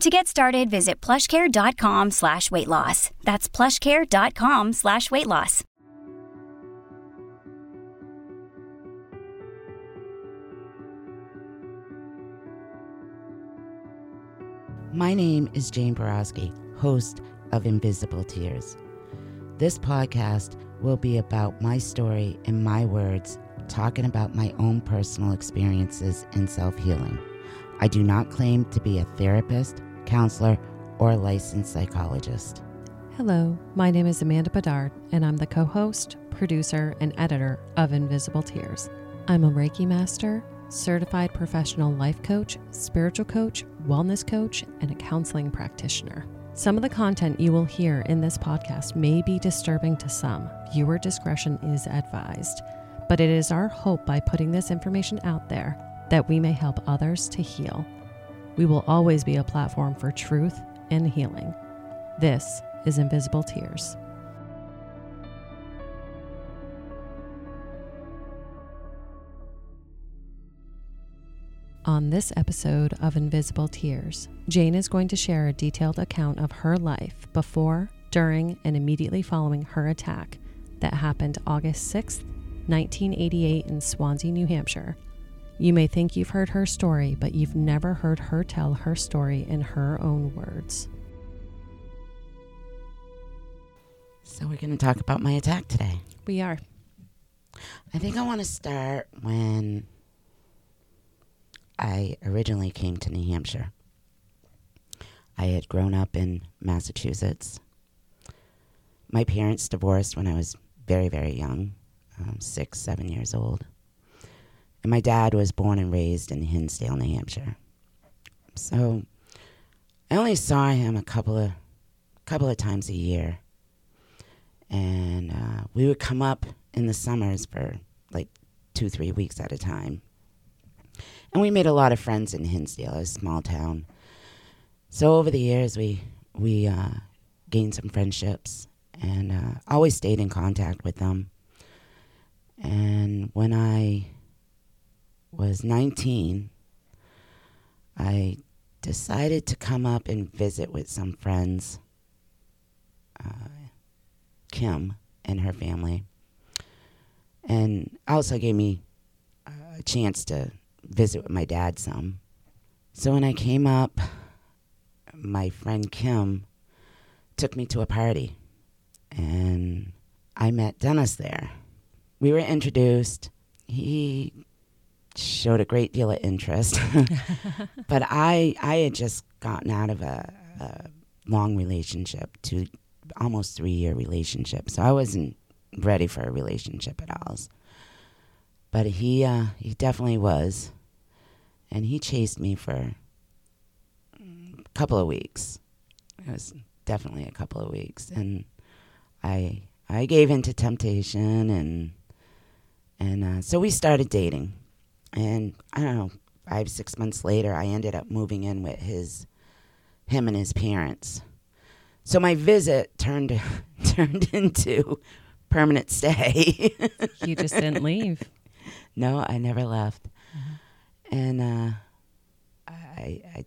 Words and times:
To 0.00 0.10
get 0.10 0.26
started, 0.26 0.68
visit 0.70 1.00
plushcare.com 1.00 2.10
slash 2.10 2.50
weight 2.50 2.68
loss. 2.68 3.10
That's 3.22 3.48
plushcare.com 3.48 4.72
slash 4.74 5.10
weight 5.10 5.26
loss. 5.26 5.64
My 14.92 15.14
name 15.14 15.48
is 15.54 15.70
Jane 15.70 15.94
Boroski, 15.94 16.52
host 16.76 17.20
of 17.52 17.66
Invisible 17.66 18.24
Tears. 18.24 18.76
This 19.58 19.78
podcast 19.78 20.56
will 20.80 20.96
be 20.96 21.18
about 21.18 21.60
my 21.62 21.78
story 21.78 22.38
in 22.44 22.62
my 22.62 22.84
words, 22.84 23.38
talking 23.68 24.04
about 24.04 24.34
my 24.34 24.52
own 24.58 24.80
personal 24.82 25.32
experiences 25.32 26.26
in 26.32 26.46
self 26.46 26.76
healing. 26.78 27.18
I 27.84 27.86
do 27.86 28.02
not 28.02 28.30
claim 28.30 28.64
to 28.70 28.80
be 28.80 28.98
a 28.98 29.04
therapist, 29.18 29.82
counselor, 30.06 30.58
or 30.98 31.14
licensed 31.14 31.70
psychologist. 31.70 32.62
Hello, 33.18 33.58
my 33.74 33.90
name 33.90 34.06
is 34.06 34.22
Amanda 34.22 34.48
Bedard, 34.48 34.90
and 35.12 35.22
I'm 35.22 35.36
the 35.36 35.46
co 35.46 35.66
host, 35.66 36.16
producer, 36.30 36.94
and 37.00 37.12
editor 37.18 37.60
of 37.76 37.92
Invisible 37.92 38.42
Tears. 38.42 38.88
I'm 39.28 39.44
a 39.44 39.50
Reiki 39.50 39.86
master, 39.86 40.42
certified 40.70 41.34
professional 41.34 41.92
life 41.92 42.22
coach, 42.22 42.56
spiritual 42.70 43.26
coach, 43.26 43.66
wellness 43.86 44.26
coach, 44.26 44.64
and 44.80 44.90
a 44.90 44.94
counseling 44.94 45.50
practitioner. 45.50 46.24
Some 46.54 46.78
of 46.78 46.82
the 46.82 46.88
content 46.88 47.38
you 47.38 47.52
will 47.52 47.66
hear 47.66 48.00
in 48.06 48.18
this 48.18 48.38
podcast 48.38 48.96
may 48.96 49.20
be 49.20 49.38
disturbing 49.38 49.98
to 49.98 50.08
some. 50.08 50.48
Viewer 50.72 50.96
discretion 50.96 51.58
is 51.62 51.86
advised. 51.86 52.62
But 53.10 53.20
it 53.20 53.28
is 53.28 53.50
our 53.50 53.68
hope 53.68 54.06
by 54.06 54.20
putting 54.20 54.52
this 54.52 54.70
information 54.70 55.20
out 55.24 55.50
there 55.50 55.83
that 56.10 56.28
we 56.28 56.38
may 56.40 56.52
help 56.52 56.82
others 56.86 57.28
to 57.30 57.42
heal. 57.42 57.84
We 58.56 58.66
will 58.66 58.84
always 58.86 59.24
be 59.24 59.36
a 59.36 59.44
platform 59.44 59.94
for 59.94 60.12
truth 60.12 60.60
and 60.90 61.08
healing. 61.08 61.54
This 62.20 62.60
is 62.86 62.98
Invisible 62.98 63.42
Tears. 63.42 63.96
On 71.86 72.08
this 72.08 72.32
episode 72.36 72.94
of 73.02 73.14
Invisible 73.14 73.68
Tears, 73.68 74.28
Jane 74.48 74.74
is 74.74 74.88
going 74.88 75.06
to 75.08 75.16
share 75.16 75.48
a 75.48 75.52
detailed 75.52 75.98
account 75.98 76.38
of 76.38 76.50
her 76.50 76.78
life 76.78 77.26
before, 77.34 77.90
during, 78.10 78.58
and 78.64 78.74
immediately 78.74 79.20
following 79.20 79.62
her 79.62 79.88
attack 79.88 80.38
that 80.80 80.94
happened 80.94 81.36
August 81.46 81.92
6th, 81.94 82.24
1988, 82.68 83.66
in 83.66 83.80
Swanzey, 83.80 84.32
New 84.32 84.46
Hampshire. 84.46 84.96
You 85.58 85.72
may 85.72 85.86
think 85.86 86.16
you've 86.16 86.30
heard 86.30 86.48
her 86.50 86.66
story, 86.66 87.16
but 87.18 87.34
you've 87.34 87.54
never 87.54 87.94
heard 87.94 88.18
her 88.18 88.42
tell 88.42 88.74
her 88.74 88.96
story 88.96 89.46
in 89.48 89.60
her 89.60 90.00
own 90.02 90.34
words. 90.34 90.88
So, 94.24 94.48
we're 94.48 94.56
going 94.56 94.76
to 94.76 94.84
talk 94.84 94.98
about 94.98 95.20
my 95.20 95.32
attack 95.32 95.68
today. 95.68 96.00
We 96.26 96.40
are. 96.40 96.58
I 97.92 97.98
think 97.98 98.16
I 98.16 98.22
want 98.22 98.40
to 98.40 98.44
start 98.44 99.06
when 99.22 99.86
I 101.78 102.16
originally 102.24 102.70
came 102.70 102.96
to 102.96 103.10
New 103.10 103.32
Hampshire. 103.32 103.72
I 105.38 105.46
had 105.46 105.68
grown 105.68 105.94
up 105.94 106.16
in 106.16 106.42
Massachusetts. 106.60 107.60
My 109.12 109.22
parents 109.22 109.68
divorced 109.68 110.16
when 110.16 110.26
I 110.26 110.34
was 110.34 110.56
very, 110.88 111.08
very 111.08 111.32
young, 111.32 111.74
um, 112.18 112.40
six, 112.40 112.80
seven 112.80 113.08
years 113.08 113.34
old. 113.34 113.64
And 114.84 114.90
my 114.90 115.00
dad 115.00 115.32
was 115.32 115.50
born 115.50 115.78
and 115.78 115.90
raised 115.90 116.30
in 116.30 116.42
Hinsdale, 116.42 116.96
New 116.96 117.14
Hampshire. 117.14 117.56
So 118.54 119.02
I 120.10 120.16
only 120.16 120.34
saw 120.36 120.68
him 120.68 120.94
a 120.94 121.02
couple 121.02 121.38
of 121.38 121.52
couple 122.26 122.48
of 122.50 122.58
times 122.58 122.90
a 122.90 122.94
year. 122.94 123.38
And 124.70 125.32
uh, 125.32 125.64
we 125.72 125.86
would 125.86 125.98
come 125.98 126.20
up 126.20 126.44
in 126.74 126.86
the 126.86 126.92
summers 126.92 127.46
for 127.46 127.78
like 128.12 128.28
two, 128.74 128.90
three 128.90 129.10
weeks 129.10 129.40
at 129.40 129.52
a 129.52 129.58
time. 129.58 130.02
And 131.32 131.40
we 131.40 131.50
made 131.50 131.66
a 131.66 131.72
lot 131.72 131.92
of 131.92 131.98
friends 131.98 132.34
in 132.34 132.44
Hinsdale, 132.44 132.94
a 132.94 133.06
small 133.06 133.40
town. 133.40 133.86
So 134.90 135.14
over 135.14 135.30
the 135.30 135.40
years, 135.40 135.78
we 135.78 136.02
we 136.34 136.66
uh, 136.66 136.90
gained 137.48 137.74
some 137.74 137.88
friendships 137.88 138.68
and 139.00 139.32
uh, 139.32 139.60
always 139.66 139.96
stayed 139.96 140.20
in 140.20 140.28
contact 140.28 140.84
with 140.84 140.96
them. 140.96 141.30
And 142.62 143.30
when 143.32 143.54
I 143.54 144.08
was 145.54 145.62
19, 145.62 146.50
I 147.96 148.38
decided 148.82 149.46
to 149.46 149.54
come 149.54 149.86
up 149.86 150.08
and 150.08 150.28
visit 150.28 150.72
with 150.72 150.88
some 150.88 151.12
friends, 151.12 151.78
uh, 153.24 153.50
Kim 154.50 154.94
and 155.24 155.42
her 155.42 155.52
family, 155.52 156.02
and 157.44 157.96
also 158.08 158.36
gave 158.36 158.56
me 158.56 158.82
a 159.46 159.80
chance 159.84 160.24
to 160.24 160.50
visit 160.82 161.22
with 161.22 161.30
my 161.30 161.44
dad 161.44 161.78
some. 161.78 162.18
So 162.92 163.12
when 163.12 163.22
I 163.22 163.32
came 163.32 163.64
up, 163.64 164.00
my 165.12 165.50
friend 165.50 165.88
Kim 165.92 166.46
took 167.36 167.54
me 167.54 167.64
to 167.66 167.80
a 167.80 167.86
party 167.86 168.34
and 169.12 169.92
I 170.36 170.50
met 170.50 170.80
Dennis 170.80 171.14
there. 171.14 171.50
We 172.18 172.32
were 172.32 172.40
introduced. 172.40 173.30
He 173.68 174.32
showed 175.16 175.60
a 175.60 175.64
great 175.64 175.92
deal 175.92 176.10
of 176.10 176.18
interest, 176.22 176.78
but 177.88 178.02
I 178.08 178.54
I 178.60 178.76
had 178.76 178.94
just 178.94 179.24
gotten 179.40 179.70
out 179.70 179.90
of 179.90 180.02
a, 180.02 180.32
a 180.60 180.88
long 181.26 181.56
relationship 181.56 182.36
to 182.42 182.66
almost 183.16 183.56
three 183.56 183.70
year 183.70 183.94
relationship, 183.94 184.70
so 184.70 184.82
I 184.82 184.92
wasn't 184.92 185.36
ready 185.78 186.06
for 186.06 186.22
a 186.22 186.30
relationship 186.30 187.02
at 187.02 187.10
all. 187.10 187.36
But 188.70 188.86
he 188.86 189.24
uh, 189.24 189.46
he 189.58 189.74
definitely 189.74 190.18
was, 190.18 190.72
and 191.70 191.84
he 191.84 191.98
chased 191.98 192.40
me 192.40 192.54
for 192.54 192.94
a 194.18 194.68
couple 194.74 194.98
of 194.98 195.06
weeks. 195.06 195.58
It 196.26 196.32
was 196.32 196.54
definitely 196.84 197.24
a 197.24 197.30
couple 197.32 197.60
of 197.60 197.70
weeks, 197.70 198.10
and 198.10 198.44
I 199.22 199.62
I 199.88 200.06
gave 200.06 200.30
in 200.30 200.42
to 200.42 200.52
temptation, 200.52 201.50
and 201.50 201.92
and 202.98 203.24
uh, 203.24 203.42
so 203.42 203.60
we 203.60 203.70
started 203.70 204.08
dating, 204.08 204.54
and 205.14 205.54
I 205.72 205.80
don't 205.80 205.96
know 205.96 206.10
five 206.48 206.68
six 206.68 206.98
months 206.98 207.24
later, 207.24 207.54
I 207.54 207.66
ended 207.66 207.94
up 207.94 208.10
moving 208.10 208.44
in 208.44 208.62
with 208.62 208.78
his 208.80 209.26
him 210.06 210.28
and 210.28 210.36
his 210.36 210.52
parents. 210.52 211.22
So 212.04 212.20
my 212.20 212.34
visit 212.34 212.96
turned 212.98 213.40
turned 213.84 214.28
into 214.32 215.00
permanent 215.48 215.90
stay. 215.90 216.74
You 217.24 217.36
just 217.36 217.54
didn't 217.54 217.82
leave. 217.82 218.22
No, 218.96 219.24
I 219.26 219.38
never 219.38 219.64
left. 219.64 220.08
And 221.10 221.40
uh, 221.40 221.70
I, 222.68 223.22
I 223.34 223.44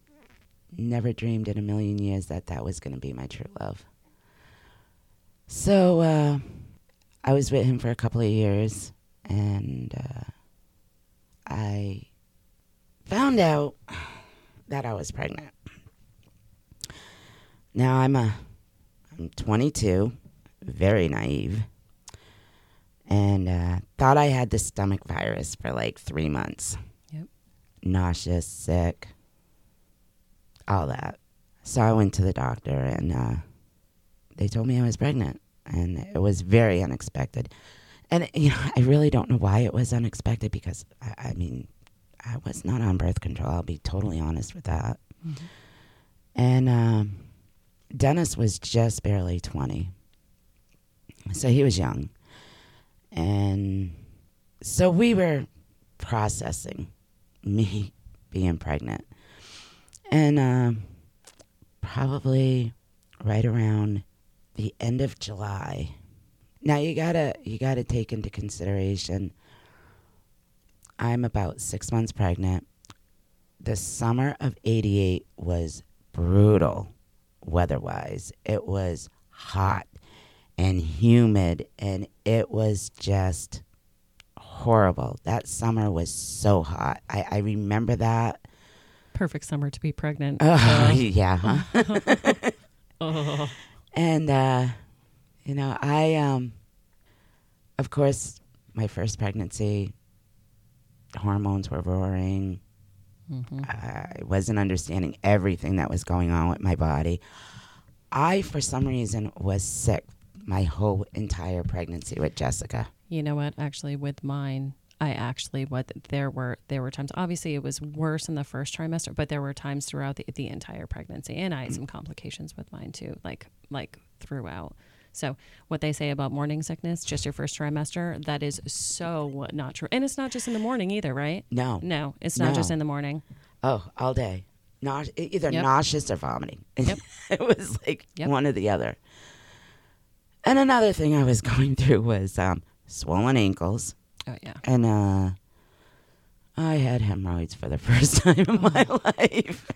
never 0.75 1.11
dreamed 1.13 1.47
in 1.47 1.57
a 1.57 1.61
million 1.61 1.97
years 1.97 2.27
that 2.27 2.47
that 2.47 2.63
was 2.63 2.79
going 2.79 2.93
to 2.93 2.99
be 2.99 3.13
my 3.13 3.27
true 3.27 3.49
love. 3.59 3.83
So 5.47 6.01
uh, 6.01 6.39
I 7.23 7.33
was 7.33 7.51
with 7.51 7.65
him 7.65 7.79
for 7.79 7.89
a 7.89 7.95
couple 7.95 8.21
of 8.21 8.27
years, 8.27 8.91
and 9.25 9.93
uh, 9.97 10.23
I 11.47 12.03
found 13.05 13.39
out 13.39 13.75
that 14.67 14.85
I 14.85 14.93
was 14.93 15.11
pregnant. 15.11 15.49
Now 17.73 17.97
I'm 17.97 18.15
a 18.15 18.33
I'm 19.17 19.29
22, 19.29 20.11
very 20.63 21.07
naive, 21.07 21.63
and 23.07 23.49
uh, 23.49 23.79
thought 23.97 24.17
I 24.17 24.25
had 24.25 24.51
the 24.51 24.59
stomach 24.59 25.01
virus 25.07 25.55
for 25.55 25.71
like 25.71 25.99
three 25.99 26.29
months. 26.29 26.77
Yep. 27.11 27.27
Nauseous, 27.83 28.45
sick, 28.45 29.07
all 30.67 30.87
that. 30.87 31.17
So 31.63 31.81
I 31.81 31.93
went 31.93 32.13
to 32.15 32.21
the 32.21 32.33
doctor, 32.33 32.75
and 32.75 33.11
uh, 33.11 33.35
they 34.35 34.47
told 34.47 34.67
me 34.67 34.79
I 34.79 34.83
was 34.83 34.97
pregnant, 34.97 35.41
and 35.65 35.97
it 35.97 36.19
was 36.19 36.41
very 36.41 36.83
unexpected. 36.83 37.49
And 38.09 38.29
you 38.33 38.49
know, 38.49 38.55
I 38.75 38.79
really 38.81 39.09
don't 39.09 39.29
know 39.29 39.37
why 39.37 39.59
it 39.59 39.73
was 39.73 39.93
unexpected 39.93 40.51
because 40.51 40.85
I, 41.01 41.29
I 41.29 41.33
mean, 41.33 41.67
I 42.23 42.37
was 42.45 42.63
not 42.63 42.81
on 42.81 42.97
birth 42.97 43.21
control. 43.21 43.49
I'll 43.49 43.63
be 43.63 43.79
totally 43.79 44.19
honest 44.19 44.55
with 44.55 44.65
that. 44.65 44.99
And 46.35 46.69
um, 46.69 47.15
Dennis 47.95 48.37
was 48.37 48.59
just 48.59 49.03
barely 49.03 49.39
twenty, 49.39 49.89
so 51.33 51.49
he 51.49 51.63
was 51.63 51.77
young. 51.77 52.09
And 53.11 53.93
so 54.61 54.89
we 54.89 55.13
were 55.13 55.47
processing 55.97 56.87
me 57.43 57.93
being 58.31 58.57
pregnant. 58.57 59.05
And 60.11 60.39
um, 60.39 60.83
probably 61.81 62.73
right 63.23 63.45
around 63.45 64.03
the 64.55 64.73
end 64.79 65.01
of 65.01 65.19
July. 65.19 65.95
Now 66.67 66.79
you 66.79 66.95
gotta 66.95 67.33
you 67.45 67.57
gotta 67.57 67.85
take 67.85 68.11
into 68.11 68.29
consideration 68.29 69.31
I'm 70.99 71.23
about 71.23 71.61
six 71.61 71.93
months 71.93 72.11
pregnant. 72.11 72.67
The 73.61 73.77
summer 73.77 74.35
of 74.41 74.57
eighty 74.65 74.99
eight 74.99 75.25
was 75.37 75.81
brutal 76.11 76.93
weather 77.39 77.79
wise. 77.79 78.33
It 78.43 78.67
was 78.67 79.09
hot 79.29 79.87
and 80.57 80.81
humid 80.81 81.67
and 81.79 82.05
it 82.25 82.51
was 82.51 82.89
just 82.99 83.63
horrible. 84.37 85.19
That 85.23 85.47
summer 85.47 85.89
was 85.89 86.13
so 86.13 86.63
hot. 86.63 87.01
I, 87.09 87.25
I 87.31 87.37
remember 87.37 87.95
that. 87.95 88.45
Perfect 89.13 89.45
summer 89.45 89.69
to 89.69 89.79
be 89.79 89.93
pregnant. 89.93 90.39
Oh, 90.41 90.91
yeah. 90.93 91.37
Huh? 91.37 92.51
Oh. 92.99 93.49
and 93.93 94.29
uh, 94.29 94.67
you 95.45 95.55
know, 95.55 95.77
I 95.81 96.15
um 96.15 96.51
of 97.79 97.89
course 97.89 98.39
my 98.73 98.87
first 98.87 99.17
pregnancy 99.19 99.93
hormones 101.17 101.71
were 101.71 101.81
roaring. 101.81 102.59
Mhm. 103.31 103.67
I 103.67 104.23
wasn't 104.23 104.59
understanding 104.59 105.17
everything 105.23 105.77
that 105.77 105.89
was 105.89 106.03
going 106.03 106.31
on 106.31 106.49
with 106.49 106.59
my 106.59 106.75
body. 106.75 107.19
I 108.11 108.41
for 108.41 108.61
some 108.61 108.87
reason 108.87 109.31
was 109.37 109.63
sick 109.63 110.05
my 110.45 110.63
whole 110.63 111.05
entire 111.13 111.63
pregnancy 111.63 112.19
with 112.19 112.35
Jessica. 112.35 112.87
You 113.09 113.23
know 113.23 113.35
what? 113.35 113.53
Actually, 113.57 113.95
with 113.95 114.23
mine, 114.23 114.73
I 115.01 115.11
actually 115.11 115.65
what 115.65 115.91
there 116.09 116.29
were 116.29 116.57
there 116.69 116.81
were 116.81 116.91
times. 116.91 117.11
Obviously, 117.15 117.55
it 117.55 117.63
was 117.63 117.81
worse 117.81 118.29
in 118.29 118.35
the 118.35 118.43
first 118.43 118.77
trimester, 118.77 119.13
but 119.13 119.29
there 119.29 119.41
were 119.41 119.53
times 119.53 119.85
throughout 119.85 120.15
the, 120.17 120.25
the 120.35 120.47
entire 120.47 120.87
pregnancy, 120.87 121.35
and 121.35 121.53
I 121.53 121.63
had 121.63 121.73
some 121.73 121.85
complications 121.87 122.55
with 122.55 122.71
mine 122.71 122.91
too, 122.91 123.19
like 123.23 123.47
like 123.69 123.99
throughout. 124.19 124.75
So 125.17 125.35
what 125.67 125.81
they 125.81 125.93
say 125.93 126.11
about 126.11 126.31
morning 126.31 126.61
sickness, 126.61 127.03
just 127.03 127.25
your 127.25 127.33
first 127.33 127.57
trimester, 127.57 128.23
that 128.25 128.43
is 128.43 128.61
so 128.67 129.47
not 129.51 129.73
true, 129.73 129.87
and 129.91 130.03
it's 130.03 130.15
not 130.17 130.29
just 130.29 130.47
in 130.47 130.53
the 130.53 130.59
morning 130.59 130.91
either, 130.91 131.11
right? 131.13 131.43
No. 131.49 131.79
No, 131.81 132.13
it's 132.21 132.37
not 132.37 132.53
just 132.53 132.69
in 132.69 132.77
the 132.77 132.85
morning. 132.85 133.23
Oh, 133.63 133.83
all 133.97 134.13
day. 134.13 134.45
Nau- 134.79 135.05
either 135.17 135.51
Yep. 135.51 135.63
nauseous 135.63 136.11
or 136.11 136.17
vomiting. 136.17 136.63
Yep. 136.77 136.99
it 137.31 137.39
was 137.39 137.79
like 137.87 138.05
Yep. 138.15 138.29
one 138.29 138.45
or 138.45 138.51
the 138.51 138.69
other. 138.69 138.95
And 140.43 140.59
another 140.59 140.93
thing 140.93 141.15
I 141.15 141.23
was 141.23 141.41
going 141.55 141.75
through 141.75 142.01
was 142.01 142.37
um, 142.37 142.61
swollen 142.85 143.37
ankles. 143.37 143.95
Oh 144.27 144.35
yeah. 144.43 144.53
And 144.65 144.85
uh, 144.85 145.29
I 146.55 146.75
had 146.75 147.01
hemorrhoids 147.01 147.55
for 147.55 147.67
the 147.69 147.77
first 147.89 148.17
time 148.17 148.39
in 148.47 148.61
my 148.61 148.85
life. 149.17 149.71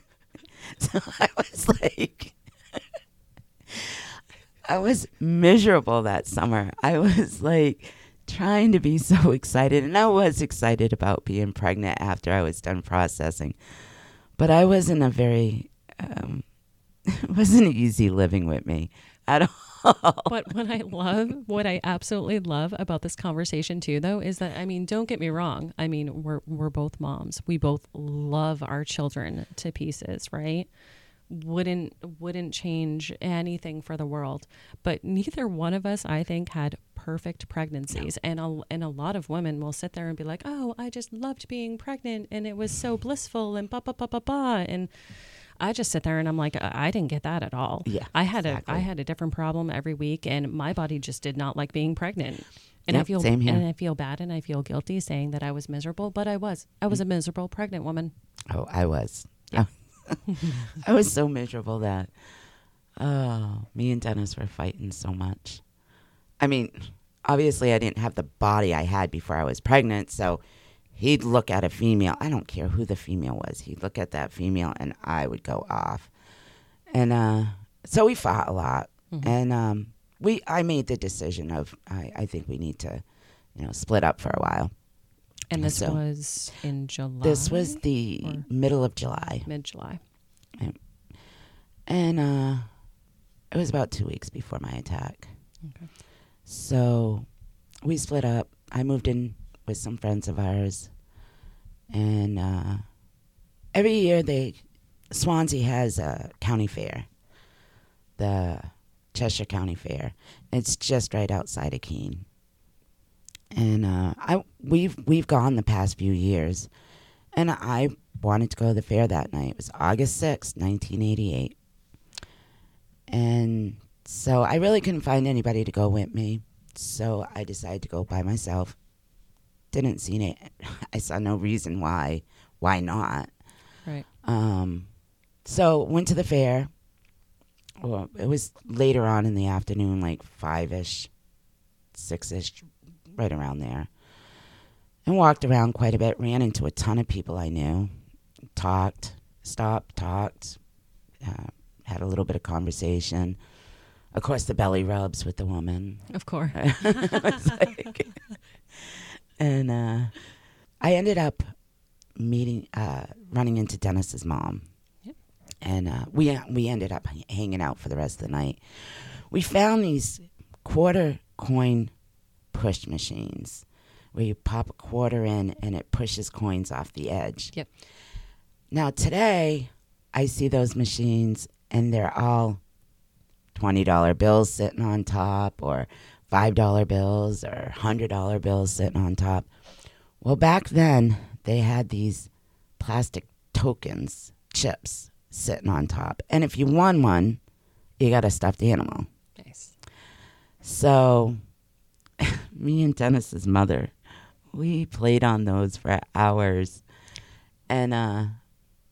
so 0.78 1.00
I 1.20 1.30
was 1.36 1.68
like, 1.82 2.34
I 4.71 4.77
was 4.77 5.06
miserable 5.19 6.03
that 6.03 6.25
summer. 6.25 6.71
I 6.81 6.97
was 6.97 7.41
like 7.41 7.94
trying 8.25 8.71
to 8.71 8.79
be 8.79 8.97
so 8.97 9.31
excited. 9.33 9.83
And 9.83 9.97
I 9.97 10.07
was 10.07 10.41
excited 10.41 10.94
about 10.94 11.25
being 11.25 11.51
pregnant 11.51 12.00
after 12.00 12.31
I 12.31 12.41
was 12.41 12.62
done 12.62 12.81
processing. 12.81 13.53
But 14.38 14.50
I 14.50 14.63
wasn't 14.63 15.03
a 15.03 15.09
very, 15.09 15.69
um, 16.00 16.45
it 17.03 17.29
wasn't 17.35 17.75
easy 17.75 18.09
living 18.09 18.45
with 18.45 18.65
me 18.65 18.91
at 19.27 19.41
all. 19.83 20.23
But 20.29 20.53
what 20.56 20.71
I 20.71 20.83
love, 20.89 21.33
what 21.47 21.68
I 21.68 21.81
absolutely 21.83 22.39
love 22.39 22.73
about 22.79 23.01
this 23.01 23.18
conversation 23.18 23.81
too, 23.81 24.00
though, 24.00 24.21
is 24.21 24.38
that 24.38 24.57
I 24.57 24.63
mean, 24.63 24.85
don't 24.85 25.09
get 25.09 25.19
me 25.19 25.29
wrong. 25.29 25.73
I 25.77 25.89
mean, 25.89 26.23
we're 26.23 26.39
we're 26.45 26.69
both 26.69 26.97
moms. 26.97 27.41
We 27.45 27.57
both 27.57 27.85
love 27.94 28.63
our 28.63 28.85
children 28.85 29.47
to 29.57 29.73
pieces, 29.73 30.29
right? 30.31 30.69
Wouldn't 31.31 31.94
wouldn't 32.19 32.54
change 32.54 33.13
anything 33.22 33.81
for 33.81 33.95
the 33.95 34.06
world. 34.06 34.48
But 34.83 35.04
neither 35.04 35.48
one 35.48 35.74
of 35.74 35.86
us, 35.86 36.06
I 36.06 36.24
think, 36.24 36.50
had 36.50 36.78
perfect 36.95 37.48
pregnancies. 37.50 38.18
And 38.24 38.39
a, 38.39 38.60
and 38.69 38.83
a 38.83 38.89
lot 38.89 39.16
of 39.16 39.30
women 39.30 39.63
will 39.63 39.74
sit 39.74 39.94
there 39.94 40.07
and 40.07 40.18
be 40.18 40.24
like, 40.24 40.42
"Oh, 40.45 40.75
I 40.78 40.89
just 40.89 41.13
loved 41.13 41.48
being 41.48 41.78
pregnant, 41.78 42.28
and 42.31 42.45
it 42.45 42.57
was 42.57 42.72
so 42.72 42.98
blissful, 42.98 43.56
and 43.56 43.69
ba 43.69 43.81
ba 43.81 43.94
ba 43.94 44.07
ba 44.07 44.22
ba." 44.22 44.66
And 44.68 44.89
I 45.60 45.74
just 45.74 45.92
sit 45.92 46.04
there 46.04 46.18
and 46.18 46.28
I'm 46.28 46.38
like, 46.38 46.56
I 46.56 46.72
I 46.88 46.92
didn't 46.92 47.10
get 47.10 47.24
that 47.24 47.44
at 47.44 47.54
all. 47.54 47.83
Yeah, 47.86 48.06
I 48.13 48.24
had 48.24 48.45
exactly. 48.45 48.74
a 48.74 48.78
I 48.78 48.80
had 48.80 49.00
a 49.00 49.04
different 49.04 49.33
problem 49.33 49.69
every 49.69 49.94
week, 49.94 50.28
and 50.28 50.51
my 50.51 50.74
body 50.74 51.00
just 51.00 51.24
did 51.24 51.38
not 51.38 51.56
like 51.56 51.72
being 51.72 51.95
pregnant. 51.95 52.44
And 52.88 52.98
I 52.98 53.04
feel 53.04 53.25
and 53.25 53.68
I 53.68 53.74
feel 53.74 53.95
bad 53.95 54.22
and 54.22 54.33
I 54.33 54.42
feel 54.42 54.63
guilty 54.63 55.00
saying 55.00 55.31
that 55.31 55.44
I 55.44 55.51
was 55.51 55.69
miserable, 55.69 56.10
but 56.10 56.28
I 56.28 56.38
was. 56.38 56.68
I 56.81 56.88
was 56.88 57.00
mm. 57.00 57.04
a 57.04 57.06
miserable 57.06 57.48
pregnant 57.48 57.83
woman. 57.86 58.12
Oh, 58.54 58.68
I 58.72 58.86
was. 58.86 59.25
Oh, 59.56 59.68
I 60.88 60.94
was 60.94 61.12
so 61.12 61.28
miserable 61.28 61.80
that 61.80 62.10
oh, 63.00 63.63
me 63.74 63.92
and 63.92 64.02
Dennis 64.02 64.38
were 64.38 64.48
fighting 64.48 64.92
so 64.92 65.12
much. 65.12 65.62
I 66.40 66.48
mean, 66.48 66.72
obviously 67.25 67.74
I 67.74 67.80
didn't 67.80 68.00
have 68.00 68.16
the 68.16 68.24
body 68.24 68.74
I 68.74 68.84
had 68.84 69.12
before 69.12 69.38
I 69.38 69.44
was 69.44 69.60
pregnant, 69.60 70.12
so 70.12 70.40
he'd 70.94 71.24
look 71.24 71.50
at 71.50 71.63
a 71.63 71.69
female. 71.69 72.16
I 72.19 72.30
don't 72.30 72.48
care 72.48 72.68
who 72.68 72.86
the 72.86 72.96
female 72.96 73.42
was. 73.48 73.62
He'd 73.62 73.81
look 73.84 73.98
at 73.98 74.12
that 74.12 74.31
female 74.31 74.74
and 74.78 74.94
I 75.04 75.28
would 75.28 75.44
go 75.44 75.66
off. 75.69 76.10
And 76.94 77.14
uh 77.14 77.46
so 77.86 78.06
we 78.06 78.16
fought 78.16 78.48
a 78.48 78.54
lot. 78.54 78.90
And 79.24 79.52
um 79.54 79.88
we 80.19 80.42
I 80.48 80.64
made 80.64 80.88
the 80.88 80.98
decision 80.98 81.52
of 81.52 81.75
I, 81.88 82.12
I 82.16 82.25
think 82.25 82.48
we 82.48 82.57
need 82.57 82.80
to, 82.80 83.04
you 83.56 83.66
know, 83.66 83.72
split 83.72 84.04
up 84.04 84.22
for 84.22 84.30
a 84.30 84.40
while. 84.42 84.72
And 85.51 85.63
this 85.63 85.77
So- 85.77 85.94
was 85.94 86.51
in 86.63 86.88
July. 86.88 87.24
This 87.24 87.51
was 87.51 87.75
the 87.77 88.21
or- 88.25 88.45
middle 88.50 88.83
of 88.83 88.95
July. 88.95 89.44
mid 89.45 89.63
July. 89.65 90.00
And 91.88 92.19
uh, 92.19 92.56
it 93.51 93.57
was 93.57 93.69
about 93.69 93.92
two 93.92 94.06
weeks 94.06 94.30
before 94.30 94.59
my 94.62 94.71
attack. 94.71 95.27
Okay. 95.75 95.88
So 96.45 97.25
we 97.83 97.98
split 97.98 98.24
up. 98.24 98.48
I 98.71 98.83
moved 98.83 99.07
in 99.07 99.36
with 99.68 99.77
some 99.77 99.98
friends 99.98 100.27
of 100.27 100.39
ours. 100.39 100.89
And 101.94 102.39
uh, 102.39 102.77
every 103.74 103.95
year 103.95 104.24
they 104.24 104.54
Swanzey 105.12 105.63
has 105.63 106.00
a 106.00 106.30
county 106.39 106.68
fair, 106.68 107.06
the 108.15 108.62
Cheshire 109.13 109.44
County 109.44 109.75
Fair. 109.75 110.13
It's 110.54 110.77
just 110.77 111.13
right 111.13 111.30
outside 111.30 111.74
of 111.74 111.81
Keene. 111.81 112.24
And 113.56 113.86
uh, 113.86 114.13
I 114.18 114.44
we've 114.61 114.95
we've 115.06 115.28
gone 115.28 115.56
the 115.56 115.64
past 115.64 115.97
few 115.97 116.14
years, 116.14 116.69
and 117.33 117.52
I 117.52 117.90
wanted 118.21 118.52
to 118.52 118.56
go 118.56 118.68
to 118.69 118.73
the 118.73 118.81
fair 118.81 119.07
that 119.07 119.33
night. 119.33 119.52
It 119.52 119.57
was 119.57 119.71
August 119.73 120.18
sixth, 120.18 120.56
nineteen 120.56 121.02
eighty 121.02 121.33
eight. 121.33 121.57
And 123.07 123.76
so 124.06 124.42
I 124.42 124.56
really 124.56 124.81
couldn't 124.81 125.02
find 125.02 125.28
anybody 125.28 125.64
to 125.66 125.71
go 125.71 125.90
with 125.90 126.14
me. 126.14 126.42
So 126.76 127.26
I 127.35 127.44
decided 127.44 127.81
to 127.83 127.90
go 127.90 128.04
by 128.04 128.23
myself. 128.23 128.78
Didn't 129.71 129.99
see 129.99 130.23
it. 130.23 130.37
I 130.94 130.99
saw 130.99 131.19
no 131.19 131.35
reason 131.35 131.81
why. 131.81 132.23
Why 132.59 132.80
not? 132.80 133.30
Right. 133.85 134.06
Um, 134.23 134.87
so 135.45 135.83
went 135.83 136.07
to 136.09 136.16
the 136.16 136.23
fair. 136.23 136.69
Well, 137.81 138.09
it 138.18 138.28
was 138.28 138.54
later 138.66 139.06
on 139.06 139.26
in 139.26 139.33
the 139.33 139.47
afternoon, 139.47 140.02
like 140.02 140.21
five 140.21 140.71
ish, 140.71 141.09
six 141.95 142.31
ish, 142.31 142.64
right 143.15 143.31
around 143.31 143.59
there. 143.59 143.87
And 145.06 145.18
walked 145.18 145.44
around 145.45 145.73
quite 145.73 145.95
a 145.95 145.97
bit. 145.97 146.19
Ran 146.19 146.41
into 146.41 146.65
a 146.65 146.71
ton 146.71 146.99
of 146.99 147.07
people 147.07 147.37
I 147.37 147.49
knew. 147.49 147.89
Talked, 148.56 149.13
stopped, 149.44 149.95
talked. 149.95 150.57
Uh, 151.25 151.47
had 151.83 152.01
a 152.01 152.06
little 152.06 152.25
bit 152.25 152.35
of 152.35 152.44
conversation. 152.44 153.37
Of 154.13 154.23
course, 154.23 154.44
the 154.45 154.53
belly 154.53 154.83
rubs 154.83 155.25
with 155.25 155.37
the 155.37 155.45
woman. 155.45 155.99
Of 156.13 156.25
course. 156.25 156.51
Like- 156.83 158.07
and 159.39 159.71
uh, 159.71 159.99
I 160.80 160.94
ended 160.95 161.18
up 161.18 161.44
meeting, 162.18 162.68
uh, 162.73 163.06
running 163.31 163.57
into 163.57 163.77
Dennis's 163.77 164.23
mom, 164.23 164.61
Yep. 165.03 165.15
and 165.61 165.87
uh, 165.87 166.06
we 166.11 166.37
we 166.49 166.68
ended 166.68 166.91
up 166.91 167.07
hanging 167.30 167.61
out 167.61 167.80
for 167.80 167.89
the 167.89 167.95
rest 167.95 168.21
of 168.21 168.27
the 168.27 168.31
night. 168.31 168.59
We 169.31 169.41
found 169.41 169.83
these 169.83 170.19
quarter 170.63 171.19
coin 171.37 171.89
push 172.54 172.88
machines 172.88 173.66
where 174.14 174.26
you 174.26 174.36
pop 174.36 174.70
a 174.70 174.74
quarter 174.74 175.24
in 175.24 175.56
and 175.62 175.76
it 175.76 175.92
pushes 175.92 176.30
coins 176.30 176.72
off 176.72 176.92
the 176.94 177.10
edge. 177.10 177.52
Yep. 177.56 177.68
Now 178.70 178.90
today, 178.90 179.70
I 180.14 180.26
see 180.26 180.48
those 180.48 180.76
machines 180.76 181.48
and 181.70 181.94
they're 181.94 182.18
all 182.18 182.60
twenty 183.56 183.84
dollar 183.84 184.14
bills 184.14 184.52
sitting 184.52 184.81
on 184.81 185.04
top, 185.04 185.62
or 185.62 185.88
five 186.30 186.56
dollar 186.56 186.84
bills, 186.86 187.44
or 187.44 187.72
hundred 187.76 188.10
dollar 188.10 188.40
bills 188.40 188.72
sitting 188.72 189.00
on 189.00 189.16
top. 189.16 189.46
Well, 190.22 190.36
back 190.36 190.70
then 190.70 191.18
they 191.44 191.60
had 191.60 191.90
these 191.90 192.30
plastic 192.80 193.28
tokens, 193.54 194.34
chips 194.54 195.12
sitting 195.30 195.70
on 195.70 195.88
top, 195.88 196.22
and 196.30 196.44
if 196.44 196.58
you 196.58 196.66
won 196.66 197.02
one, 197.02 197.40
you 198.00 198.10
got 198.10 198.26
a 198.26 198.30
stuffed 198.30 198.64
animal. 198.64 199.06
nice. 199.46 199.78
So 200.62 201.38
me 202.61 202.83
and 202.83 202.95
Dennis's 202.95 203.47
mother, 203.47 203.89
we 204.53 204.85
played 204.85 205.23
on 205.23 205.45
those 205.45 205.77
for 205.77 205.99
hours, 206.15 206.83
and 207.69 207.94
uh, 207.94 208.25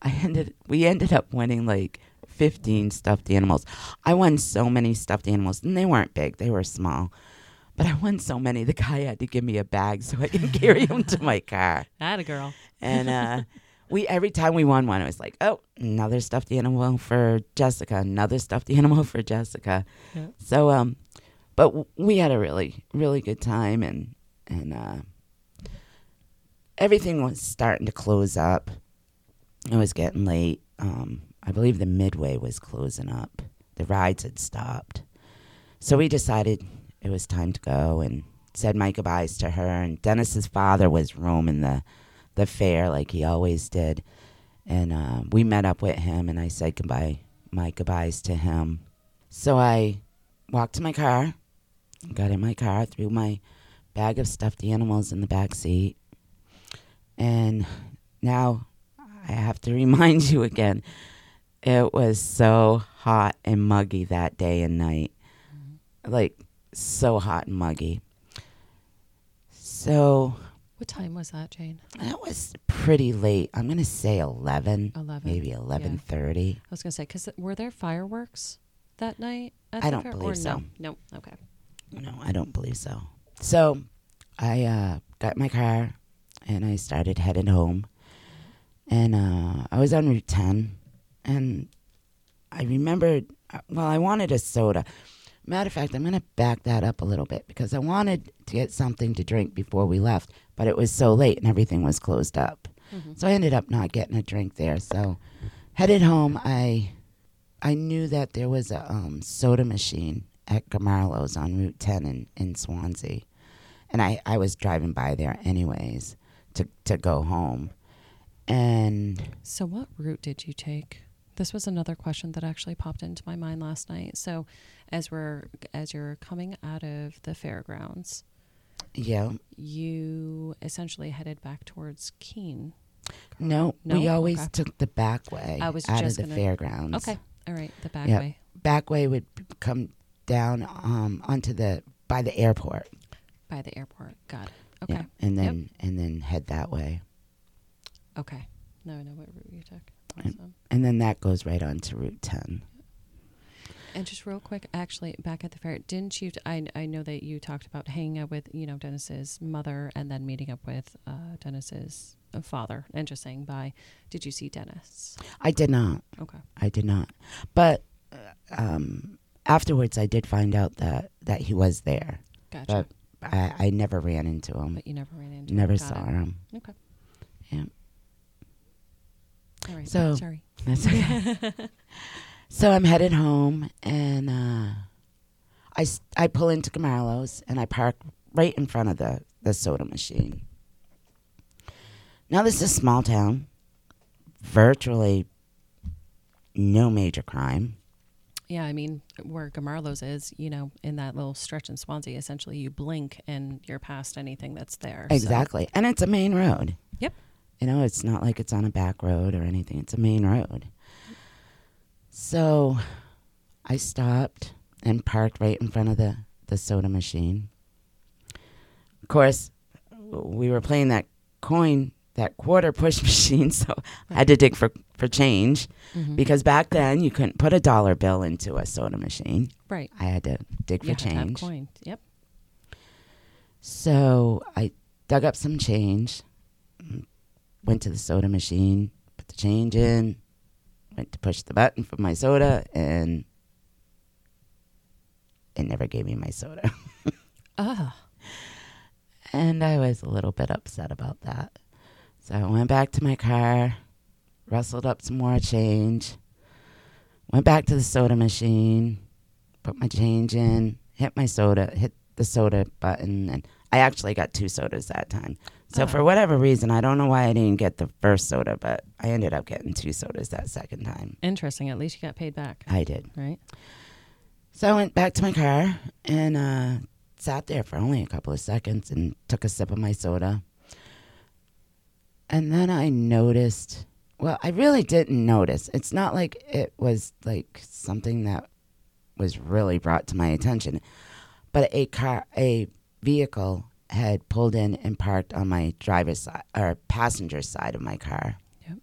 I 0.01 0.09
ended. 0.23 0.53
We 0.67 0.85
ended 0.85 1.13
up 1.13 1.33
winning 1.33 1.65
like 1.65 1.99
fifteen 2.27 2.91
stuffed 2.91 3.29
animals. 3.29 3.65
I 4.05 4.13
won 4.13 4.37
so 4.37 4.69
many 4.69 4.93
stuffed 4.93 5.27
animals, 5.27 5.63
and 5.63 5.75
they 5.77 5.85
weren't 5.85 6.13
big; 6.13 6.37
they 6.37 6.49
were 6.49 6.63
small. 6.63 7.11
But 7.75 7.87
I 7.87 7.93
won 7.93 8.19
so 8.19 8.39
many. 8.39 8.65
The 8.65 8.73
guy 8.73 8.99
had 8.99 9.19
to 9.19 9.27
give 9.27 9.43
me 9.43 9.57
a 9.57 9.63
bag 9.63 10.03
so 10.03 10.17
I 10.19 10.27
can 10.27 10.49
carry 10.59 10.85
them 10.85 11.03
to 11.05 11.23
my 11.23 11.39
car. 11.39 11.85
That 11.99 12.19
a 12.19 12.23
girl. 12.23 12.53
And 12.81 13.09
uh, 13.09 13.41
we 13.89 14.07
every 14.07 14.31
time 14.31 14.53
we 14.53 14.63
won 14.63 14.87
one, 14.87 15.01
it 15.01 15.05
was 15.05 15.19
like, 15.19 15.35
oh, 15.41 15.61
another 15.77 16.19
stuffed 16.19 16.51
animal 16.51 16.97
for 16.97 17.39
Jessica, 17.55 17.97
another 17.97 18.39
stuffed 18.39 18.69
animal 18.79 19.03
for 19.03 19.21
Jessica. 19.21 19.85
So, 20.37 20.69
um, 20.69 20.95
but 21.59 21.99
we 21.99 22.19
had 22.19 22.31
a 22.31 22.39
really, 22.39 22.85
really 22.93 23.19
good 23.19 23.41
time, 23.41 23.83
and 23.83 24.15
and 24.47 24.73
uh, 24.73 24.99
everything 26.77 27.21
was 27.21 27.41
starting 27.41 27.85
to 27.85 27.91
close 27.91 28.37
up. 28.37 28.71
It 29.69 29.75
was 29.75 29.91
getting 29.91 30.23
late. 30.23 30.61
Um, 30.79 31.23
I 31.43 31.51
believe 31.51 31.77
the 31.77 31.85
Midway 31.85 32.37
was 32.37 32.59
closing 32.59 33.09
up. 33.09 33.41
The 33.75 33.83
rides 33.83 34.23
had 34.23 34.39
stopped, 34.39 35.01
so 35.81 35.97
we 35.97 36.07
decided 36.07 36.65
it 37.01 37.09
was 37.09 37.27
time 37.27 37.51
to 37.51 37.59
go 37.59 37.99
and 37.99 38.23
said 38.53 38.77
my 38.77 38.93
goodbyes 38.93 39.37
to 39.39 39.49
her. 39.49 39.67
And 39.67 40.01
Dennis's 40.01 40.47
father 40.47 40.89
was 40.89 41.17
roaming 41.17 41.59
the 41.59 41.83
the 42.35 42.45
fair 42.45 42.89
like 42.89 43.11
he 43.11 43.25
always 43.25 43.67
did, 43.67 44.01
and 44.65 44.93
uh, 44.93 45.23
we 45.33 45.43
met 45.43 45.65
up 45.65 45.81
with 45.81 45.97
him, 45.97 46.29
and 46.29 46.39
I 46.39 46.47
said 46.47 46.77
goodbye, 46.77 47.19
my 47.51 47.71
goodbyes 47.71 48.21
to 48.21 48.35
him. 48.35 48.79
So 49.29 49.57
I 49.57 49.99
walked 50.49 50.75
to 50.75 50.81
my 50.81 50.93
car, 50.93 51.33
got 52.13 52.31
in 52.31 52.39
my 52.39 52.53
car, 52.53 52.85
threw 52.85 53.09
my 53.09 53.39
bag 53.93 54.19
of 54.19 54.27
stuffed 54.27 54.63
animals 54.63 55.11
in 55.11 55.21
the 55.21 55.27
back 55.27 55.53
seat, 55.55 55.97
and 57.17 57.65
now 58.21 58.67
I 59.27 59.31
have 59.33 59.59
to 59.61 59.73
remind 59.83 60.29
you 60.29 60.43
again. 60.43 60.83
It 61.61 61.93
was 61.93 62.19
so 62.21 62.83
hot 62.99 63.35
and 63.43 63.61
muggy 63.61 64.05
that 64.05 64.37
day 64.37 64.61
and 64.61 64.77
night. 64.77 65.11
Mm-hmm. 65.53 66.11
Like, 66.11 66.39
so 66.73 67.19
hot 67.19 67.47
and 67.47 67.55
muggy. 67.57 67.99
So 69.51 70.35
What 70.77 70.87
time 70.87 71.13
was 71.15 71.31
that, 71.31 71.51
Jane? 71.51 71.79
that 71.99 72.21
was 72.21 72.53
pretty 72.67 73.11
late. 73.11 73.49
I'm 73.53 73.67
gonna 73.67 73.83
say 73.85 74.19
eleven, 74.19 74.93
11. 74.95 75.29
maybe 75.29 75.51
eleven 75.51 75.97
thirty. 75.97 76.59
I 76.63 76.67
was 76.69 76.81
going 76.83 76.91
to 76.91 76.95
say, 76.95 77.03
because 77.03 77.27
were 77.37 77.55
there 77.55 77.71
fireworks 77.71 78.59
that 78.97 79.19
night? 79.19 79.53
I 79.73 79.89
don't 79.89 80.09
believe 80.09 80.37
so. 80.37 80.63
No. 80.79 80.97
No. 81.11 81.17
Okay. 81.17 81.33
No, 81.91 82.13
I 82.21 82.31
don't 82.31 82.53
believe 82.53 82.77
so. 82.77 83.01
So 83.39 83.81
I 84.37 84.63
uh, 84.63 84.99
got 85.19 85.37
my 85.37 85.49
car 85.49 85.93
and 86.47 86.65
I 86.65 86.75
started 86.75 87.17
heading 87.19 87.47
home. 87.47 87.85
And 88.87 89.13
uh, 89.15 89.65
I 89.71 89.79
was 89.79 89.93
on 89.93 90.09
Route 90.09 90.27
10. 90.27 90.75
And 91.25 91.67
I 92.51 92.63
remembered, 92.63 93.25
uh, 93.53 93.59
well, 93.69 93.85
I 93.85 93.97
wanted 93.97 94.31
a 94.31 94.39
soda. 94.39 94.83
Matter 95.45 95.67
of 95.67 95.73
fact, 95.73 95.95
I'm 95.95 96.03
going 96.03 96.13
to 96.13 96.23
back 96.35 96.63
that 96.63 96.83
up 96.83 97.01
a 97.01 97.05
little 97.05 97.25
bit 97.25 97.45
because 97.47 97.73
I 97.73 97.79
wanted 97.79 98.31
to 98.45 98.53
get 98.53 98.71
something 98.71 99.13
to 99.15 99.23
drink 99.23 99.53
before 99.55 99.85
we 99.85 99.99
left, 99.99 100.31
but 100.55 100.67
it 100.67 100.77
was 100.77 100.91
so 100.91 101.13
late 101.13 101.37
and 101.39 101.47
everything 101.47 101.83
was 101.83 101.99
closed 101.99 102.37
up. 102.37 102.67
So 103.15 103.27
I 103.27 103.31
ended 103.31 103.53
up 103.53 103.69
not 103.69 103.91
getting 103.91 104.15
a 104.15 104.23
drink 104.23 104.55
there. 104.55 104.79
So 104.79 105.17
headed 105.73 106.01
home, 106.01 106.39
I 106.43 106.91
I 107.61 107.73
knew 107.75 108.07
that 108.07 108.33
there 108.33 108.49
was 108.49 108.71
a 108.71 108.89
um, 108.91 109.21
soda 109.21 109.63
machine 109.65 110.23
at 110.49 110.69
Gomarlo's 110.69 111.37
on 111.37 111.57
Route 111.57 111.79
10 111.79 112.05
in, 112.05 112.27
in 112.35 112.53
Swanzey. 112.55 113.23
And 113.91 114.01
I, 114.01 114.19
I 114.25 114.37
was 114.37 114.55
driving 114.55 114.93
by 114.93 115.15
there 115.15 115.37
anyways 115.43 116.15
to, 116.55 116.67
to 116.85 116.97
go 116.97 117.21
home. 117.23 117.71
And 118.47 119.21
So, 119.43 119.65
what 119.65 119.87
route 119.97 120.21
did 120.21 120.47
you 120.47 120.53
take? 120.53 121.03
This 121.35 121.53
was 121.53 121.67
another 121.67 121.95
question 121.95 122.31
that 122.33 122.43
actually 122.43 122.75
popped 122.75 123.01
into 123.03 123.23
my 123.25 123.35
mind 123.35 123.61
last 123.61 123.89
night. 123.89 124.17
So, 124.17 124.45
as 124.91 125.11
we're 125.11 125.43
as 125.73 125.93
you're 125.93 126.15
coming 126.19 126.57
out 126.63 126.83
of 126.83 127.21
the 127.21 127.35
fairgrounds, 127.35 128.23
yeah, 128.95 129.31
you 129.55 130.55
essentially 130.61 131.11
headed 131.11 131.41
back 131.41 131.63
towards 131.65 132.11
Keene. 132.19 132.73
no, 133.39 133.75
No? 133.85 133.99
we 133.99 134.07
always 134.07 134.39
Okay. 134.39 134.49
took 134.51 134.77
the 134.79 134.87
back 134.87 135.31
way 135.31 135.59
I 135.61 135.69
was 135.69 135.87
out 135.87 135.99
just 136.01 136.17
of 136.19 136.23
the 136.25 136.29
gonna- 136.35 136.35
fairgrounds. 136.41 137.07
Okay, 137.07 137.19
all 137.47 137.53
right, 137.53 137.71
the 137.83 137.89
back 137.89 138.07
Yep. 138.07 138.19
way 138.21 138.37
Back 138.61 138.89
way 138.89 139.07
would 139.07 139.25
come 139.61 139.89
down 140.29 140.63
um, 140.83 141.21
onto 141.27 141.51
the 141.53 141.83
by 142.07 142.21
the 142.21 142.35
airport. 142.37 142.87
by 143.49 143.61
the 143.61 143.77
airport. 143.77 144.15
Got 144.27 144.47
it. 144.47 144.53
Okay, 144.83 144.93
Yeah, 144.93 145.03
and 145.19 145.35
Yep. 145.35 145.45
then 145.45 145.69
and 145.81 145.99
then 145.99 146.19
head 146.21 146.47
that 146.47 146.71
way. 146.71 147.01
okay. 148.17 148.47
No, 148.85 148.93
I 148.93 149.03
know 149.03 149.11
what 149.11 149.27
route 149.35 149.51
you 149.51 149.61
took. 149.61 149.91
And- 150.17 150.35
Awesome. 150.39 150.53
And 150.71 150.85
then 150.85 150.99
that 150.99 151.19
goes 151.19 151.45
right 151.45 151.61
on 151.61 151.79
to 151.79 151.97
Route 151.97 152.21
10. 152.21 152.61
And 153.95 154.05
just 154.05 154.25
real 154.25 154.39
quick, 154.39 154.67
actually, 154.73 155.15
back 155.19 155.43
at 155.43 155.51
the 155.51 155.57
fair, 155.57 155.79
didn't 155.79 156.21
you? 156.21 156.31
I 156.45 156.65
I 156.75 156.85
know 156.85 157.01
that 157.03 157.23
you 157.23 157.39
talked 157.39 157.65
about 157.65 157.87
hanging 157.87 158.19
out 158.19 158.29
with 158.29 158.47
you 158.53 158.65
know 158.67 158.77
Dennis's 158.77 159.39
mother 159.41 159.91
and 159.95 160.09
then 160.11 160.25
meeting 160.27 160.49
up 160.51 160.59
with 160.65 160.95
uh, 161.07 161.35
Dennis's 161.43 162.15
uh, 162.33 162.41
father 162.41 162.85
and 162.93 163.07
just 163.07 163.23
saying 163.23 163.45
bye. 163.45 163.73
Did 164.11 164.25
you 164.25 164.31
see 164.31 164.47
Dennis? 164.47 165.17
I 165.41 165.49
did 165.51 165.71
not. 165.71 166.03
Okay. 166.21 166.37
I 166.55 166.69
did 166.69 166.85
not. 166.85 167.09
But 167.55 167.83
uh, 168.13 168.17
um, 168.55 169.17
afterwards, 169.49 169.97
I 169.97 170.05
did 170.05 170.25
find 170.25 170.55
out 170.55 170.77
that, 170.77 171.11
that 171.23 171.41
he 171.41 171.53
was 171.53 171.81
there. 171.81 172.19
Gotcha. 172.51 172.85
But 173.19 173.33
I, 173.33 173.53
I 173.59 173.69
never 173.71 173.99
ran 173.99 174.25
into 174.25 174.57
him. 174.57 174.75
But 174.75 174.87
you 174.87 174.93
never 174.93 175.09
ran 175.15 175.33
into. 175.33 175.53
Never 175.53 175.73
him. 175.73 175.79
Got 175.79 175.87
saw 175.87 176.03
it. 176.05 176.11
him. 176.11 176.35
Okay. 176.55 176.71
Yeah. 177.49 177.63
All 179.67 179.75
right. 179.75 179.87
So- 179.89 180.15
sorry. 180.15 180.43
That's 180.65 180.85
okay. 180.87 181.51
so 182.49 182.71
I'm 182.71 182.83
headed 182.83 183.13
home, 183.13 183.69
and 183.81 184.29
uh, 184.29 184.73
I, 185.77 185.85
I 186.17 186.27
pull 186.27 186.49
into 186.49 186.69
Gomarlo's, 186.69 187.41
and 187.47 187.59
I 187.59 187.65
park 187.65 187.95
right 188.33 188.53
in 188.55 188.67
front 188.67 188.89
of 188.89 188.97
the, 188.97 189.21
the 189.41 189.53
soda 189.53 189.85
machine. 189.85 190.41
Now, 192.29 192.43
this 192.43 192.55
is 192.55 192.61
a 192.63 192.67
small 192.67 193.01
town, 193.03 193.47
virtually 194.41 195.25
no 196.53 196.89
major 196.89 197.21
crime. 197.23 197.77
Yeah, 198.49 198.63
I 198.63 198.73
mean, 198.73 199.01
where 199.21 199.51
Gomarlo's 199.51 200.01
is, 200.01 200.33
you 200.37 200.49
know, 200.49 200.71
in 200.83 200.95
that 200.95 201.15
little 201.15 201.35
stretch 201.35 201.69
in 201.69 201.75
Swanzey, 201.75 202.17
essentially 202.17 202.57
you 202.57 202.71
blink 202.71 203.21
and 203.27 203.59
you're 203.67 203.77
past 203.77 204.17
anything 204.17 204.55
that's 204.55 204.75
there. 204.77 205.05
so- 205.09 205.15
Exactly. 205.15 205.69
And 205.75 205.85
it's 205.85 206.01
a 206.01 206.07
main 206.07 206.33
road. 206.33 206.75
Yep. 206.97 207.13
You 207.59 207.67
know, 207.67 207.83
it's 207.83 208.03
not 208.03 208.23
like 208.23 208.39
it's 208.39 208.51
on 208.51 208.65
a 208.65 208.71
back 208.71 209.03
road 209.03 209.35
or 209.35 209.43
anything. 209.43 209.77
It's 209.77 209.93
a 209.93 209.99
main 209.99 210.25
road. 210.25 210.65
So 212.09 212.77
I 213.65 213.77
stopped 213.77 214.53
and 214.81 215.05
parked 215.05 215.39
right 215.39 215.57
in 215.61 215.67
front 215.69 215.89
of 215.89 215.97
the, 215.97 216.17
the 216.47 216.57
soda 216.57 216.89
machine. 216.89 217.49
Of 219.03 219.09
course, 219.09 219.51
we 220.01 220.49
were 220.49 220.61
playing 220.61 220.87
that 220.87 221.05
coin, 221.41 221.91
that 222.15 222.35
quarter 222.37 222.71
push 222.71 223.01
machine, 223.03 223.51
so 223.51 223.75
I 224.09 224.13
had 224.15 224.27
to 224.27 224.35
dig 224.37 224.55
for, 224.55 224.71
for 224.99 225.07
change 225.07 225.67
Mhm. 225.95 226.15
because 226.15 226.43
back 226.43 226.69
then 226.69 227.01
you 227.01 227.09
couldn't 227.09 227.37
put 227.39 227.53
a 227.53 227.59
dollar 227.59 227.95
bill 227.95 228.21
into 228.21 228.57
a 228.57 228.65
soda 228.65 228.97
machine. 228.97 229.49
right. 229.69 229.91
I 229.99 230.05
had 230.05 230.23
to 230.25 230.37
dig 230.65 230.83
You 230.83 230.87
for 230.87 230.91
had 230.91 230.99
to 230.99 231.09
have 231.15 231.27
change. 231.27 231.39
coin. 231.39 231.67
Yep. 231.83 231.99
So 233.61 234.41
I 234.55 234.71
dug 235.07 235.23
up 235.25 235.35
some 235.35 235.57
change, 235.57 236.21
went 237.65 237.81
to 237.83 237.89
the 237.89 237.97
soda 237.97 238.29
machine, 238.29 238.91
put 239.17 239.27
the 239.27 239.35
change 239.35 239.75
in, 239.75 240.15
went 240.95 241.11
to 241.13 241.19
push 241.19 241.41
the 241.43 241.53
button 241.53 241.83
for 241.83 241.99
my 241.99 242.13
soda, 242.13 242.63
and 242.73 243.25
it 245.55 245.63
never 245.63 245.87
gave 245.87 246.05
me 246.05 246.15
my 246.15 246.29
soda. 246.29 246.71
Ah. 247.61 247.93
and 249.33 249.61
I 249.63 249.77
was 249.79 250.01
a 250.01 250.07
little 250.09 250.31
bit 250.31 250.49
upset 250.49 250.91
about 250.93 251.19
that. 251.21 251.59
So 252.21 252.35
I 252.35 252.45
went 252.45 252.69
back 252.69 252.91
to 252.93 253.03
my 253.03 253.15
car, 253.17 253.75
rustled 254.51 254.85
up 254.85 255.01
some 255.01 255.17
more 255.17 255.39
change, 255.39 256.15
went 257.31 257.45
back 257.45 257.65
to 257.67 257.75
the 257.75 257.83
soda 257.83 258.15
machine, 258.15 258.99
put 259.63 259.77
my 259.77 259.87
change 259.87 260.35
in, 260.35 260.77
hit 260.93 261.15
my 261.15 261.25
soda, 261.25 261.71
hit 261.75 261.93
the 262.15 262.23
soda 262.23 262.65
button, 262.79 263.29
and 263.29 263.47
I 263.71 263.79
actually 263.79 264.13
got 264.13 264.33
two 264.33 264.49
sodas 264.49 264.87
that 264.87 265.09
time. 265.09 265.37
So 265.71 265.83
Oh. 265.83 265.87
for 265.87 266.03
whatever 266.03 266.37
reason, 266.37 266.71
I 266.71 266.81
don't 266.81 266.97
know 266.97 267.05
why 267.05 267.25
I 267.25 267.33
didn't 267.33 267.57
get 267.57 267.77
the 267.77 267.89
first 268.01 268.27
soda, 268.27 268.57
but 268.59 268.83
I 268.99 269.09
ended 269.11 269.33
up 269.33 269.45
getting 269.45 269.73
two 269.73 269.93
sodas 269.93 270.29
that 270.29 270.49
second 270.49 270.83
time. 270.83 271.17
Interesting. 271.21 271.69
At 271.69 271.77
least 271.77 271.95
you 271.95 272.07
got 272.07 272.15
paid 272.15 272.33
back, 272.33 272.63
I 272.67 272.83
did. 272.83 273.09
right? 273.15 273.37
So 274.51 274.67
I 274.67 274.73
went 274.73 274.95
back 274.95 275.13
to 275.13 275.21
my 275.21 275.31
car 275.31 275.79
and 276.05 276.35
uh, 276.35 276.71
sat 277.19 277.45
there 277.45 277.63
for 277.63 277.77
only 277.77 278.01
a 278.01 278.07
couple 278.07 278.33
of 278.33 278.39
seconds 278.39 278.89
and 278.89 279.15
took 279.27 279.43
a 279.45 279.49
sip 279.49 279.69
of 279.69 279.77
my 279.77 279.91
soda. 279.91 280.41
And 282.29 282.51
then 282.51 282.69
I 282.69 282.89
noticed, 282.89 283.85
well, 284.19 284.37
I 284.43 284.49
really 284.49 284.83
didn't 284.83 285.25
notice. 285.25 285.69
It's 285.73 285.93
not 285.93 286.13
like 286.13 286.43
it 286.47 286.73
was 286.77 287.13
like 287.25 287.59
something 287.63 288.25
that 288.25 288.49
was 289.17 289.37
really 289.39 289.77
brought 289.77 290.07
to 290.07 290.17
my 290.17 290.27
attention, 290.27 290.79
but 291.51 291.69
a 291.73 291.85
car, 291.87 292.25
a 292.37 292.67
vehicle 293.01 293.65
had 293.89 294.27
pulled 294.29 294.55
in 294.55 294.75
and 294.75 294.99
parked 294.99 295.33
on 295.33 295.47
my 295.47 295.73
driver's 295.79 296.19
side 296.19 296.43
or 296.55 296.75
passenger 296.87 297.41
side 297.41 297.75
of 297.75 297.81
my 297.81 297.97
car. 297.97 298.35
Yep. 298.67 298.77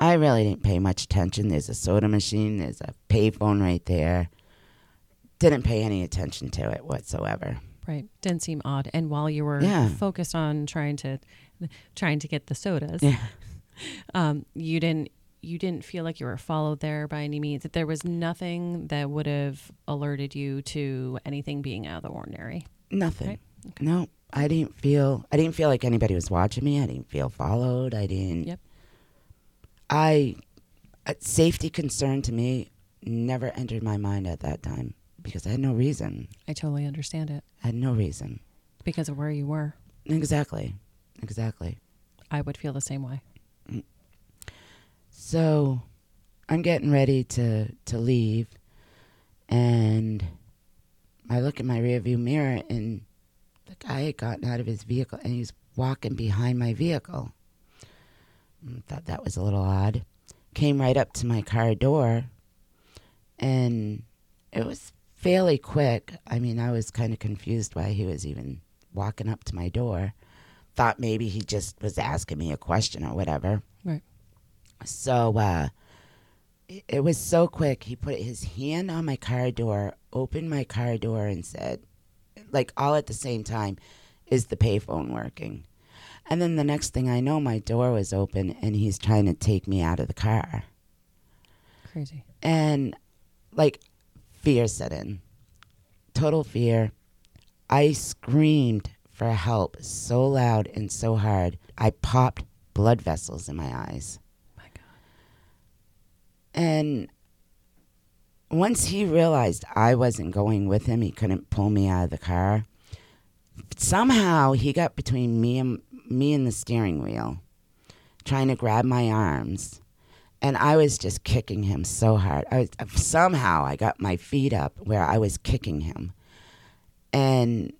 I 0.00 0.14
really 0.14 0.44
didn't 0.44 0.62
pay 0.62 0.78
much 0.78 1.02
attention. 1.04 1.48
There's 1.48 1.68
a 1.68 1.74
soda 1.74 2.08
machine, 2.08 2.58
there's 2.58 2.80
a 2.80 2.94
payphone 3.08 3.60
right 3.60 3.84
there. 3.86 4.28
Didn't 5.38 5.62
pay 5.62 5.82
any 5.82 6.02
attention 6.04 6.50
to 6.50 6.70
it 6.70 6.84
whatsoever. 6.84 7.58
Right. 7.88 8.06
Didn't 8.20 8.42
seem 8.42 8.62
odd. 8.64 8.88
And 8.94 9.10
while 9.10 9.28
you 9.28 9.44
were 9.44 9.60
Yeah. 9.60 9.88
focused 9.88 10.36
on 10.36 10.66
trying 10.66 10.96
to 10.98 11.18
trying 11.96 12.18
to 12.20 12.28
get 12.28 12.46
the 12.46 12.54
sodas, 12.54 13.02
Yeah. 13.02 13.18
um, 14.14 14.44
you 14.54 14.80
didn't 14.80 15.10
you 15.44 15.58
didn't 15.58 15.84
feel 15.84 16.04
like 16.04 16.20
you 16.20 16.26
were 16.26 16.36
followed 16.36 16.80
there 16.80 17.08
by 17.08 17.22
any 17.22 17.40
means. 17.40 17.62
That 17.64 17.72
there 17.72 17.86
was 17.86 18.04
nothing 18.04 18.86
that 18.88 19.10
would 19.10 19.26
have 19.26 19.72
alerted 19.88 20.34
you 20.34 20.62
to 20.62 21.18
anything 21.24 21.62
being 21.62 21.86
out 21.86 21.96
of 21.98 22.02
the 22.04 22.08
ordinary. 22.10 22.66
Nothing. 22.90 23.28
Right. 23.28 23.40
Okay. 23.66 23.84
No, 23.84 24.08
I 24.32 24.46
didn't 24.48 24.76
feel. 24.76 25.24
I 25.32 25.36
didn't 25.36 25.54
feel 25.54 25.68
like 25.68 25.84
anybody 25.84 26.14
was 26.14 26.30
watching 26.30 26.64
me. 26.64 26.80
I 26.80 26.86
didn't 26.86 27.08
feel 27.10 27.28
followed. 27.28 27.94
I 27.94 28.06
didn't. 28.06 28.44
Yep. 28.44 28.60
I, 29.90 30.36
a 31.06 31.16
safety 31.18 31.68
concern 31.68 32.22
to 32.22 32.32
me 32.32 32.70
never 33.04 33.48
entered 33.56 33.82
my 33.82 33.96
mind 33.96 34.26
at 34.26 34.40
that 34.40 34.62
time 34.62 34.94
because 35.20 35.46
I 35.46 35.50
had 35.50 35.60
no 35.60 35.74
reason. 35.74 36.28
I 36.48 36.52
totally 36.52 36.86
understand 36.86 37.30
it 37.30 37.44
I 37.62 37.68
had 37.68 37.74
no 37.74 37.92
reason. 37.92 38.40
because 38.84 39.08
of 39.08 39.18
where 39.18 39.30
you 39.30 39.46
were. 39.46 39.74
Exactly. 40.06 40.74
Exactly. 41.22 41.78
I 42.30 42.40
would 42.40 42.56
feel 42.56 42.72
the 42.72 42.80
same 42.80 43.02
way. 43.02 43.20
So, 45.24 45.80
I'm 46.48 46.62
getting 46.62 46.90
ready 46.90 47.22
to 47.22 47.68
to 47.84 47.96
leave, 47.96 48.48
and 49.48 50.22
I 51.30 51.38
look 51.40 51.60
in 51.60 51.66
my 51.66 51.78
rearview 51.78 52.18
mirror, 52.18 52.60
and 52.68 53.02
the 53.66 53.76
guy 53.78 54.00
had 54.00 54.16
gotten 54.16 54.44
out 54.44 54.58
of 54.58 54.66
his 54.66 54.82
vehicle, 54.82 55.20
and 55.22 55.32
he's 55.32 55.52
walking 55.76 56.16
behind 56.16 56.58
my 56.58 56.74
vehicle. 56.74 57.30
Mm, 58.66 58.82
Thought 58.84 59.06
that 59.06 59.22
was 59.22 59.36
a 59.36 59.42
little 59.42 59.62
odd. 59.62 60.04
Came 60.54 60.80
right 60.80 60.96
up 60.96 61.12
to 61.14 61.26
my 61.26 61.40
car 61.40 61.76
door, 61.76 62.24
and 63.38 64.02
it 64.52 64.66
was 64.66 64.92
fairly 65.14 65.56
quick. 65.56 66.14
I 66.26 66.40
mean, 66.40 66.58
I 66.58 66.72
was 66.72 66.90
kind 66.90 67.12
of 67.12 67.20
confused 67.20 67.76
why 67.76 67.90
he 67.90 68.04
was 68.04 68.26
even 68.26 68.60
walking 68.92 69.28
up 69.28 69.44
to 69.44 69.54
my 69.54 69.68
door. 69.68 70.14
Thought 70.74 70.98
maybe 70.98 71.28
he 71.28 71.42
just 71.42 71.80
was 71.80 71.96
asking 71.96 72.38
me 72.38 72.50
a 72.50 72.56
question 72.56 73.04
or 73.04 73.14
whatever. 73.14 73.62
Right. 73.84 74.02
So 74.84 75.36
uh, 75.38 75.68
it, 76.68 76.84
it 76.88 77.00
was 77.00 77.18
so 77.18 77.46
quick. 77.46 77.84
He 77.84 77.96
put 77.96 78.18
his 78.18 78.44
hand 78.44 78.90
on 78.90 79.04
my 79.04 79.16
car 79.16 79.50
door, 79.50 79.94
opened 80.12 80.50
my 80.50 80.64
car 80.64 80.96
door, 80.98 81.26
and 81.26 81.44
said, 81.44 81.80
like 82.50 82.72
all 82.76 82.94
at 82.94 83.06
the 83.06 83.14
same 83.14 83.44
time, 83.44 83.76
"Is 84.26 84.46
the 84.46 84.56
payphone 84.56 85.10
working?" 85.12 85.64
And 86.30 86.40
then 86.40 86.56
the 86.56 86.64
next 86.64 86.90
thing 86.90 87.10
I 87.10 87.20
know, 87.20 87.40
my 87.40 87.58
door 87.58 87.92
was 87.92 88.12
open, 88.12 88.56
and 88.62 88.76
he's 88.76 88.98
trying 88.98 89.26
to 89.26 89.34
take 89.34 89.66
me 89.66 89.82
out 89.82 90.00
of 90.00 90.06
the 90.06 90.14
car, 90.14 90.64
Crazy. 91.90 92.24
and 92.42 92.94
like 93.52 93.80
fear 94.32 94.66
set 94.68 94.92
in, 94.92 95.20
total 96.14 96.44
fear. 96.44 96.92
I 97.68 97.92
screamed 97.92 98.90
for 99.10 99.30
help 99.30 99.76
so 99.80 100.26
loud 100.26 100.68
and 100.74 100.92
so 100.92 101.16
hard, 101.16 101.58
I 101.78 101.90
popped 101.90 102.44
blood 102.74 103.00
vessels 103.00 103.48
in 103.48 103.56
my 103.56 103.72
eyes. 103.74 104.18
And 106.54 107.08
once 108.50 108.86
he 108.86 109.04
realized 109.04 109.64
I 109.74 109.94
wasn't 109.94 110.32
going 110.32 110.68
with 110.68 110.86
him, 110.86 111.00
he 111.00 111.10
couldn't 111.10 111.50
pull 111.50 111.70
me 111.70 111.88
out 111.88 112.04
of 112.04 112.10
the 112.10 112.18
car. 112.18 112.66
Somehow 113.76 114.52
he 114.52 114.72
got 114.72 114.96
between 114.96 115.40
me 115.40 115.58
and 115.58 115.80
me 116.08 116.32
and 116.34 116.46
the 116.46 116.52
steering 116.52 117.02
wheel, 117.02 117.38
trying 118.24 118.48
to 118.48 118.54
grab 118.54 118.84
my 118.84 119.10
arms, 119.10 119.80
and 120.40 120.56
I 120.56 120.76
was 120.76 120.98
just 120.98 121.24
kicking 121.24 121.62
him 121.62 121.84
so 121.84 122.16
hard. 122.16 122.44
I 122.50 122.58
was, 122.58 122.70
somehow 123.00 123.64
I 123.64 123.76
got 123.76 124.00
my 124.00 124.16
feet 124.16 124.52
up 124.52 124.74
where 124.78 125.04
I 125.04 125.18
was 125.18 125.38
kicking 125.38 125.80
him, 125.80 126.12
and 127.12 127.72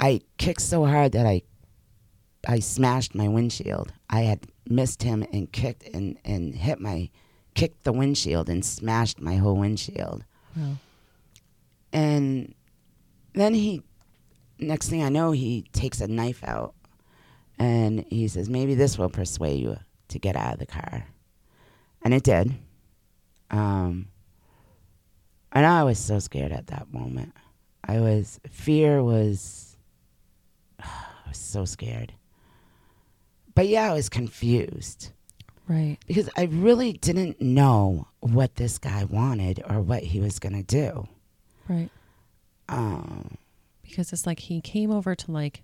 I 0.00 0.22
kicked 0.38 0.62
so 0.62 0.84
hard 0.86 1.12
that 1.12 1.26
I 1.26 1.42
I 2.48 2.60
smashed 2.60 3.14
my 3.14 3.28
windshield. 3.28 3.92
I 4.08 4.22
had 4.22 4.46
missed 4.68 5.02
him 5.02 5.24
and 5.32 5.50
kicked 5.50 5.88
and, 5.92 6.16
and 6.24 6.54
hit 6.54 6.80
my 6.80 7.10
kicked 7.56 7.84
the 7.84 7.92
windshield 7.92 8.48
and 8.48 8.64
smashed 8.64 9.20
my 9.20 9.36
whole 9.36 9.56
windshield. 9.56 10.24
Wow. 10.54 10.76
And 11.92 12.54
then 13.32 13.54
he, 13.54 13.82
next 14.58 14.88
thing 14.90 15.02
I 15.02 15.08
know, 15.08 15.32
he 15.32 15.64
takes 15.72 16.00
a 16.00 16.06
knife 16.06 16.44
out 16.44 16.74
and 17.58 18.04
he 18.10 18.28
says, 18.28 18.48
maybe 18.48 18.74
this 18.74 18.98
will 18.98 19.08
persuade 19.08 19.60
you 19.60 19.78
to 20.08 20.18
get 20.18 20.36
out 20.36 20.52
of 20.52 20.58
the 20.58 20.66
car. 20.66 21.06
And 22.02 22.12
it 22.12 22.22
did. 22.22 22.54
Um, 23.50 24.08
and 25.50 25.64
I 25.64 25.82
was 25.84 25.98
so 25.98 26.18
scared 26.18 26.52
at 26.52 26.66
that 26.68 26.92
moment. 26.92 27.32
I 27.82 28.00
was, 28.00 28.38
fear 28.50 29.02
was, 29.02 29.76
I 30.80 31.28
was 31.28 31.38
so 31.38 31.64
scared. 31.64 32.12
But 33.54 33.66
yeah, 33.66 33.90
I 33.90 33.94
was 33.94 34.10
confused 34.10 35.12
Right. 35.68 35.98
because 36.06 36.28
I 36.36 36.44
really 36.44 36.92
didn't 36.92 37.40
know 37.40 38.06
what 38.20 38.54
this 38.54 38.78
guy 38.78 39.04
wanted 39.04 39.62
or 39.68 39.80
what 39.80 40.02
he 40.04 40.20
was 40.20 40.38
going 40.38 40.54
to 40.54 40.62
do. 40.62 41.08
Right. 41.68 41.90
Um, 42.68 43.36
Because 43.82 44.12
it's 44.12 44.26
like 44.26 44.38
he 44.40 44.60
came 44.60 44.90
over 44.90 45.14
to 45.14 45.32
like 45.32 45.62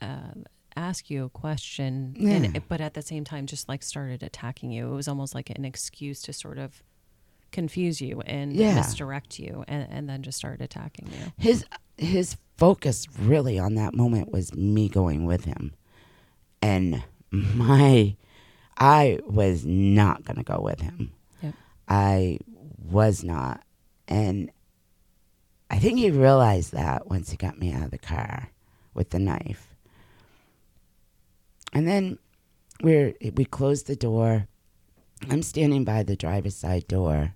uh, 0.00 0.32
ask 0.76 1.10
you 1.10 1.24
a 1.24 1.28
question, 1.28 2.14
Yeah. 2.18 2.30
and, 2.32 2.68
but 2.68 2.80
at 2.80 2.94
the 2.94 3.02
same 3.02 3.24
time, 3.24 3.46
just 3.46 3.68
like 3.68 3.82
started 3.82 4.22
attacking 4.22 4.70
you. 4.70 4.90
It 4.92 4.94
was 4.96 5.08
almost 5.08 5.34
like 5.34 5.50
an 5.50 5.64
excuse 5.64 6.20
to 6.22 6.32
sort 6.32 6.58
of 6.58 6.82
confuse 7.52 8.00
you 8.00 8.20
and 8.22 8.52
Yeah. 8.54 8.74
misdirect 8.74 9.38
you, 9.38 9.64
and, 9.68 9.86
and 9.90 10.08
then 10.08 10.22
just 10.22 10.38
started 10.38 10.62
attacking 10.62 11.08
you. 11.08 11.32
his 11.36 11.64
his 11.96 12.36
focus 12.56 13.06
really 13.20 13.58
on 13.58 13.74
that 13.76 13.94
moment 13.94 14.32
was 14.32 14.52
me 14.54 14.88
going 14.88 15.24
with 15.26 15.44
him, 15.44 15.72
and 16.62 17.02
my 17.30 18.16
I 18.76 19.20
was 19.26 19.64
not 19.64 20.24
going 20.24 20.36
to 20.36 20.42
go 20.42 20.60
with 20.60 20.80
him. 20.80 21.12
Yep. 21.42 21.54
I 21.88 22.38
was 22.78 23.22
not, 23.22 23.62
and 24.08 24.50
I 25.70 25.78
think 25.78 25.98
he 25.98 26.10
realized 26.10 26.72
that 26.72 27.08
once 27.08 27.30
he 27.30 27.36
got 27.36 27.58
me 27.58 27.72
out 27.72 27.84
of 27.84 27.90
the 27.90 27.98
car 27.98 28.50
with 28.94 29.10
the 29.10 29.18
knife. 29.18 29.74
And 31.72 31.86
then 31.88 32.18
we're 32.82 33.14
we 33.34 33.44
closed 33.44 33.86
the 33.86 33.96
door. 33.96 34.46
I'm 35.30 35.42
standing 35.42 35.84
by 35.84 36.02
the 36.02 36.16
driver's 36.16 36.56
side 36.56 36.86
door, 36.86 37.34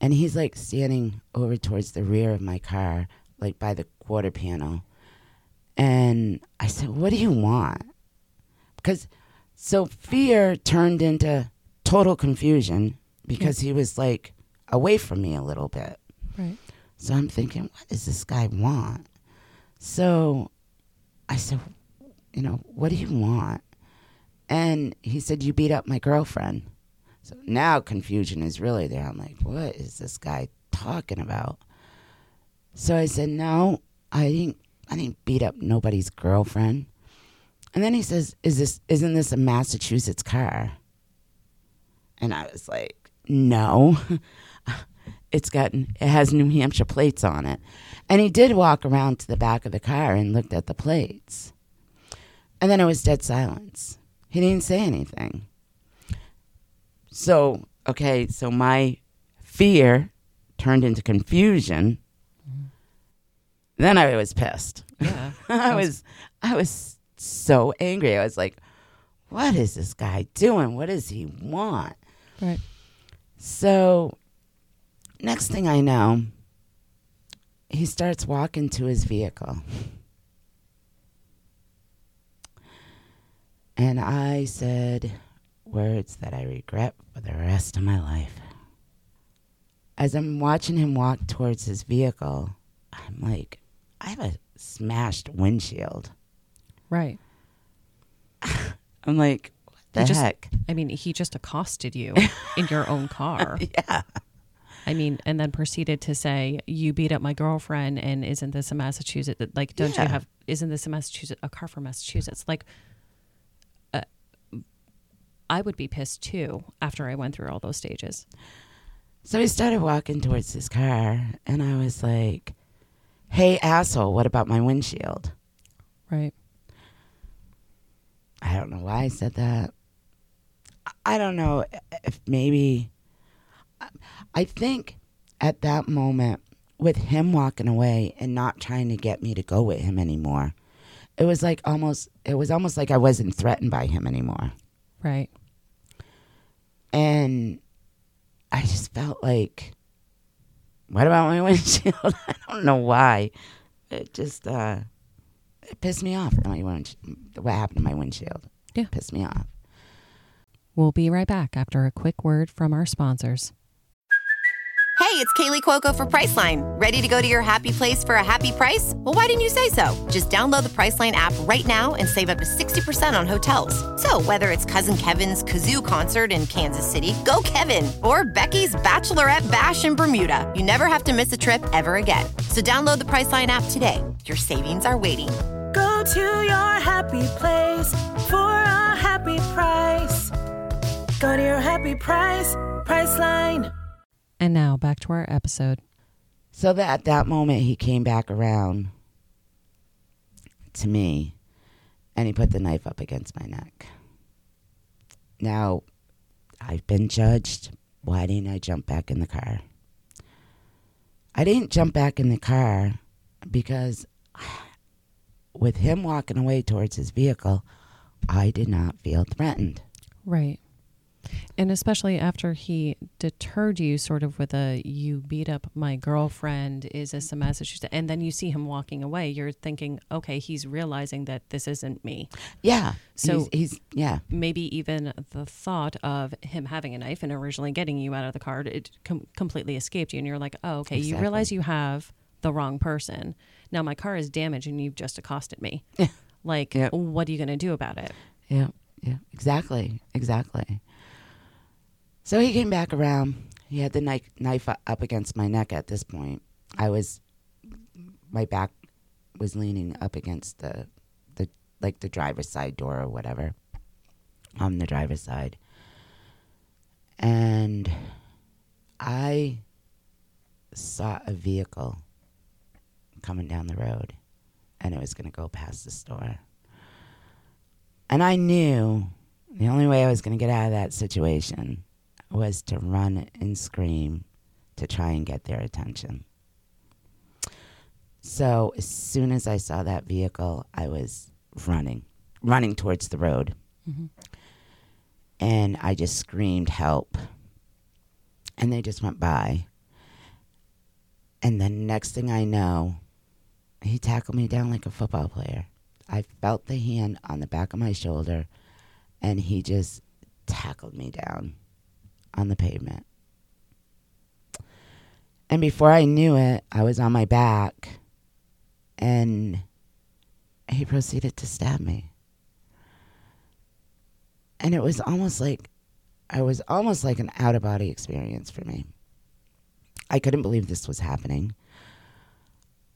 and 0.00 0.12
he's 0.12 0.36
like 0.36 0.56
standing 0.56 1.20
over 1.34 1.56
towards 1.56 1.92
the 1.92 2.04
rear 2.04 2.30
of 2.30 2.40
my 2.40 2.58
car, 2.58 3.08
like 3.38 3.58
by 3.58 3.74
the 3.74 3.86
quarter 4.00 4.30
panel. 4.30 4.82
And 5.76 6.40
I 6.60 6.66
said, 6.66 6.90
"What 6.90 7.10
do 7.10 7.16
you 7.16 7.30
want?" 7.30 7.82
Because 8.76 9.08
so 9.60 9.86
fear 9.86 10.54
turned 10.54 11.02
into 11.02 11.50
total 11.82 12.14
confusion 12.14 12.96
because 13.26 13.58
he 13.58 13.72
was 13.72 13.98
like 13.98 14.32
away 14.68 14.96
from 14.96 15.20
me 15.20 15.34
a 15.34 15.42
little 15.42 15.66
bit. 15.66 15.98
Right. 16.38 16.56
So 16.96 17.12
I'm 17.12 17.28
thinking, 17.28 17.62
what 17.64 17.88
does 17.88 18.06
this 18.06 18.22
guy 18.22 18.46
want? 18.52 19.08
So 19.80 20.52
I 21.28 21.34
said, 21.34 21.58
you 22.32 22.40
know, 22.40 22.60
what 22.66 22.90
do 22.90 22.94
you 22.94 23.08
want? 23.08 23.62
And 24.48 24.94
he 25.02 25.18
said, 25.18 25.42
you 25.42 25.52
beat 25.52 25.72
up 25.72 25.88
my 25.88 25.98
girlfriend. 25.98 26.62
So 27.22 27.34
now 27.44 27.80
confusion 27.80 28.42
is 28.42 28.60
really 28.60 28.86
there. 28.86 29.08
I'm 29.08 29.18
like, 29.18 29.38
what 29.42 29.74
is 29.74 29.98
this 29.98 30.18
guy 30.18 30.48
talking 30.70 31.18
about? 31.18 31.58
So 32.74 32.96
I 32.96 33.06
said, 33.06 33.28
no, 33.28 33.80
I 34.12 34.28
didn't. 34.28 34.56
I 34.88 34.94
didn't 34.94 35.22
beat 35.24 35.42
up 35.42 35.56
nobody's 35.56 36.10
girlfriend. 36.10 36.86
And 37.78 37.84
then 37.84 37.94
he 37.94 38.02
says, 38.02 38.34
"Is 38.42 38.58
this 38.58 38.80
isn't 38.88 39.14
this 39.14 39.30
a 39.30 39.36
Massachusetts 39.36 40.24
car?" 40.24 40.72
And 42.20 42.34
I 42.34 42.48
was 42.52 42.66
like, 42.66 43.12
"No." 43.28 43.96
it's 45.30 45.48
got 45.48 45.72
it 45.72 45.96
has 46.00 46.34
New 46.34 46.50
Hampshire 46.50 46.84
plates 46.84 47.22
on 47.22 47.46
it. 47.46 47.60
And 48.08 48.20
he 48.20 48.30
did 48.30 48.56
walk 48.56 48.84
around 48.84 49.20
to 49.20 49.28
the 49.28 49.36
back 49.36 49.64
of 49.64 49.70
the 49.70 49.78
car 49.78 50.16
and 50.16 50.32
looked 50.32 50.52
at 50.52 50.66
the 50.66 50.74
plates. 50.74 51.52
And 52.60 52.68
then 52.68 52.80
it 52.80 52.84
was 52.84 53.04
dead 53.04 53.22
silence. 53.22 54.00
He 54.28 54.40
didn't 54.40 54.64
say 54.64 54.80
anything. 54.80 55.46
So, 57.12 57.68
okay, 57.86 58.26
so 58.26 58.50
my 58.50 58.96
fear 59.40 60.10
turned 60.56 60.82
into 60.82 61.00
confusion. 61.00 61.98
Mm-hmm. 62.42 62.64
Then 63.76 63.98
I 63.98 64.16
was 64.16 64.32
pissed. 64.32 64.82
Yeah. 64.98 65.30
I 65.48 65.76
was 65.76 66.02
I 66.42 66.56
was 66.56 66.97
so 67.24 67.72
angry. 67.80 68.16
I 68.16 68.24
was 68.24 68.36
like, 68.36 68.56
what 69.28 69.54
is 69.54 69.74
this 69.74 69.94
guy 69.94 70.26
doing? 70.34 70.74
What 70.74 70.86
does 70.86 71.08
he 71.08 71.26
want? 71.26 71.94
Right. 72.40 72.60
So 73.36 74.16
next 75.20 75.48
thing 75.48 75.68
I 75.68 75.80
know, 75.80 76.22
he 77.68 77.84
starts 77.86 78.26
walking 78.26 78.68
to 78.70 78.86
his 78.86 79.04
vehicle. 79.04 79.58
And 83.76 84.00
I 84.00 84.44
said 84.44 85.12
words 85.64 86.16
that 86.16 86.34
I 86.34 86.42
regret 86.44 86.94
for 87.14 87.20
the 87.20 87.34
rest 87.34 87.76
of 87.76 87.82
my 87.82 88.00
life. 88.00 88.34
As 89.96 90.14
I'm 90.14 90.40
watching 90.40 90.76
him 90.76 90.94
walk 90.94 91.26
towards 91.26 91.66
his 91.66 91.82
vehicle, 91.82 92.56
I'm 92.92 93.20
like, 93.20 93.58
I 94.00 94.10
have 94.10 94.20
a 94.20 94.38
smashed 94.56 95.28
windshield. 95.28 96.10
Right. 96.90 97.18
I'm 99.04 99.16
like, 99.16 99.52
what 99.64 99.76
the 99.92 100.04
just- 100.04 100.20
heck? 100.20 100.48
I 100.68 100.74
mean, 100.74 100.88
he 100.88 101.12
just 101.12 101.34
accosted 101.34 101.96
you 101.96 102.14
in 102.56 102.66
your 102.68 102.88
own 102.88 103.08
car. 103.08 103.58
Yeah. 103.60 104.02
I 104.86 104.94
mean, 104.94 105.18
and 105.26 105.38
then 105.38 105.50
proceeded 105.52 106.00
to 106.02 106.14
say, 106.14 106.60
"You 106.66 106.94
beat 106.94 107.12
up 107.12 107.20
my 107.20 107.34
girlfriend, 107.34 107.98
and 107.98 108.24
isn't 108.24 108.52
this 108.52 108.70
a 108.70 108.74
Massachusetts? 108.74 109.38
Like, 109.54 109.76
don't 109.76 109.94
Yeah. 109.94 110.04
you 110.04 110.08
have? 110.08 110.26
Isn't 110.46 110.70
this 110.70 110.86
a 110.86 110.90
Massachusetts? 110.90 111.38
A 111.42 111.48
car 111.50 111.68
from 111.68 111.84
Massachusetts? 111.84 112.44
Like, 112.48 112.64
uh, 113.92 114.00
I 115.50 115.60
would 115.60 115.76
be 115.76 115.88
pissed 115.88 116.22
too 116.22 116.64
after 116.80 117.06
I 117.06 117.16
went 117.16 117.34
through 117.34 117.50
all 117.50 117.58
those 117.58 117.76
stages. 117.76 118.26
So 119.24 119.38
he 119.38 119.46
started 119.46 119.82
walking 119.82 120.22
towards 120.22 120.54
his 120.54 120.70
car, 120.70 121.20
and 121.46 121.62
I 121.62 121.76
was 121.76 122.02
like, 122.02 122.54
hey, 123.28 123.58
asshole, 123.58 124.14
what 124.14 124.24
about 124.24 124.48
my 124.48 124.60
windshield? 124.62 125.32
Right. 126.10 126.32
I 128.42 128.54
don't 128.54 128.70
know 128.70 128.78
why 128.78 129.02
I 129.02 129.08
said 129.08 129.34
that. 129.34 129.72
I- 131.04 131.18
don't 131.18 131.36
know 131.36 131.64
if 132.04 132.20
maybe. 132.26 132.90
I 134.34 134.44
think 134.44 134.96
at 135.40 135.60
that 135.62 135.88
moment, 135.88 136.40
with 136.78 136.96
him 136.96 137.32
walking 137.32 137.68
away 137.68 138.14
and 138.20 138.34
not 138.34 138.60
trying 138.60 138.88
to 138.90 138.96
get 138.96 139.22
me 139.22 139.34
to 139.34 139.42
go 139.42 139.62
with 139.62 139.80
him 139.80 139.98
anymore, 139.98 140.54
it 141.16 141.24
was 141.24 141.42
like 141.42 141.60
almost. 141.64 142.08
It 142.24 142.34
was 142.34 142.50
almost 142.50 142.76
like 142.76 142.90
I 142.90 142.96
wasn't 142.96 143.34
threatened 143.34 143.70
by 143.70 143.86
him 143.86 144.06
anymore, 144.06 144.52
Right. 145.02 145.28
and 146.92 147.58
I 148.52 148.62
just 148.62 148.92
felt 148.94 149.22
like, 149.22 149.72
what 150.88 151.06
about 151.06 151.28
my 151.28 151.40
windshield? 151.50 151.94
I 152.04 152.34
don't 152.48 152.64
know 152.64 152.76
why. 152.76 153.30
It 153.90 154.12
just 154.12 154.46
uh, 154.46 154.80
it 155.70 155.80
pissed 155.80 156.02
me 156.02 156.14
off. 156.14 156.34
My 156.44 156.62
wind, 156.62 156.96
what 157.40 157.54
happened 157.54 157.78
to 157.78 157.82
my 157.82 157.94
windshield? 157.94 158.48
Yeah. 158.74 158.86
pissed 158.90 159.12
me 159.12 159.24
off. 159.24 159.46
We'll 160.76 160.92
be 160.92 161.10
right 161.10 161.26
back 161.26 161.56
after 161.56 161.86
a 161.86 161.90
quick 161.90 162.22
word 162.22 162.50
from 162.50 162.72
our 162.72 162.86
sponsors. 162.86 163.52
Hey, 164.98 165.14
it's 165.24 165.32
Kaley 165.34 165.62
Cuoco 165.62 165.94
for 165.94 166.06
Priceline. 166.06 166.60
Ready 166.78 167.00
to 167.00 167.06
go 167.06 167.22
to 167.22 167.26
your 167.26 167.40
happy 167.40 167.70
place 167.70 168.02
for 168.02 168.16
a 168.16 168.24
happy 168.24 168.50
price? 168.50 168.94
Well, 168.96 169.14
why 169.14 169.26
didn't 169.26 169.42
you 169.42 169.48
say 169.48 169.68
so? 169.68 170.06
Just 170.10 170.28
download 170.28 170.64
the 170.64 170.68
Priceline 170.68 171.12
app 171.12 171.32
right 171.40 171.64
now 171.66 171.94
and 171.94 172.08
save 172.08 172.28
up 172.28 172.38
to 172.38 172.44
60% 172.44 173.18
on 173.18 173.26
hotels. 173.26 173.74
So, 174.02 174.20
whether 174.20 174.50
it's 174.50 174.64
Cousin 174.64 174.96
Kevin's 174.96 175.44
Kazoo 175.44 175.84
concert 175.84 176.32
in 176.32 176.46
Kansas 176.46 176.84
City, 176.84 177.14
go 177.24 177.42
Kevin, 177.44 177.90
or 178.02 178.24
Becky's 178.24 178.74
Bachelorette 178.76 179.48
Bash 179.50 179.84
in 179.84 179.94
Bermuda, 179.94 180.52
you 180.54 180.64
never 180.64 180.86
have 180.86 181.04
to 181.04 181.12
miss 181.12 181.32
a 181.32 181.38
trip 181.38 181.64
ever 181.72 181.94
again. 181.96 182.26
So, 182.50 182.60
download 182.60 182.98
the 182.98 183.04
Priceline 183.04 183.46
app 183.46 183.64
today. 183.70 184.02
Your 184.26 184.36
savings 184.36 184.84
are 184.84 184.98
waiting. 184.98 185.28
Go 185.78 186.02
to 186.02 186.20
your 186.20 186.72
happy 186.90 187.22
place 187.38 187.94
for 188.28 188.50
a 188.50 188.96
happy 188.96 189.38
price. 189.54 190.30
Go 191.20 191.36
to 191.36 191.42
your 191.42 191.60
happy 191.60 191.94
price, 191.94 192.56
Priceline. 192.84 193.72
And 194.40 194.52
now 194.52 194.76
back 194.76 194.98
to 195.00 195.12
our 195.12 195.24
episode. 195.28 195.80
So 196.50 196.72
that 196.72 196.90
at 196.90 197.04
that 197.04 197.28
moment 197.28 197.62
he 197.62 197.76
came 197.76 198.02
back 198.02 198.28
around 198.28 198.88
to 200.72 200.88
me 200.88 201.36
and 202.16 202.26
he 202.26 202.32
put 202.32 202.50
the 202.50 202.58
knife 202.58 202.84
up 202.84 202.98
against 202.98 203.38
my 203.38 203.46
neck. 203.46 203.86
Now, 205.40 205.84
I've 206.60 206.84
been 206.88 207.08
judged. 207.08 207.70
Why 208.02 208.26
didn't 208.26 208.50
I 208.50 208.58
jump 208.58 208.86
back 208.86 209.12
in 209.12 209.20
the 209.20 209.28
car? 209.28 209.60
I 211.36 211.44
didn't 211.44 211.70
jump 211.70 211.94
back 211.94 212.18
in 212.18 212.30
the 212.30 212.38
car 212.38 212.94
because 213.48 214.06
with 215.58 215.76
him 215.78 216.02
walking 216.02 216.38
away 216.38 216.62
towards 216.62 216.96
his 216.96 217.10
vehicle, 217.10 217.64
I 218.28 218.50
did 218.50 218.68
not 218.68 218.98
feel 219.00 219.24
threatened. 219.24 219.82
Right. 220.24 220.58
And 221.58 221.70
especially 221.70 222.18
after 222.18 222.52
he 222.52 222.96
deterred 223.18 223.80
you 223.80 223.98
sort 223.98 224.22
of 224.22 224.38
with 224.38 224.54
a 224.54 224.80
you 224.84 225.18
beat 225.18 225.48
up 225.48 225.66
my 225.74 225.96
girlfriend, 225.96 226.86
is 226.92 227.10
this 227.10 227.32
a 227.32 227.36
Massachusetts? 227.36 227.88
And 227.92 228.08
then 228.08 228.20
you 228.20 228.30
see 228.30 228.50
him 228.50 228.66
walking 228.66 229.02
away, 229.02 229.28
you're 229.28 229.52
thinking, 229.52 230.00
okay, 230.10 230.38
he's 230.38 230.66
realizing 230.66 231.24
that 231.26 231.48
this 231.50 231.66
isn't 231.66 232.04
me. 232.04 232.28
Yeah. 232.62 232.94
So- 233.16 233.48
he's, 233.52 233.72
he's 233.72 233.80
yeah. 233.92 234.20
Maybe 234.30 234.74
even 234.76 235.12
the 235.30 235.44
thought 235.44 235.96
of 236.02 236.34
him 236.42 236.66
having 236.66 236.94
a 236.94 236.98
knife 236.98 237.22
and 237.22 237.32
originally 237.32 237.72
getting 237.72 237.98
you 237.98 238.14
out 238.14 238.24
of 238.24 238.32
the 238.32 238.38
car, 238.38 238.60
it 238.60 238.90
com- 239.04 239.26
completely 239.36 239.76
escaped 239.76 240.12
you. 240.12 240.18
And 240.18 240.26
you're 240.26 240.38
like, 240.38 240.56
oh, 240.62 240.78
okay, 240.80 240.98
you 240.98 241.18
realize 241.18 241.50
you 241.50 241.62
have 241.62 242.12
the 242.42 242.52
wrong 242.52 242.78
person. 242.78 243.34
Now 243.70 243.82
my 243.82 243.94
car 243.94 244.16
is 244.16 244.30
damaged 244.30 244.66
and 244.66 244.80
you've 244.80 244.94
just 244.94 245.18
accosted 245.18 245.60
me. 245.60 245.84
like, 246.44 246.74
Yep. 246.74 246.92
what 246.92 247.28
are 247.28 247.32
you 247.32 247.38
going 247.38 247.48
to 247.48 247.56
do 247.56 247.72
about 247.72 247.98
it? 247.98 248.12
Yeah, 248.48 248.68
yeah, 249.02 249.16
exactly, 249.32 250.00
exactly. 250.14 250.80
So 252.24 252.40
he 252.40 252.52
came 252.52 252.70
back 252.70 252.92
around. 252.92 253.34
He 253.68 253.80
had 253.80 253.92
the 253.92 254.00
knife, 254.00 254.28
knife 254.38 254.68
up 254.68 255.02
against 255.02 255.36
my 255.36 255.48
neck 255.48 255.72
at 255.72 255.86
this 255.88 256.02
point. 256.02 256.42
I 256.76 256.88
was, 256.90 257.20
my 258.30 258.44
back 258.46 258.70
was 259.38 259.54
leaning 259.56 259.96
up 260.00 260.16
against 260.16 260.58
the, 260.58 260.86
the 261.36 261.48
like 261.80 262.00
the 262.00 262.08
driver's 262.08 262.48
side 262.48 262.76
door 262.76 263.00
or 263.00 263.08
whatever, 263.08 263.54
on 264.58 264.78
the 264.78 264.86
driver's 264.86 265.22
side. 265.22 265.56
And 267.18 267.90
I 269.00 269.58
saw 270.74 271.20
a 271.26 271.32
vehicle 271.32 271.98
coming 273.22 273.48
down 273.48 273.66
the 273.66 273.76
road, 273.76 274.14
and 274.80 274.94
it 274.94 275.00
was 275.00 275.14
going 275.14 275.30
to 275.30 275.36
go 275.36 275.48
past 275.48 275.84
the 275.84 275.90
store. 275.90 276.38
And 278.10 278.22
I 278.22 278.36
knew 278.36 279.08
the 279.50 279.68
only 279.68 279.86
way 279.86 280.04
I 280.04 280.08
was 280.08 280.22
going 280.22 280.38
to 280.38 280.42
get 280.42 280.50
out 280.50 280.66
of 280.66 280.72
that 280.72 280.92
situation 280.92 281.84
was 282.30 282.62
to 282.62 282.78
run 282.78 283.28
and 283.40 283.56
scream 283.58 284.24
to 284.76 284.86
try 284.86 285.10
and 285.10 285.26
get 285.26 285.44
their 285.44 285.60
attention. 285.60 286.24
So 288.20 288.74
as 288.76 288.84
soon 288.84 289.32
as 289.32 289.46
I 289.46 289.56
saw 289.56 289.82
that 289.82 290.04
vehicle, 290.04 290.66
I 290.74 290.88
was 290.88 291.30
running, 291.66 292.04
running 292.42 292.74
towards 292.74 293.08
the 293.08 293.18
road. 293.18 293.54
Mm-hmm. 293.88 294.06
And 295.40 295.78
I 295.80 295.94
just 295.94 296.16
screamed, 296.16 296.68
help. 296.68 297.16
And 298.56 298.72
they 298.72 298.82
just 298.82 299.02
went 299.02 299.20
by. 299.20 299.66
And 301.42 301.60
the 301.60 301.68
next 301.68 302.12
thing 302.12 302.30
I 302.30 302.44
know, 302.44 302.96
he 303.82 303.98
tackled 303.98 304.36
me 304.36 304.48
down 304.48 304.70
like 304.70 304.86
a 304.86 304.90
football 304.90 305.28
player. 305.28 305.66
I 306.08 306.22
felt 306.40 306.66
the 306.66 306.78
hand 306.78 307.18
on 307.28 307.40
the 307.40 307.46
back 307.46 307.72
of 307.72 307.78
my 307.78 307.92
shoulder, 307.92 308.46
and 309.20 309.38
he 309.38 309.62
just 309.62 310.02
tackled 310.46 310.94
me 310.94 311.10
down 311.10 311.54
on 312.34 312.48
the 312.48 312.56
pavement. 312.56 313.04
And 315.50 315.60
before 315.60 315.90
I 315.90 316.04
knew 316.04 316.36
it, 316.36 316.64
I 316.70 316.82
was 316.82 317.00
on 317.00 317.12
my 317.12 317.24
back, 317.24 318.00
and 318.98 319.60
he 320.68 320.84
proceeded 320.84 321.36
to 321.36 321.46
stab 321.46 321.80
me. 321.80 322.10
And 324.60 324.74
it 324.74 324.82
was 324.82 325.00
almost 325.00 325.40
like, 325.40 325.70
I 326.28 326.42
was 326.42 326.60
almost 326.68 327.04
like 327.04 327.18
an 327.18 327.30
out 327.38 327.54
of 327.54 327.62
body 327.62 327.90
experience 327.90 328.50
for 328.50 328.64
me. 328.64 328.84
I 330.10 330.18
couldn't 330.18 330.42
believe 330.42 330.66
this 330.66 330.88
was 330.88 331.00
happening. 331.00 331.54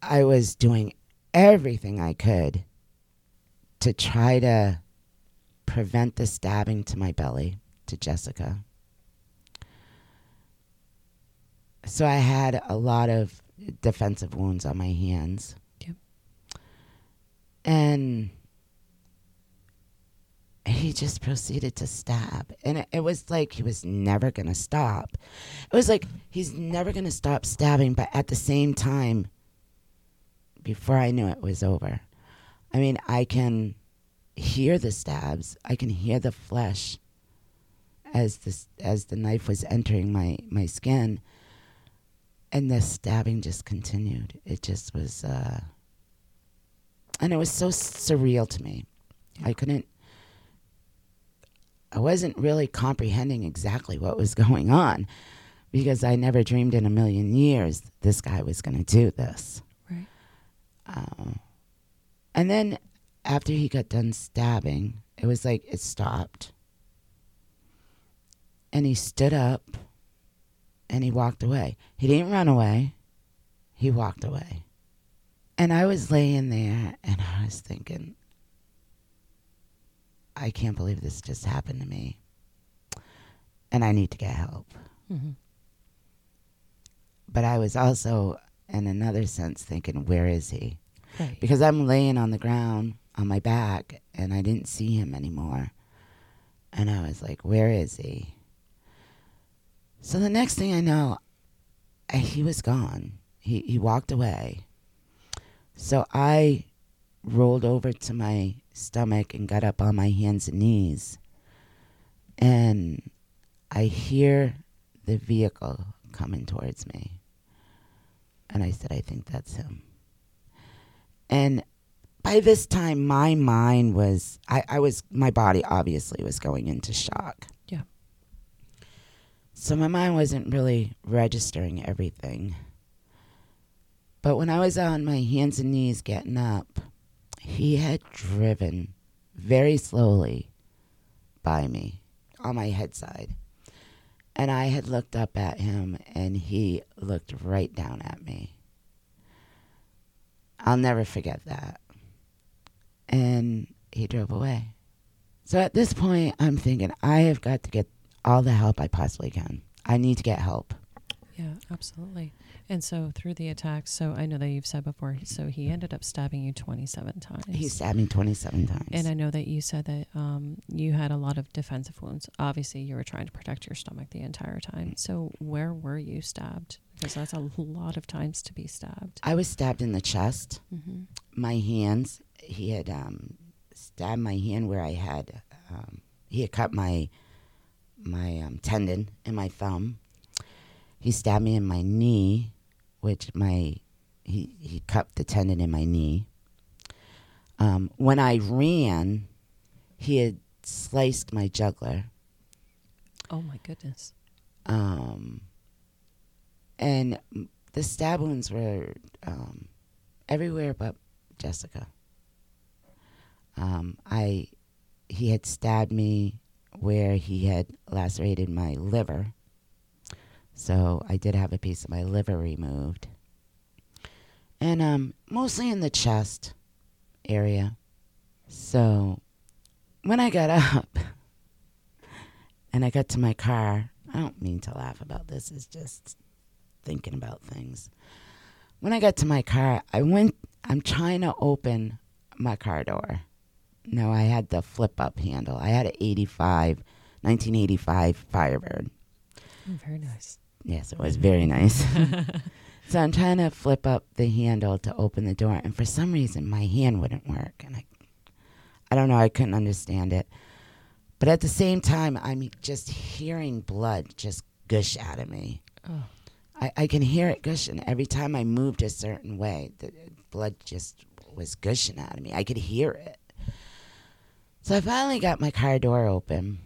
I 0.03 0.25
was 0.25 0.55
doing 0.55 0.95
everything 1.33 2.01
I 2.01 2.13
could 2.13 2.65
to 3.81 3.93
try 3.93 4.41
to 4.41 4.81
prevent 5.65 6.17
the 6.17 6.27
stabbing 6.27 6.85
to 6.85 6.99
my 6.99 7.13
belly, 7.13 7.57
to 7.87 7.97
Jessica. 7.97 8.59
So 11.85 12.07
I 12.07 12.17
had 12.17 12.61
a 12.69 12.77
lot 12.77 13.09
of 13.09 13.41
defensive 13.81 14.35
wounds 14.35 14.65
on 14.65 14.77
my 14.77 14.93
hands. 14.93 15.55
Yep. 15.81 15.97
And 17.65 18.31
he 20.65 20.93
just 20.93 21.21
proceeded 21.23 21.77
to 21.77 21.87
stab. 21.87 22.55
And 22.65 22.79
it, 22.79 22.89
it 22.93 23.01
was 23.01 23.31
like 23.31 23.53
he 23.53 23.63
was 23.63 23.85
never 23.85 24.31
going 24.31 24.47
to 24.47 24.55
stop. 24.55 25.17
It 25.73 25.77
was 25.77 25.89
like 25.89 26.07
he's 26.31 26.53
never 26.53 26.93
going 26.93 27.05
to 27.05 27.11
stop 27.11 27.45
stabbing, 27.45 27.95
but 27.95 28.09
at 28.13 28.29
the 28.29 28.37
same 28.37 28.75
time, 28.75 29.27
before 30.63 30.99
I 30.99 31.11
knew 31.11 31.29
it 31.29 31.43
was 31.43 31.63
over, 31.63 32.01
I 32.73 32.79
mean, 32.79 32.99
I 33.09 33.25
can 33.25 33.75
hear 34.37 34.79
the 34.79 34.93
stabs. 34.93 35.57
I 35.65 35.77
can 35.77 35.91
hear 35.91 36.19
the 36.19 36.33
flesh 36.33 36.99
as 38.15 38.39
this 38.39 38.69
as 38.81 39.07
the 39.07 39.17
knife 39.17 39.49
was 39.49 39.65
entering 39.65 40.13
my 40.13 40.39
my 40.51 40.67
skin. 40.67 41.21
and 42.53 42.71
the 42.71 42.81
stabbing 42.81 43.41
just 43.41 43.65
continued. 43.65 44.39
It 44.45 44.63
just 44.63 44.95
was, 44.95 45.25
uh, 45.25 45.61
and 47.21 47.33
it 47.33 47.37
was 47.37 47.51
so 47.51 47.69
surreal 47.69 48.47
to 48.49 48.63
me. 48.63 48.85
I 49.45 49.55
couldn't, 49.55 49.87
I 51.91 51.99
wasn't 51.99 52.37
really 52.37 52.67
comprehending 52.67 53.45
exactly 53.45 53.99
what 53.99 54.19
was 54.19 54.35
going 54.45 54.71
on 54.71 55.07
because 55.71 56.05
I 56.05 56.17
never 56.17 56.43
dreamed 56.43 56.75
in 56.75 56.85
a 56.85 56.91
million 56.91 57.35
years 57.35 57.83
this 58.03 58.21
guy 58.21 58.43
was 58.43 58.61
going 58.63 58.77
to 58.77 58.85
do 58.85 59.11
this. 59.11 59.63
Um, 60.95 61.41
and 62.35 62.51
then 62.51 62.79
after 63.25 63.53
he 63.53 63.69
got 63.69 63.89
done 63.89 64.13
stabbing, 64.13 65.03
it 65.17 65.27
was 65.27 65.45
like 65.45 65.65
it 65.67 65.81
stopped. 65.81 66.53
And 68.73 68.87
he 68.87 68.95
stood 68.95 69.35
up 69.35 69.77
and 70.89 71.05
he 71.05 71.11
walked 71.11 71.43
away. 71.43 71.77
He 71.97 72.07
didn't 72.07 72.31
run 72.31 72.49
away, 72.49 72.95
he 73.75 73.91
walked 73.91 74.25
away. 74.25 74.65
And 75.59 75.73
I 75.73 75.87
was 75.87 76.11
laying 76.11 76.51
there 76.51 76.97
and 77.05 77.21
I 77.21 77.45
was 77.45 77.61
thinking, 77.61 78.15
I 80.35 80.51
can't 80.51 80.77
believe 80.77 81.01
this 81.01 81.21
just 81.21 81.45
happened 81.45 81.81
to 81.81 81.87
me. 81.87 82.19
And 83.71 83.85
I 83.85 83.93
need 83.93 84.11
to 84.11 84.19
get 84.19 84.35
help. 84.35 84.67
Mm-hmm. 85.13 85.31
But 87.29 87.45
I 87.45 87.59
was 87.59 87.77
also, 87.77 88.39
in 88.69 88.87
another 88.87 89.27
sense, 89.27 89.63
thinking, 89.63 90.05
where 90.05 90.27
is 90.27 90.51
he? 90.51 90.79
Because 91.41 91.63
I'm 91.63 91.87
laying 91.87 92.19
on 92.19 92.31
the 92.31 92.39
ground 92.39 92.95
on 93.17 93.29
my 93.29 93.39
back 93.39 94.01
and 94.15 94.33
I 94.33 94.43
didn't 94.43 94.69
see 94.69 94.97
him 94.97 95.15
anymore. 95.15 95.73
And 96.73 96.91
I 96.91 97.03
was 97.03 97.23
like, 97.23 97.43
where 97.43 97.69
is 97.69 97.97
he? 97.97 98.35
So 100.01 100.19
the 100.19 100.31
next 100.31 100.55
thing 100.55 100.75
I 100.75 100.81
know, 100.81 101.19
he 102.13 102.43
was 102.43 102.63
gone. 102.63 103.19
He, 103.39 103.61
he 103.61 103.79
walked 103.79 104.11
away. 104.11 104.61
So 105.75 106.05
I 106.13 106.65
rolled 107.25 107.65
over 107.65 107.93
to 107.93 108.15
my 108.15 108.57
stomach 108.73 109.35
and 109.35 109.49
got 109.49 109.65
up 109.65 109.81
on 109.81 109.97
my 109.97 110.11
hands 110.11 110.49
and 110.49 110.59
knees. 110.59 111.19
And 112.39 113.03
I 113.71 113.85
hear 113.85 114.57
the 115.05 115.17
vehicle 115.17 115.85
coming 116.13 116.47
towards 116.47 116.87
me. 116.93 117.21
And 118.51 118.63
I 118.63 118.71
said, 118.71 118.93
I 118.93 119.01
think 119.01 119.27
that's 119.27 119.55
him. 119.55 119.83
And 121.33 121.65
by 122.23 122.41
this 122.41 122.67
time, 122.67 123.07
my 123.07 123.35
mind 123.35 123.95
was, 123.95 124.39
I, 124.51 124.65
I 124.69 124.81
was, 124.81 125.03
my 125.11 125.31
body 125.31 125.65
obviously 125.65 126.23
was 126.23 126.39
going 126.39 126.69
into 126.69 126.93
shock. 126.93 127.47
Yeah. 127.69 127.81
So 129.55 129.75
my 129.75 129.89
mind 129.89 130.15
wasn't 130.15 130.53
really 130.53 130.93
registering 131.07 131.87
everything. 131.87 132.55
But 134.21 134.37
when 134.37 134.51
I 134.51 134.61
was 134.61 134.77
on 134.77 135.07
my 135.07 135.23
hands 135.23 135.59
and 135.59 135.73
knees 135.73 136.03
getting 136.03 136.37
up, 136.37 136.81
he 137.41 137.77
had 137.77 138.03
driven 138.13 138.93
very 139.35 139.79
slowly 139.79 140.51
by 141.43 141.67
me 141.67 142.03
on 142.41 142.57
my 142.57 142.69
head 142.69 142.95
side. 142.95 143.35
And 144.37 144.51
I 144.51 144.67
had 144.67 144.87
looked 144.87 145.17
up 145.17 145.39
at 145.39 145.61
him 145.61 145.97
and 146.15 146.37
he 146.37 146.83
looked 146.99 147.33
right 147.43 147.75
down 147.75 148.03
at 148.03 148.23
me. 148.23 148.59
I'll 150.65 150.77
never 150.77 151.05
forget 151.05 151.41
that. 151.47 151.81
And 153.09 153.67
he 153.91 154.07
drove 154.07 154.31
away. 154.31 154.69
So 155.45 155.59
at 155.59 155.75
this 155.75 155.93
point, 155.93 156.35
I'm 156.39 156.57
thinking, 156.57 156.93
I 157.03 157.21
have 157.21 157.41
got 157.41 157.63
to 157.65 157.71
get 157.71 157.89
all 158.25 158.43
the 158.43 158.53
help 158.53 158.81
I 158.81 158.89
possibly 158.89 159.31
can. 159.31 159.63
I 159.85 159.97
need 159.97 160.17
to 160.19 160.23
get 160.23 160.39
help. 160.39 160.75
Yeah, 161.37 161.55
absolutely. 161.71 162.33
And 162.69 162.85
so 162.85 163.11
through 163.15 163.35
the 163.35 163.49
attacks, 163.49 163.91
so 163.91 164.15
I 164.17 164.27
know 164.27 164.39
that 164.39 164.49
you've 164.49 164.67
said 164.67 164.85
before, 164.85 165.17
so 165.25 165.47
he 165.47 165.69
ended 165.69 165.93
up 165.93 166.05
stabbing 166.05 166.45
you 166.45 166.53
27 166.53 167.21
times. 167.21 167.45
He 167.49 167.69
stabbed 167.69 167.97
me 167.97 168.07
27 168.07 168.67
times. 168.67 168.89
and 168.93 169.09
I 169.09 169.15
know 169.15 169.31
that 169.31 169.49
you 169.49 169.61
said 169.61 169.87
that 169.87 170.07
um, 170.15 170.59
you 170.69 170.93
had 170.93 171.11
a 171.11 171.17
lot 171.17 171.39
of 171.39 171.53
defensive 171.53 172.01
wounds. 172.01 172.29
Obviously, 172.39 172.83
you 172.83 172.95
were 172.95 173.05
trying 173.05 173.27
to 173.27 173.33
protect 173.33 173.67
your 173.67 173.75
stomach 173.75 174.11
the 174.11 174.21
entire 174.21 174.61
time. 174.61 174.95
So 174.97 175.33
where 175.39 175.73
were 175.73 175.99
you 175.99 176.23
stabbed? 176.23 176.79
Because 177.03 177.15
that's 177.15 177.33
a 177.33 177.51
lot 177.61 177.97
of 177.97 178.07
times 178.07 178.43
to 178.43 178.53
be 178.53 178.67
stabbed. 178.69 179.19
I 179.25 179.35
was 179.35 179.49
stabbed 179.49 179.83
in 179.83 179.91
the 179.93 180.01
chest, 180.01 180.61
Mm-hmm. 180.73 181.03
my 181.35 181.57
hands. 181.57 182.23
He 182.39 182.71
had 182.71 182.89
um, 182.89 183.35
stabbed 183.75 184.23
my 184.23 184.37
hand 184.37 184.69
where 184.69 184.81
I 184.83 184.93
had, 184.93 185.43
um, 185.69 186.01
he 186.29 186.43
had 186.43 186.53
cut 186.53 186.73
my 186.73 187.09
my 188.05 188.39
um, 188.41 188.59
tendon 188.63 189.09
in 189.25 189.35
my 189.35 189.49
thumb. 189.49 189.99
He 191.01 191.11
stabbed 191.11 191.45
me 191.45 191.57
in 191.57 191.65
my 191.67 191.83
knee, 191.83 192.53
which 193.01 193.31
my 193.35 193.75
he 194.25 194.55
he 194.61 194.83
cut 194.87 195.09
the 195.17 195.25
tendon 195.25 195.61
in 195.61 195.71
my 195.73 195.85
knee. 195.85 196.27
Um, 197.59 197.91
when 197.97 198.19
I 198.21 198.39
ran, 198.39 199.27
he 199.97 200.19
had 200.19 200.39
sliced 200.63 201.33
my 201.33 201.49
jugular. 201.49 202.05
Oh 203.31 203.43
my 203.43 203.59
goodness. 203.65 204.13
um, 204.67 205.41
and 206.83 207.19
the 207.75 207.83
stab 207.83 208.21
wounds 208.21 208.51
were 208.51 208.93
um, 209.25 209.69
everywhere 210.29 210.75
but 210.75 210.97
Jessica. 211.39 211.87
Um, 213.57 213.99
I 214.05 214.49
he 215.09 215.31
had 215.31 215.47
stabbed 215.47 215.93
me 215.93 216.41
where 216.81 217.15
he 217.17 217.47
had 217.47 217.67
lacerated 217.91 218.49
my 218.49 218.73
liver, 218.75 219.33
so 220.55 221.03
I 221.09 221.17
did 221.17 221.35
have 221.35 221.53
a 221.53 221.59
piece 221.59 221.85
of 221.85 221.91
my 221.91 222.03
liver 222.03 222.37
removed, 222.37 223.07
and 224.61 224.83
um, 224.83 225.15
mostly 225.31 225.71
in 225.71 225.81
the 225.81 225.91
chest 225.91 226.55
area. 227.29 227.77
So 228.49 229.21
when 230.03 230.19
I 230.19 230.31
got 230.31 230.51
up 230.75 230.99
and 232.73 232.85
I 232.85 232.91
got 232.91 233.09
to 233.11 233.21
my 233.21 233.35
car, 233.35 233.91
I 234.13 234.19
don't 234.19 234.43
mean 234.43 234.59
to 234.61 234.77
laugh 234.77 235.01
about 235.01 235.29
this, 235.29 235.51
it's 235.53 235.67
just 235.67 236.17
thinking 236.83 237.15
about 237.15 237.43
things. 237.43 237.91
When 238.81 238.93
I 238.93 239.01
got 239.01 239.17
to 239.17 239.27
my 239.27 239.43
car, 239.43 239.83
I 239.93 240.03
went, 240.03 240.35
I'm 240.65 240.81
trying 240.81 241.21
to 241.23 241.35
open 241.39 241.99
my 242.37 242.57
car 242.57 242.85
door. 242.85 243.21
No, 243.87 244.13
I 244.13 244.23
had 244.23 244.49
the 244.49 244.63
flip 244.63 245.01
up 245.01 245.19
handle. 245.19 245.57
I 245.57 245.69
had 245.69 245.87
an 245.87 245.93
85, 246.01 246.79
1985 247.23 248.17
Firebird. 248.17 248.91
Oh, 249.39 249.79
very 249.85 249.99
nice. 249.99 250.39
Yes, 250.65 250.93
it 250.93 250.99
was 250.99 251.17
very 251.17 251.47
nice. 251.47 251.85
so 252.89 253.01
I'm 253.01 253.13
trying 253.13 253.39
to 253.39 253.51
flip 253.51 253.87
up 253.87 254.05
the 254.17 254.29
handle 254.29 254.79
to 254.79 254.95
open 254.97 255.25
the 255.25 255.35
door, 255.35 255.61
and 255.63 255.75
for 255.75 255.85
some 255.85 256.13
reason 256.13 256.49
my 256.49 256.67
hand 256.67 257.01
wouldn't 257.01 257.29
work, 257.29 257.65
and 257.65 257.77
I, 257.77 257.85
I 258.91 258.95
don't 258.95 259.09
know, 259.09 259.17
I 259.17 259.29
couldn't 259.29 259.55
understand 259.55 260.13
it. 260.13 260.29
But 261.19 261.29
at 261.29 261.41
the 261.41 261.49
same 261.49 261.81
time, 261.81 262.19
I'm 262.21 262.51
just 262.63 262.91
hearing 262.91 263.61
blood 263.61 264.07
just 264.17 264.43
gush 264.67 264.97
out 264.97 265.21
of 265.21 265.29
me. 265.29 265.63
Oh, 265.89 266.03
I, 266.63 266.73
I 266.77 266.87
can 266.87 267.03
hear 267.03 267.29
it 267.29 267.43
gushing 267.43 267.83
every 267.89 268.07
time 268.07 268.37
I 268.37 268.45
moved 268.45 268.83
a 268.83 268.89
certain 268.89 269.37
way. 269.37 269.73
The 269.79 269.93
blood 270.31 270.55
just 270.65 271.05
was 271.35 271.57
gushing 271.57 271.99
out 271.99 272.15
of 272.15 272.21
me. 272.21 272.33
I 272.33 272.45
could 272.45 272.57
hear 272.57 272.93
it. 272.93 273.19
So 274.63 274.77
I 274.77 274.81
finally 274.81 275.19
got 275.19 275.41
my 275.41 275.51
car 275.51 275.81
door 275.81 276.07
open. 276.07 276.61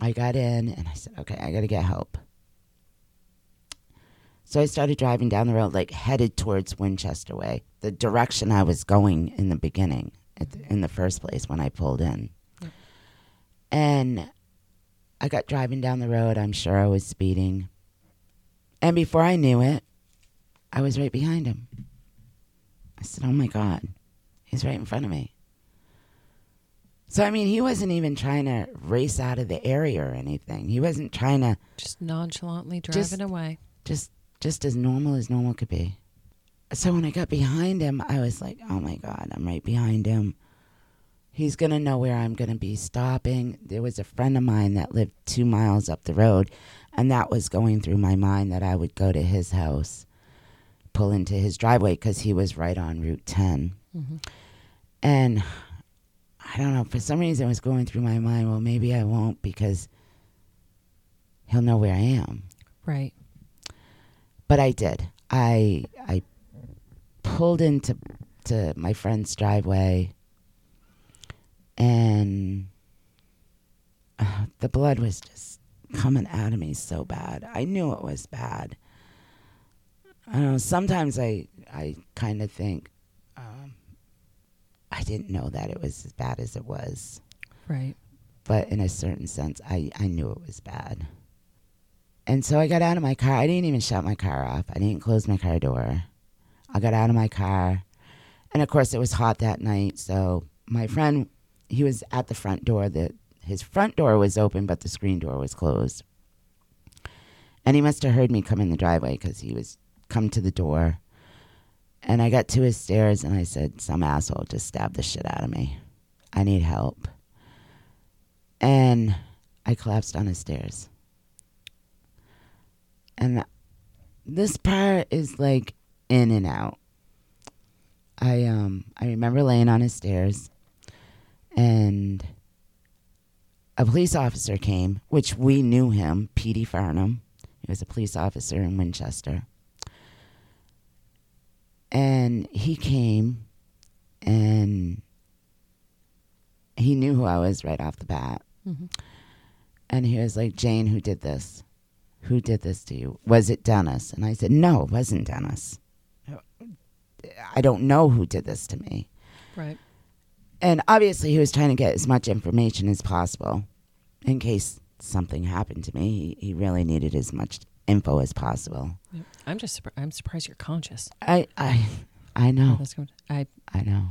I 0.00 0.12
got 0.12 0.34
in 0.34 0.70
and 0.70 0.88
I 0.88 0.94
said, 0.94 1.12
okay, 1.18 1.36
I 1.38 1.52
got 1.52 1.60
to 1.60 1.66
get 1.66 1.84
help. 1.84 2.16
So 4.44 4.62
I 4.62 4.64
started 4.64 4.96
driving 4.96 5.28
down 5.28 5.46
the 5.46 5.52
road, 5.52 5.74
like 5.74 5.90
headed 5.90 6.38
towards 6.38 6.78
Winchester 6.78 7.36
Way, 7.36 7.64
the 7.80 7.90
direction 7.90 8.50
I 8.50 8.62
was 8.62 8.82
going 8.82 9.28
in 9.36 9.50
the 9.50 9.56
beginning, 9.56 10.12
at 10.38 10.52
the, 10.52 10.72
in 10.72 10.80
the 10.80 10.88
first 10.88 11.20
place 11.20 11.50
when 11.50 11.60
I 11.60 11.68
pulled 11.68 12.00
in. 12.00 12.30
And 13.70 14.30
I 15.20 15.28
got 15.28 15.48
driving 15.48 15.82
down 15.82 15.98
the 15.98 16.08
road. 16.08 16.38
I'm 16.38 16.52
sure 16.52 16.78
I 16.78 16.86
was 16.86 17.04
speeding. 17.04 17.68
And 18.80 18.94
before 18.94 19.22
I 19.22 19.36
knew 19.36 19.60
it, 19.60 19.82
I 20.72 20.80
was 20.82 20.98
right 20.98 21.10
behind 21.12 21.46
him. 21.46 21.66
I 22.98 23.02
said, 23.02 23.24
Oh 23.24 23.32
my 23.32 23.46
God, 23.46 23.86
he's 24.44 24.64
right 24.64 24.74
in 24.74 24.84
front 24.84 25.04
of 25.04 25.10
me. 25.10 25.32
So, 27.10 27.24
I 27.24 27.30
mean, 27.30 27.46
he 27.46 27.60
wasn't 27.62 27.92
even 27.92 28.14
trying 28.14 28.44
to 28.44 28.66
race 28.82 29.18
out 29.18 29.38
of 29.38 29.48
the 29.48 29.64
area 29.64 30.02
or 30.02 30.12
anything. 30.12 30.68
He 30.68 30.78
wasn't 30.78 31.12
trying 31.12 31.40
to 31.40 31.56
just 31.78 32.00
nonchalantly 32.02 32.80
driving 32.80 33.02
Just- 33.02 33.20
away. 33.20 33.58
just 33.84 34.10
just 34.40 34.64
as 34.64 34.76
normal 34.76 35.14
as 35.14 35.28
normal 35.30 35.52
could 35.54 35.68
be. 35.68 35.96
So 36.72 36.92
when 36.92 37.04
I 37.04 37.10
got 37.10 37.28
behind 37.28 37.80
him, 37.80 38.00
I 38.08 38.20
was 38.20 38.40
like, 38.40 38.58
"Oh 38.70 38.78
my 38.78 38.96
god, 38.96 39.28
I'm 39.32 39.44
right 39.46 39.64
behind 39.64 40.06
him. 40.06 40.34
He's 41.32 41.56
going 41.56 41.70
to 41.70 41.78
know 41.80 41.98
where 41.98 42.14
I'm 42.14 42.34
going 42.34 42.50
to 42.50 42.56
be 42.58 42.76
stopping." 42.76 43.58
There 43.64 43.82
was 43.82 43.98
a 43.98 44.04
friend 44.04 44.36
of 44.36 44.42
mine 44.44 44.74
that 44.74 44.94
lived 44.94 45.10
2 45.26 45.44
miles 45.46 45.88
up 45.88 46.04
the 46.04 46.14
road, 46.14 46.50
and 46.98 47.10
that 47.12 47.30
was 47.30 47.48
going 47.48 47.80
through 47.80 47.96
my 47.98 48.16
mind 48.16 48.50
that 48.52 48.62
I 48.62 48.74
would 48.74 48.94
go 48.96 49.12
to 49.12 49.22
his 49.22 49.52
house, 49.52 50.04
pull 50.92 51.12
into 51.12 51.34
his 51.34 51.56
driveway 51.56 51.94
cuz 51.96 52.18
he 52.20 52.32
was 52.32 52.56
right 52.56 52.76
on 52.76 53.00
Route 53.00 53.24
10. 53.24 53.72
Mhm. 53.96 54.24
And 55.02 55.42
I 56.40 56.56
don't 56.56 56.74
know, 56.74 56.84
for 56.84 56.98
some 56.98 57.20
reason 57.20 57.46
it 57.46 57.48
was 57.48 57.60
going 57.60 57.86
through 57.86 58.00
my 58.02 58.18
mind, 58.18 58.50
well, 58.50 58.60
maybe 58.60 58.94
I 58.94 59.04
won't 59.04 59.40
because 59.42 59.86
he'll 61.46 61.62
know 61.62 61.76
where 61.76 61.94
I 61.94 61.98
am. 61.98 62.42
Right. 62.84 63.12
but 64.48 64.58
I 64.58 64.70
did. 64.72 65.08
I 65.30 65.84
I 66.08 66.22
pulled 67.22 67.60
into 67.60 67.96
to 68.44 68.72
my 68.76 68.94
friend's 68.94 69.36
driveway, 69.36 70.14
and 71.76 72.68
uh, 74.18 74.46
the 74.60 74.70
blood 74.70 74.98
was 74.98 75.20
just 75.20 75.57
coming 75.92 76.26
out 76.28 76.52
of 76.52 76.58
me 76.58 76.74
so 76.74 77.04
bad. 77.04 77.48
I 77.54 77.64
knew 77.64 77.92
it 77.92 78.02
was 78.02 78.26
bad. 78.26 78.76
I 80.26 80.32
don't 80.32 80.52
know. 80.52 80.58
Sometimes 80.58 81.18
I 81.18 81.48
I 81.72 81.96
kind 82.14 82.42
of 82.42 82.50
think 82.50 82.90
um, 83.36 83.74
I 84.92 85.02
didn't 85.02 85.30
know 85.30 85.48
that 85.48 85.70
it 85.70 85.80
was 85.80 86.04
as 86.04 86.12
bad 86.12 86.38
as 86.40 86.56
it 86.56 86.64
was, 86.64 87.20
Right. 87.68 87.94
but 88.44 88.68
in 88.68 88.80
a 88.80 88.88
certain 88.88 89.26
sense, 89.26 89.60
I 89.68 89.90
I 89.98 90.06
knew 90.08 90.30
it 90.30 90.46
was 90.46 90.60
bad. 90.60 91.06
And 92.26 92.44
so 92.44 92.60
I 92.60 92.66
got 92.66 92.82
out 92.82 92.98
of 92.98 93.02
my 93.02 93.14
car. 93.14 93.32
I 93.36 93.46
didn't 93.46 93.64
even 93.64 93.80
shut 93.80 94.04
my 94.04 94.14
car 94.14 94.44
off. 94.44 94.66
I 94.68 94.78
didn't 94.78 95.00
close 95.00 95.26
my 95.26 95.38
car 95.38 95.58
door. 95.58 96.02
I 96.74 96.80
got 96.80 96.92
out 96.92 97.08
of 97.08 97.16
my 97.16 97.28
car. 97.28 97.84
And 98.52 98.62
of 98.62 98.68
course, 98.68 98.92
it 98.92 98.98
was 98.98 99.12
hot 99.12 99.38
that 99.38 99.62
night. 99.62 99.98
So 99.98 100.44
my 100.68 100.86
friend, 100.88 101.28
he 101.70 101.84
was 101.84 102.04
at 102.12 102.26
the 102.26 102.34
front 102.34 102.66
door. 102.66 102.90
The, 102.90 103.14
his 103.48 103.62
front 103.62 103.96
door 103.96 104.18
was 104.18 104.36
open, 104.36 104.66
but 104.66 104.80
the 104.80 104.90
screen 104.90 105.18
door 105.18 105.38
was 105.38 105.54
closed. 105.54 106.04
And 107.64 107.74
he 107.74 107.80
must 107.80 108.02
have 108.02 108.12
heard 108.12 108.30
me 108.30 108.42
come 108.42 108.60
in 108.60 108.68
the 108.68 108.76
driveway 108.76 109.12
because 109.12 109.40
he 109.40 109.54
was 109.54 109.78
come 110.08 110.28
to 110.30 110.42
the 110.42 110.50
door. 110.50 110.98
And 112.02 112.20
I 112.20 112.28
got 112.28 112.46
to 112.48 112.60
his 112.60 112.76
stairs 112.76 113.24
and 113.24 113.34
I 113.34 113.44
said, 113.44 113.80
Some 113.80 114.02
asshole 114.02 114.44
just 114.50 114.66
stabbed 114.66 114.96
the 114.96 115.02
shit 115.02 115.24
out 115.24 115.42
of 115.42 115.50
me. 115.50 115.78
I 116.32 116.44
need 116.44 116.60
help. 116.60 117.08
And 118.60 119.16
I 119.64 119.74
collapsed 119.74 120.14
on 120.14 120.26
his 120.26 120.36
stairs. 120.36 120.90
And 123.16 123.46
this 124.26 124.58
part 124.58 125.08
is 125.10 125.38
like 125.38 125.74
in 126.10 126.30
and 126.30 126.46
out. 126.46 126.78
I 128.18 128.44
um 128.44 128.84
I 128.98 129.06
remember 129.06 129.42
laying 129.42 129.70
on 129.70 129.80
his 129.80 129.94
stairs 129.94 130.50
and 131.56 132.22
a 133.78 133.84
police 133.84 134.14
officer 134.14 134.56
came, 134.56 135.00
which 135.08 135.36
we 135.36 135.62
knew 135.62 135.90
him, 135.90 136.28
Petey 136.34 136.64
Farnham. 136.64 137.22
He 137.60 137.70
was 137.70 137.80
a 137.80 137.86
police 137.86 138.16
officer 138.16 138.56
in 138.56 138.76
Winchester. 138.76 139.44
And 141.90 142.48
he 142.52 142.76
came 142.76 143.44
and 144.20 145.00
he 146.76 146.94
knew 146.94 147.14
who 147.14 147.24
I 147.24 147.38
was 147.38 147.64
right 147.64 147.80
off 147.80 147.96
the 147.96 148.04
bat. 148.04 148.42
Mhm. 148.66 148.90
And 149.88 150.04
he 150.06 150.18
was 150.18 150.36
like, 150.36 150.54
Jane, 150.54 150.88
who 150.88 151.00
did 151.00 151.22
this? 151.22 151.62
Who 152.22 152.40
did 152.40 152.60
this 152.62 152.84
to 152.84 152.94
you? 152.94 153.18
Was 153.24 153.48
it 153.48 153.64
Dennis? 153.64 154.12
And 154.12 154.24
I 154.24 154.34
said, 154.34 154.50
No, 154.50 154.82
it 154.82 154.90
wasn't 154.90 155.26
Dennis. 155.26 155.78
I 157.54 157.60
don't 157.60 157.82
know 157.82 158.08
who 158.10 158.26
did 158.26 158.44
this 158.44 158.66
to 158.68 158.76
me. 158.76 159.08
Right. 159.56 159.78
And 160.60 160.82
obviously, 160.88 161.30
he 161.30 161.38
was 161.38 161.52
trying 161.52 161.68
to 161.68 161.74
get 161.74 161.94
as 161.94 162.06
much 162.06 162.26
information 162.28 162.88
as 162.88 163.00
possible 163.00 163.64
in 164.26 164.38
case 164.40 164.80
something 164.98 165.44
happened 165.44 165.84
to 165.84 165.96
me. 165.96 166.36
He, 166.40 166.46
he 166.48 166.54
really 166.54 166.84
needed 166.84 167.14
as 167.14 167.32
much 167.32 167.60
info 167.86 168.18
as 168.18 168.32
possible. 168.32 168.98
I'm 169.46 169.58
just 169.58 169.80
surpri- 169.82 169.92
I'm 169.96 170.10
surprised 170.10 170.48
you're 170.48 170.56
conscious. 170.56 171.08
I, 171.22 171.46
I, 171.56 171.86
I 172.34 172.50
know. 172.50 172.76
That's 172.78 172.94
good. 172.94 173.10
I 173.30 173.46
I 173.72 173.82
know. 173.82 174.04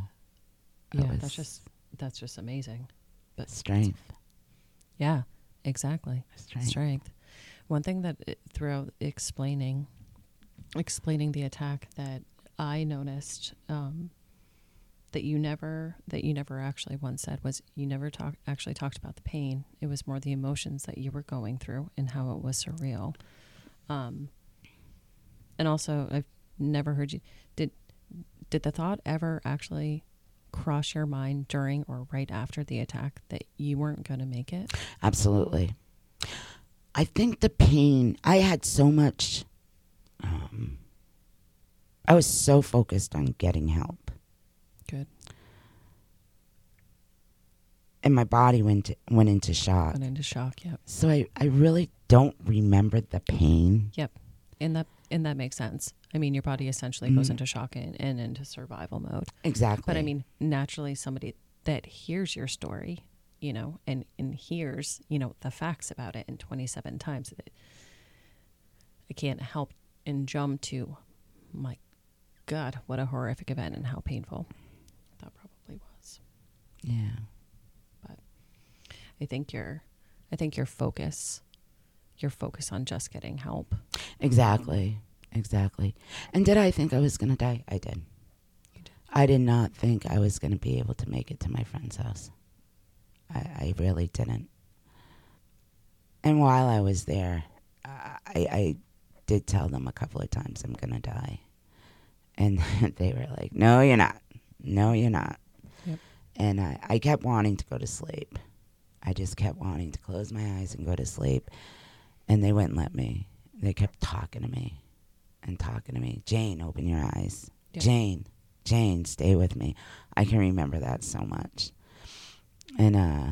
Yeah. 0.94 1.12
was 1.12 1.20
That's 1.20 1.36
just 1.36 1.62
that's 1.98 2.20
just 2.20 2.38
amazing. 2.38 2.88
But 3.36 3.50
strength. 3.50 4.02
yeah, 4.98 5.24
exactly. 5.64 6.24
Strength. 6.38 6.68
Strength. 6.70 7.10
One 7.68 7.84
thing 7.84 8.02
that 8.04 8.16
uh, 8.28 8.34
throughout 8.54 8.94
explaining 9.00 9.88
explaining 10.76 11.34
the 11.34 11.44
attack 11.44 11.88
that 11.96 12.22
I 12.58 12.84
noticed 12.84 13.54
um, 13.70 14.10
that 15.18 15.24
you 15.24 15.40
never 15.40 15.96
that 16.08 16.24
you 16.24 16.32
never 16.32 16.60
actually 16.60 16.96
once 16.96 17.24
said 17.24 17.44
was 17.44 17.64
you 17.74 17.88
never 17.88 18.12
talk 18.12 18.36
actually 18.46 18.76
talked 18.76 19.00
about 19.00 19.16
the 19.16 19.24
pain. 19.24 19.66
It 19.82 19.88
was 19.88 20.06
more 20.06 20.20
the 20.20 20.32
emotions 20.32 20.84
that 20.84 21.00
you 21.00 21.10
were 21.10 21.24
going 21.24 21.58
through 21.58 21.90
and 21.98 22.12
how 22.12 22.34
it 22.34 22.44
was 22.44 22.64
surreal. 22.64 23.16
Um, 23.90 24.30
and 25.58 25.68
also, 25.68 26.08
I've 26.12 26.28
never 26.60 26.94
heard 26.94 27.14
you 27.14 27.22
did 27.56 27.72
did 28.52 28.62
the 28.62 28.70
thought 28.70 29.00
ever 29.08 29.42
actually 29.44 30.04
cross 30.52 30.94
your 30.94 31.08
mind 31.08 31.48
during 31.48 31.84
or 31.88 32.06
right 32.12 32.30
after 32.30 32.64
the 32.64 32.78
attack 32.78 33.24
that 33.30 33.46
you 33.58 33.80
weren't 33.80 34.08
going 34.08 34.20
to 34.20 34.26
make 34.28 34.54
it? 34.54 34.72
Absolutely. 35.02 35.74
I 36.94 37.06
think 37.06 37.40
the 37.40 37.50
pain, 37.50 38.18
I 38.24 38.38
had 38.38 38.66
so 38.66 38.92
much, 38.92 39.46
um, 40.24 40.78
I 42.08 42.14
was 42.14 42.28
so 42.28 42.62
focused 42.62 43.16
on 43.16 43.34
getting 43.40 43.70
help. 43.70 44.07
Good. 44.88 45.08
And 48.04 48.14
my 48.16 48.24
body 48.24 48.62
went, 48.62 48.92
went 49.10 49.28
into 49.30 49.54
shock. 49.54 49.94
Went 49.94 50.06
into 50.06 50.24
shock. 50.24 50.64
Yep. 50.64 50.80
So 50.86 51.10
I, 51.10 51.26
I 51.36 51.46
really 51.46 51.90
don't 52.08 52.36
remember 52.46 53.02
the 53.02 53.20
pain. 53.20 53.92
Yep. 53.96 54.12
And 54.62 54.76
that 54.76 54.88
and 55.10 55.26
that 55.26 55.38
makes 55.38 55.56
sense. 55.56 55.94
I 56.14 56.18
mean, 56.18 56.34
your 56.34 56.44
body 56.44 56.68
essentially 56.68 57.10
goes 57.12 57.28
Mhm. 57.28 57.32
into 57.32 57.46
shock 57.46 57.76
and, 57.78 57.96
and 58.00 58.20
into 58.20 58.44
survival 58.44 59.00
mode. 59.00 59.26
Exactly. 59.44 59.84
But 59.88 59.98
I 59.98 60.02
mean, 60.02 60.26
naturally, 60.40 60.96
somebody 60.96 61.36
that 61.64 61.86
hears 61.86 62.36
your 62.36 62.48
story, 62.48 63.00
you 63.40 63.54
know, 63.54 63.80
and 63.88 64.04
and 64.20 64.36
hears, 64.36 65.00
you 65.10 65.18
know, 65.20 65.36
the 65.42 65.52
facts 65.52 65.92
about 65.92 66.16
it 66.16 66.26
in 66.28 66.38
27 66.38 66.98
times, 67.00 67.32
it, 67.38 67.50
I 69.10 69.14
can't 69.14 69.42
help 69.42 69.74
and 70.06 70.28
jump 70.28 70.62
to, 70.62 70.98
my 71.54 71.78
God, 72.46 72.80
what 72.88 73.00
a 73.00 73.06
horrific 73.06 73.50
event 73.52 73.76
and 73.76 73.88
how 73.88 74.00
painful 74.04 74.46
that 74.48 74.56
probably 74.56 74.56
was. 74.56 74.67
Yeah. 76.84 77.12
But 78.06 78.20
I 79.22 79.26
think 79.26 79.54
your, 79.54 79.84
I 80.32 80.36
think 80.36 80.58
your 80.58 80.66
focus, 80.66 81.42
your 82.18 82.32
focus 82.32 82.72
on 82.72 82.86
just 82.86 83.12
getting 83.12 83.38
help. 83.38 83.76
Exactly. 84.20 85.00
Exactly. 85.34 85.96
And 86.34 86.46
did 86.46 86.58
I 86.58 86.72
think 86.72 86.94
I 86.94 87.00
was 87.00 87.18
going 87.18 87.30
to 87.30 87.36
die? 87.36 87.64
I 87.68 87.78
did. 87.78 88.02
Did. 88.74 88.90
I 89.12 89.26
did 89.26 89.42
not 89.42 89.74
think 89.74 90.06
I 90.06 90.20
was 90.20 90.40
going 90.40 90.52
to 90.52 90.58
be 90.58 90.80
able 90.80 90.94
to 90.96 91.10
make 91.10 91.32
it 91.32 91.40
to 91.42 91.52
my 91.52 91.64
friend's 91.64 91.98
house. 91.98 92.32
I, 93.34 93.40
I 93.40 93.74
really 93.78 94.08
didn't. 94.08 94.50
And 96.24 96.40
while 96.40 96.68
I 96.68 96.82
was 96.82 97.06
there, 97.06 97.44
I, 97.86 98.18
I 98.36 98.76
did 99.28 99.48
tell 99.48 99.68
them 99.68 99.88
a 99.88 99.92
couple 99.92 100.22
of 100.22 100.30
times 100.30 100.64
I'm 100.64 100.74
going 100.74 100.94
to 100.94 101.00
die. 101.00 101.40
And 102.38 102.60
they 102.98 103.14
were 103.14 103.28
like, 103.38 103.54
no, 103.54 103.82
you're 103.82 103.98
not. 103.98 104.22
No, 104.62 104.94
you're 104.94 105.10
not. 105.10 105.40
And 106.38 106.62
I, 106.62 106.80
I 106.88 107.00
kept 107.00 107.24
wanting 107.24 107.58
to 107.58 107.66
go 107.66 107.78
to 107.78 107.88
sleep. 107.88 108.38
I 109.04 109.14
just 109.14 109.38
kept 109.38 109.58
wanting 109.58 109.92
to 109.92 110.00
close 110.00 110.32
my 110.32 110.44
eyes 110.60 110.76
and 110.76 110.86
go 110.86 110.96
to 110.96 111.06
sleep. 111.06 111.50
And 112.28 112.44
they 112.44 112.52
wouldn't 112.54 112.76
let 112.78 112.94
me. 112.94 113.28
They 113.60 113.74
kept 113.74 114.00
talking 114.02 114.44
to 114.44 114.48
me 114.48 114.82
and 115.44 115.60
talking 115.60 115.96
to 115.96 116.02
me. 116.02 116.22
Jane, 116.26 116.62
open 116.62 116.88
your 116.88 117.04
eyes. 117.16 117.50
Yeah. 117.74 117.82
Jane, 117.82 118.26
Jane, 118.66 119.06
stay 119.06 119.36
with 119.36 119.56
me. 119.56 119.76
I 120.16 120.26
can 120.26 120.38
remember 120.40 120.80
that 120.80 121.04
so 121.04 121.20
much. 121.20 121.72
And 122.78 122.96
uh 122.96 123.30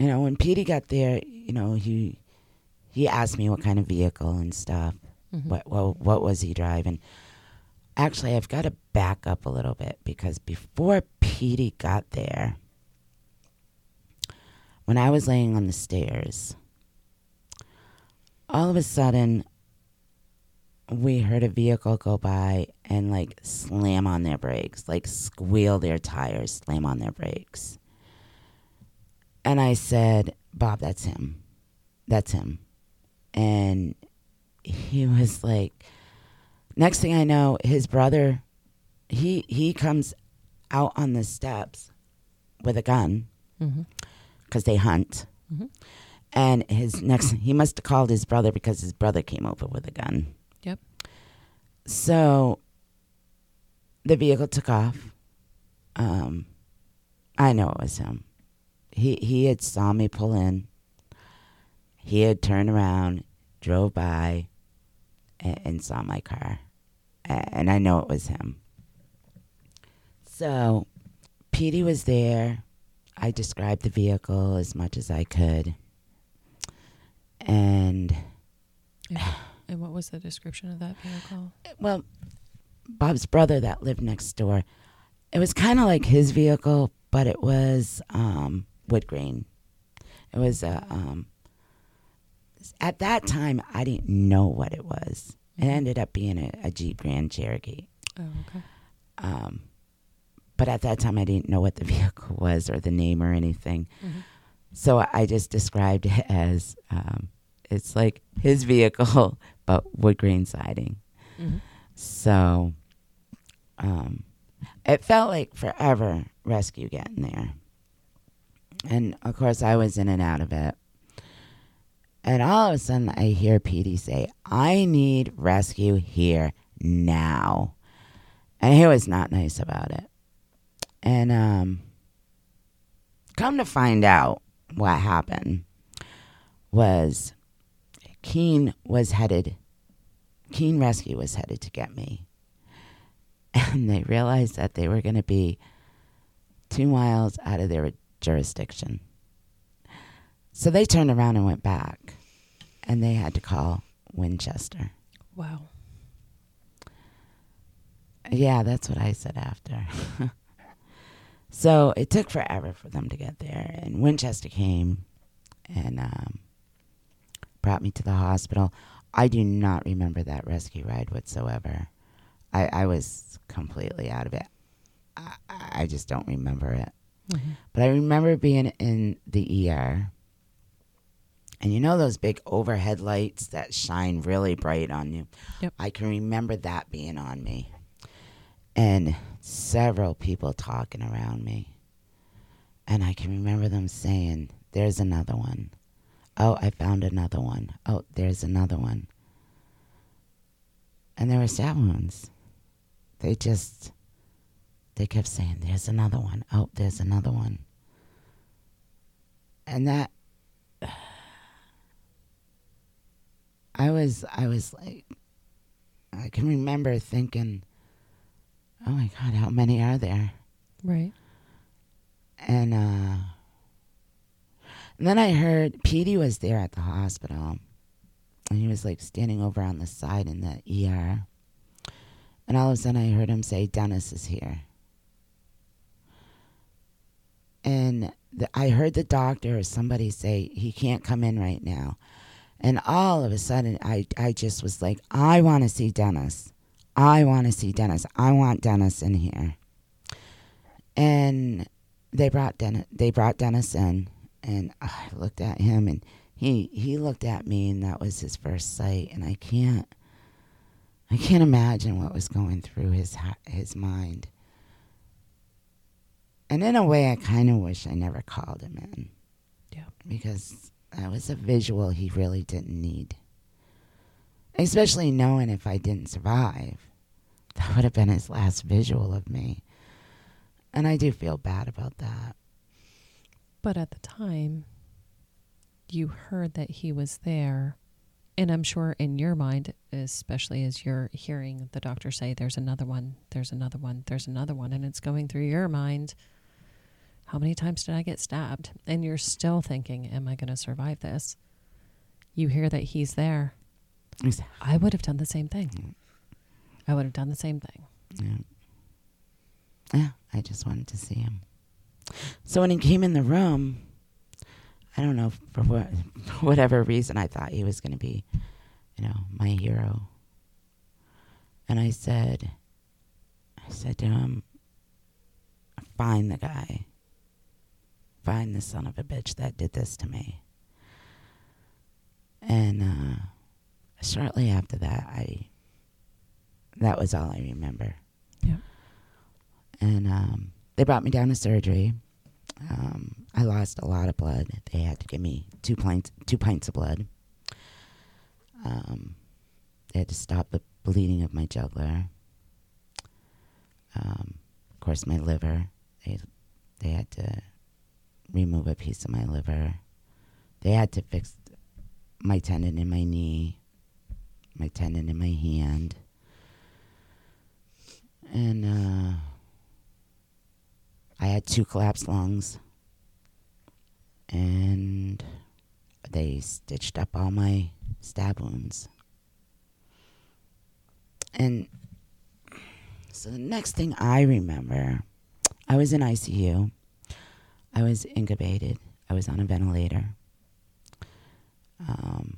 you 0.00 0.06
know, 0.06 0.20
when 0.22 0.36
Petey 0.36 0.64
got 0.64 0.88
there, 0.88 1.20
you 1.26 1.52
know, 1.52 1.74
he 1.74 2.18
he 2.90 3.06
asked 3.06 3.38
me 3.38 3.48
what 3.50 3.62
kind 3.62 3.78
of 3.78 3.86
vehicle 3.86 4.38
and 4.38 4.52
stuff. 4.54 4.94
Mhm. 5.34 5.44
What 5.46 5.68
well, 5.68 5.96
what 5.98 6.22
was 6.22 6.40
he 6.40 6.54
driving? 6.54 6.98
Actually, 7.96 8.36
I've 8.36 8.48
got 8.48 8.62
to 8.62 8.72
back 8.92 9.26
up 9.26 9.44
a 9.44 9.50
little 9.50 9.74
bit 9.74 9.98
because 10.04 10.38
before 10.38 11.02
Petey 11.20 11.74
got 11.78 12.10
there, 12.10 12.56
when 14.84 14.96
I 14.96 15.10
was 15.10 15.28
laying 15.28 15.56
on 15.56 15.66
the 15.66 15.72
stairs, 15.72 16.56
all 18.48 18.70
of 18.70 18.76
a 18.76 18.82
sudden 18.82 19.44
we 20.90 21.20
heard 21.20 21.42
a 21.42 21.48
vehicle 21.48 21.96
go 21.96 22.18
by 22.18 22.66
and 22.84 23.10
like 23.10 23.38
slam 23.42 24.06
on 24.06 24.22
their 24.22 24.38
brakes, 24.38 24.88
like 24.88 25.06
squeal 25.06 25.78
their 25.78 25.98
tires, 25.98 26.60
slam 26.64 26.84
on 26.84 26.98
their 26.98 27.12
brakes. 27.12 27.78
And 29.44 29.60
I 29.60 29.74
said, 29.74 30.34
Bob, 30.54 30.80
that's 30.80 31.04
him. 31.04 31.42
That's 32.06 32.32
him. 32.32 32.58
And 33.34 33.94
he 34.62 35.06
was 35.18 35.42
like, 35.42 35.84
next 36.76 37.00
thing 37.00 37.14
I 37.14 37.24
know, 37.24 37.58
his 37.64 37.86
brother, 37.86 38.42
he 39.08 39.44
he 39.48 39.72
comes 39.74 40.14
out 40.70 40.92
on 40.96 41.12
the 41.12 41.24
steps 41.24 41.90
with 42.62 42.76
a 42.76 42.82
gun 42.82 43.26
because 44.44 44.64
they 44.64 44.76
hunt. 44.76 45.26
Mhm. 45.52 45.68
And 46.32 46.64
his 46.70 47.02
next, 47.02 47.32
he 47.32 47.52
must 47.52 47.76
have 47.78 47.84
called 47.84 48.08
his 48.10 48.24
brother 48.24 48.50
because 48.52 48.80
his 48.80 48.92
brother 48.92 49.22
came 49.22 49.44
over 49.44 49.66
with 49.66 49.86
a 49.86 49.90
gun. 49.90 50.34
Yep. 50.62 50.78
So 51.86 52.58
the 54.04 54.16
vehicle 54.16 54.48
took 54.48 54.68
off. 54.70 55.12
Um, 55.96 56.46
I 57.36 57.52
know 57.52 57.68
it 57.70 57.80
was 57.80 57.98
him. 57.98 58.24
He 58.92 59.16
he 59.22 59.44
had 59.44 59.60
saw 59.62 59.92
me 59.92 60.08
pull 60.08 60.32
in. 60.32 60.68
He 61.96 62.22
had 62.22 62.42
turned 62.42 62.68
around, 62.70 63.24
drove 63.60 63.94
by, 63.94 64.48
and, 65.42 65.82
saw 65.82 66.02
my 66.02 66.20
car, 66.20 66.60
and 67.24 67.70
I 67.70 67.78
know 67.78 67.98
it 67.98 68.08
was 68.08 68.28
him. 68.28 68.60
So, 70.24 70.86
Petey 71.50 71.82
was 71.82 72.04
there. 72.04 72.62
I 73.16 73.30
described 73.30 73.82
the 73.82 73.90
vehicle 73.90 74.56
as 74.56 74.74
much 74.74 74.96
as 74.96 75.10
I 75.10 75.24
could, 75.24 75.74
and 77.40 78.16
And, 79.10 79.18
and 79.68 79.80
what 79.80 79.92
was 79.92 80.10
the 80.10 80.18
description 80.18 80.70
of 80.72 80.78
that 80.78 80.96
vehicle? 81.02 81.52
well, 81.78 82.04
Bob's 82.88 83.26
brother 83.26 83.60
that 83.60 83.82
lived 83.82 84.00
next 84.00 84.32
door, 84.34 84.64
it 85.32 85.38
was 85.38 85.52
kind 85.52 85.78
of 85.78 85.86
like 85.86 86.04
his 86.06 86.30
vehicle, 86.30 86.92
but 87.10 87.26
it 87.26 87.42
was 87.42 88.02
um, 88.10 88.66
wood 88.88 89.06
grain. 89.06 89.44
It 90.32 90.38
was 90.38 90.62
a. 90.62 90.84
Um, 90.90 91.26
at 92.80 92.98
that 93.00 93.26
time, 93.26 93.62
I 93.72 93.84
didn't 93.84 94.08
know 94.08 94.46
what 94.46 94.72
it 94.72 94.84
was. 94.84 95.36
It 95.58 95.64
ended 95.66 95.98
up 95.98 96.12
being 96.12 96.38
a, 96.38 96.50
a 96.64 96.70
Jeep 96.70 97.02
Grand 97.02 97.30
Cherokee. 97.30 97.86
Oh, 98.18 98.24
okay. 98.48 98.62
Um, 99.18 99.60
but 100.56 100.68
at 100.68 100.82
that 100.82 100.98
time, 100.98 101.18
I 101.18 101.24
didn't 101.24 101.48
know 101.48 101.60
what 101.60 101.76
the 101.76 101.84
vehicle 101.94 102.36
was 102.38 102.70
or 102.70 102.78
the 102.80 102.90
name 102.90 103.22
or 103.22 103.32
anything. 103.32 103.86
So 104.72 105.04
I 105.12 105.26
just 105.26 105.50
described 105.50 106.06
it 106.06 106.24
as 106.28 106.76
um, 106.90 107.28
it's 107.70 107.94
like 107.94 108.22
his 108.40 108.64
vehicle, 108.64 109.38
but 109.66 109.84
wood 109.98 110.18
grain 110.18 110.46
siding. 110.46 110.96
So 111.94 112.72
um, 113.78 114.22
it 114.86 115.04
felt 115.04 115.28
like 115.30 115.54
forever 115.54 116.24
rescue 116.44 116.88
getting 116.88 117.22
there. 117.22 117.54
And 118.88 119.16
of 119.22 119.36
course, 119.36 119.62
I 119.62 119.76
was 119.76 119.98
in 119.98 120.08
and 120.08 120.22
out 120.22 120.40
of 120.40 120.52
it. 120.52 120.74
And 122.24 122.42
all 122.42 122.68
of 122.68 122.74
a 122.74 122.78
sudden, 122.78 123.08
I 123.10 123.26
hear 123.26 123.58
Petey 123.58 123.96
say, 123.96 124.28
I 124.46 124.84
need 124.84 125.32
rescue 125.36 125.96
here 125.96 126.52
now. 126.80 127.74
And 128.60 128.74
he 128.74 128.86
was 128.86 129.08
not 129.08 129.32
nice 129.32 129.58
about 129.58 129.90
it. 129.90 130.04
And 131.02 131.32
um, 131.32 131.80
come 133.36 133.58
to 133.58 133.64
find 133.64 134.04
out 134.04 134.40
what 134.74 134.98
happened 134.98 135.64
was 136.70 137.32
Keene 138.22 138.72
was 138.84 139.12
headed, 139.12 139.56
Keene 140.52 140.78
Rescue 140.78 141.16
was 141.16 141.34
headed 141.34 141.60
to 141.60 141.70
get 141.70 141.94
me. 141.94 142.26
And 143.54 143.90
they 143.90 144.02
realized 144.04 144.56
that 144.56 144.74
they 144.74 144.88
were 144.88 145.02
going 145.02 145.14
to 145.16 145.22
be 145.22 145.58
two 146.70 146.86
miles 146.86 147.38
out 147.44 147.60
of 147.60 147.68
their 147.68 147.92
jurisdiction. 148.20 149.00
So 150.52 150.70
they 150.70 150.84
turned 150.84 151.10
around 151.10 151.36
and 151.36 151.46
went 151.46 151.62
back. 151.62 152.14
And 152.84 153.02
they 153.02 153.14
had 153.14 153.34
to 153.34 153.40
call 153.40 153.82
Winchester. 154.12 154.90
Wow. 155.36 155.68
Yeah, 158.30 158.62
that's 158.62 158.88
what 158.88 158.98
I 158.98 159.12
said 159.12 159.36
after. 159.36 159.86
so 161.50 161.94
it 161.96 162.10
took 162.10 162.30
forever 162.30 162.72
for 162.72 162.88
them 162.88 163.08
to 163.08 163.16
get 163.16 163.38
there, 163.38 163.78
and 163.82 164.00
Winchester 164.00 164.48
came 164.48 165.04
and 165.72 166.00
um, 166.00 166.38
brought 167.60 167.82
me 167.82 167.90
to 167.92 168.02
the 168.02 168.12
hospital. 168.12 168.72
I 169.14 169.28
do 169.28 169.44
not 169.44 169.84
remember 169.84 170.22
that 170.22 170.46
rescue 170.46 170.84
ride 170.86 171.10
whatsoever. 171.10 171.88
I, 172.52 172.68
I 172.72 172.86
was 172.86 173.38
completely 173.48 174.10
out 174.10 174.26
of 174.26 174.34
it. 174.34 174.46
I, 175.16 175.34
I 175.50 175.86
just 175.86 176.08
don't 176.08 176.26
remember 176.26 176.72
it. 176.72 176.92
But 177.72 177.82
I 177.84 177.88
remember 177.88 178.36
being 178.36 178.66
in 178.78 179.16
the 179.26 179.70
ER. 179.70 180.10
And 181.62 181.72
you 181.72 181.78
know 181.78 181.96
those 181.96 182.16
big 182.16 182.40
overhead 182.44 183.00
lights 183.00 183.46
that 183.48 183.72
shine 183.72 184.20
really 184.20 184.56
bright 184.56 184.90
on 184.90 185.12
you? 185.12 185.28
Yep. 185.60 185.74
I 185.78 185.90
can 185.90 186.08
remember 186.08 186.56
that 186.56 186.90
being 186.90 187.18
on 187.18 187.42
me. 187.44 187.72
And 188.74 189.14
several 189.40 190.14
people 190.14 190.52
talking 190.52 191.02
around 191.02 191.44
me. 191.44 191.68
And 192.88 193.04
I 193.04 193.12
can 193.12 193.30
remember 193.30 193.68
them 193.68 193.86
saying, 193.86 194.50
There's 194.72 194.98
another 194.98 195.36
one. 195.36 195.70
Oh, 196.36 196.56
I 196.60 196.70
found 196.70 197.04
another 197.04 197.40
one. 197.40 197.70
Oh, 197.86 198.02
there's 198.14 198.42
another 198.42 198.76
one. 198.76 199.06
And 201.16 201.30
there 201.30 201.38
were 201.38 201.46
stab 201.46 201.76
wounds. 201.76 202.28
They 203.20 203.36
just, 203.36 203.92
they 204.96 205.06
kept 205.06 205.28
saying, 205.28 205.58
There's 205.60 205.86
another 205.86 206.18
one. 206.18 206.44
Oh, 206.52 206.70
there's 206.74 206.98
another 206.98 207.30
one. 207.30 207.60
And 209.64 209.86
that, 209.86 210.10
I 213.74 213.90
was, 213.90 214.24
I 214.30 214.46
was 214.46 214.74
like, 214.74 215.04
I 216.12 216.28
can 216.28 216.46
remember 216.46 216.98
thinking, 216.98 217.62
oh 218.86 218.90
my 218.90 219.10
God, 219.18 219.34
how 219.34 219.48
many 219.48 219.82
are 219.82 219.98
there? 219.98 220.32
Right. 220.84 221.12
And, 222.46 222.74
uh, 222.74 223.16
and 224.98 225.06
then 225.06 225.18
I 225.18 225.32
heard 225.32 225.82
Petey 225.82 226.16
was 226.16 226.38
there 226.38 226.58
at 226.58 226.72
the 226.72 226.80
hospital. 226.80 227.58
And 228.50 228.60
he 228.60 228.68
was 228.68 228.84
like 228.84 229.00
standing 229.00 229.40
over 229.40 229.62
on 229.62 229.78
the 229.78 229.86
side 229.86 230.26
in 230.26 230.42
the 230.42 230.62
ER. 230.68 231.26
And 232.46 232.56
all 232.56 232.68
of 232.68 232.74
a 232.74 232.76
sudden 232.76 233.00
I 233.00 233.16
heard 233.16 233.30
him 233.30 233.42
say, 233.42 233.66
Dennis 233.66 234.12
is 234.12 234.26
here. 234.26 234.60
And 237.64 238.12
the, 238.32 238.48
I 238.54 238.68
heard 238.70 238.94
the 238.94 239.04
doctor 239.04 239.58
or 239.58 239.62
somebody 239.62 240.10
say, 240.10 240.50
he 240.52 240.72
can't 240.72 241.04
come 241.04 241.24
in 241.24 241.38
right 241.38 241.64
now. 241.64 241.96
And 242.62 242.80
all 242.86 243.24
of 243.24 243.32
a 243.32 243.38
sudden 243.38 243.76
I, 243.82 244.06
I 244.16 244.32
just 244.32 244.62
was 244.62 244.80
like, 244.80 245.00
I 245.10 245.42
want 245.42 245.64
to 245.64 245.68
see 245.68 245.90
Dennis. 245.90 246.52
I 246.96 247.24
want 247.24 247.46
to 247.46 247.52
see 247.52 247.72
Dennis. 247.72 248.06
I 248.16 248.32
want 248.32 248.60
Dennis 248.60 249.02
in 249.02 249.14
here. 249.14 249.56
And 250.96 251.66
they 252.12 252.28
brought 252.28 252.58
Dennis. 252.58 252.86
They 252.92 253.10
brought 253.10 253.38
Dennis 253.38 253.74
in, 253.74 254.08
and 254.42 254.72
I 254.80 255.08
looked 255.16 255.40
at 255.40 255.60
him, 255.60 255.88
and 255.88 256.04
he 256.34 256.68
he 256.72 256.98
looked 256.98 257.24
at 257.24 257.46
me, 257.46 257.70
and 257.70 257.82
that 257.82 257.98
was 258.00 258.20
his 258.20 258.36
first 258.36 258.76
sight. 258.76 259.08
And 259.12 259.24
I 259.24 259.34
can't, 259.40 259.86
I 261.10 261.16
can't 261.16 261.42
imagine 261.42 262.02
what 262.02 262.12
was 262.12 262.28
going 262.28 262.60
through 262.60 262.90
his 262.90 263.16
his 263.48 263.74
mind. 263.74 264.28
And 266.50 266.62
in 266.62 266.76
a 266.76 266.84
way, 266.84 267.10
I 267.10 267.16
kind 267.16 267.48
of 267.48 267.56
wish 267.56 267.86
I 267.86 267.94
never 267.94 268.20
called 268.20 268.60
him 268.60 268.76
in, 268.92 269.08
Yeah. 269.74 269.84
because 270.06 270.71
that 270.96 271.10
was 271.10 271.30
a 271.30 271.34
visual 271.34 271.90
he 271.90 272.10
really 272.10 272.42
didn't 272.42 272.80
need. 272.80 273.16
Especially 274.58 275.10
knowing 275.10 275.48
if 275.48 275.66
I 275.66 275.78
didn't 275.78 276.10
survive, 276.10 276.78
that 277.54 277.74
would 277.74 277.84
have 277.84 277.92
been 277.92 278.08
his 278.08 278.30
last 278.30 278.62
visual 278.62 279.14
of 279.14 279.28
me. 279.28 279.62
And 280.74 280.86
I 280.86 280.96
do 280.96 281.12
feel 281.12 281.36
bad 281.36 281.68
about 281.68 281.98
that. 281.98 282.36
But 283.60 283.76
at 283.76 283.90
the 283.90 283.98
time, 284.00 284.64
you 285.88 286.08
heard 286.08 286.54
that 286.54 286.70
he 286.70 286.92
was 286.92 287.18
there. 287.24 287.76
And 288.38 288.50
I'm 288.50 288.62
sure 288.62 288.96
in 288.98 289.18
your 289.18 289.34
mind, 289.34 289.74
especially 289.92 290.64
as 290.64 290.84
you're 290.84 291.10
hearing 291.12 291.68
the 291.72 291.80
doctor 291.80 292.10
say, 292.10 292.32
there's 292.32 292.56
another 292.56 292.86
one, 292.86 293.16
there's 293.30 293.52
another 293.52 293.78
one, 293.78 294.04
there's 294.06 294.26
another 294.26 294.54
one, 294.54 294.72
and 294.72 294.84
it's 294.84 295.00
going 295.00 295.28
through 295.28 295.42
your 295.42 295.68
mind, 295.68 296.14
how 297.32 297.38
many 297.38 297.54
times 297.54 297.84
did 297.84 297.94
I 297.94 298.02
get 298.02 298.20
stabbed? 298.20 298.72
And 298.86 299.02
you're 299.02 299.16
still 299.16 299.62
thinking, 299.62 300.06
am 300.06 300.28
I 300.28 300.34
going 300.34 300.50
to 300.50 300.56
survive 300.56 301.00
this? 301.00 301.38
You 302.34 302.48
hear 302.48 302.68
that 302.68 302.82
he's 302.82 303.14
there. 303.14 303.54
I 304.60 304.76
would 304.76 304.92
have 304.92 305.00
done 305.00 305.16
the 305.16 305.24
same 305.24 305.48
thing. 305.48 305.94
I 306.86 306.92
would 306.92 307.04
have 307.04 307.14
done 307.14 307.30
the 307.30 307.34
same 307.34 307.58
thing. 307.58 307.86
Yeah. 308.22 309.98
Yeah, 309.98 310.08
I 310.34 310.42
just 310.42 310.66
wanted 310.66 310.88
to 310.88 310.98
see 310.98 311.14
him. 311.14 311.40
So 312.44 312.60
when 312.60 312.68
he 312.68 312.76
came 312.76 313.02
in 313.02 313.14
the 313.14 313.22
room, 313.22 313.80
I 314.98 315.00
don't 315.00 315.16
know 315.16 315.32
for 315.54 315.62
what 315.62 315.88
for 316.26 316.32
whatever 316.46 316.82
reason 316.82 317.16
I 317.16 317.28
thought 317.28 317.52
he 317.52 317.64
was 317.64 317.80
going 317.80 317.92
to 317.92 317.98
be, 317.98 318.24
you 318.98 319.08
know, 319.08 319.16
my 319.30 319.48
hero. 319.48 320.02
And 321.66 321.80
I 321.80 321.90
said 321.90 322.50
I 323.56 323.70
said 323.70 323.96
to 323.98 324.04
him, 324.04 324.42
"Find 325.96 326.30
the 326.30 326.36
guy. 326.36 326.84
Find 328.24 328.54
the 328.54 328.60
son 328.60 328.86
of 328.86 328.98
a 328.98 329.04
bitch 329.04 329.34
that 329.36 329.56
did 329.56 329.72
this 329.72 329.96
to 329.98 330.08
me." 330.08 330.42
And 332.40 332.82
uh 332.82 333.22
shortly 334.02 334.50
after 334.50 334.76
that, 334.78 335.06
I 335.08 335.46
that 336.78 336.98
was 336.98 337.14
all 337.14 337.30
I 337.30 337.38
remember. 337.38 337.94
Yeah. 338.42 338.56
And 339.80 340.06
um, 340.06 340.52
they 340.76 340.84
brought 340.84 341.04
me 341.04 341.10
down 341.10 341.28
to 341.28 341.34
surgery. 341.34 341.92
Um, 342.70 343.26
I 343.34 343.42
lost 343.42 343.78
a 343.80 343.86
lot 343.86 344.08
of 344.08 344.16
blood. 344.16 344.46
They 344.72 344.80
had 344.80 345.00
to 345.00 345.06
give 345.06 345.20
me 345.20 345.46
two 345.62 345.76
pints, 345.76 346.10
two 346.26 346.38
pints 346.38 346.68
of 346.68 346.74
blood. 346.74 347.06
Um, 348.64 349.16
they 349.92 350.00
had 350.00 350.08
to 350.08 350.14
stop 350.14 350.50
the 350.50 350.62
bleeding 350.84 351.22
of 351.22 351.34
my 351.34 351.46
jugular. 351.46 352.06
Um, 353.94 354.34
of 354.70 354.80
course, 354.80 355.06
my 355.06 355.18
liver. 355.18 355.66
They 356.06 356.18
they 356.80 356.90
had 356.90 357.10
to 357.12 357.42
remove 358.32 358.66
a 358.66 358.74
piece 358.74 359.04
of 359.04 359.10
my 359.10 359.24
liver. 359.24 359.74
They 360.60 360.72
had 360.72 360.92
to 360.92 361.02
fix 361.02 361.34
my 362.22 362.38
tendon 362.38 362.78
in 362.78 362.88
my 362.88 363.04
knee. 363.04 363.58
my 364.58 364.68
tendon 364.68 365.08
in 365.08 365.18
my 365.18 365.30
hand. 365.30 365.96
And 368.32 368.64
uh, 368.64 369.14
I 371.20 371.26
had 371.26 371.46
two 371.46 371.64
collapsed 371.64 372.08
lungs. 372.08 372.58
And 374.28 375.22
they 376.10 376.40
stitched 376.40 376.98
up 376.98 377.10
all 377.14 377.30
my 377.30 377.70
stab 378.00 378.40
wounds. 378.40 378.88
And 381.34 381.66
so 383.12 383.30
the 383.30 383.38
next 383.38 383.72
thing 383.74 383.94
I 383.98 384.22
remember, 384.22 385.00
I 385.68 385.76
was 385.76 385.92
in 385.92 386.00
ICU. 386.00 386.70
I 387.74 387.82
was 387.82 388.04
incubated. 388.04 388.78
I 389.08 389.14
was 389.14 389.28
on 389.28 389.40
a 389.40 389.44
ventilator. 389.44 390.10
Um, 391.88 392.36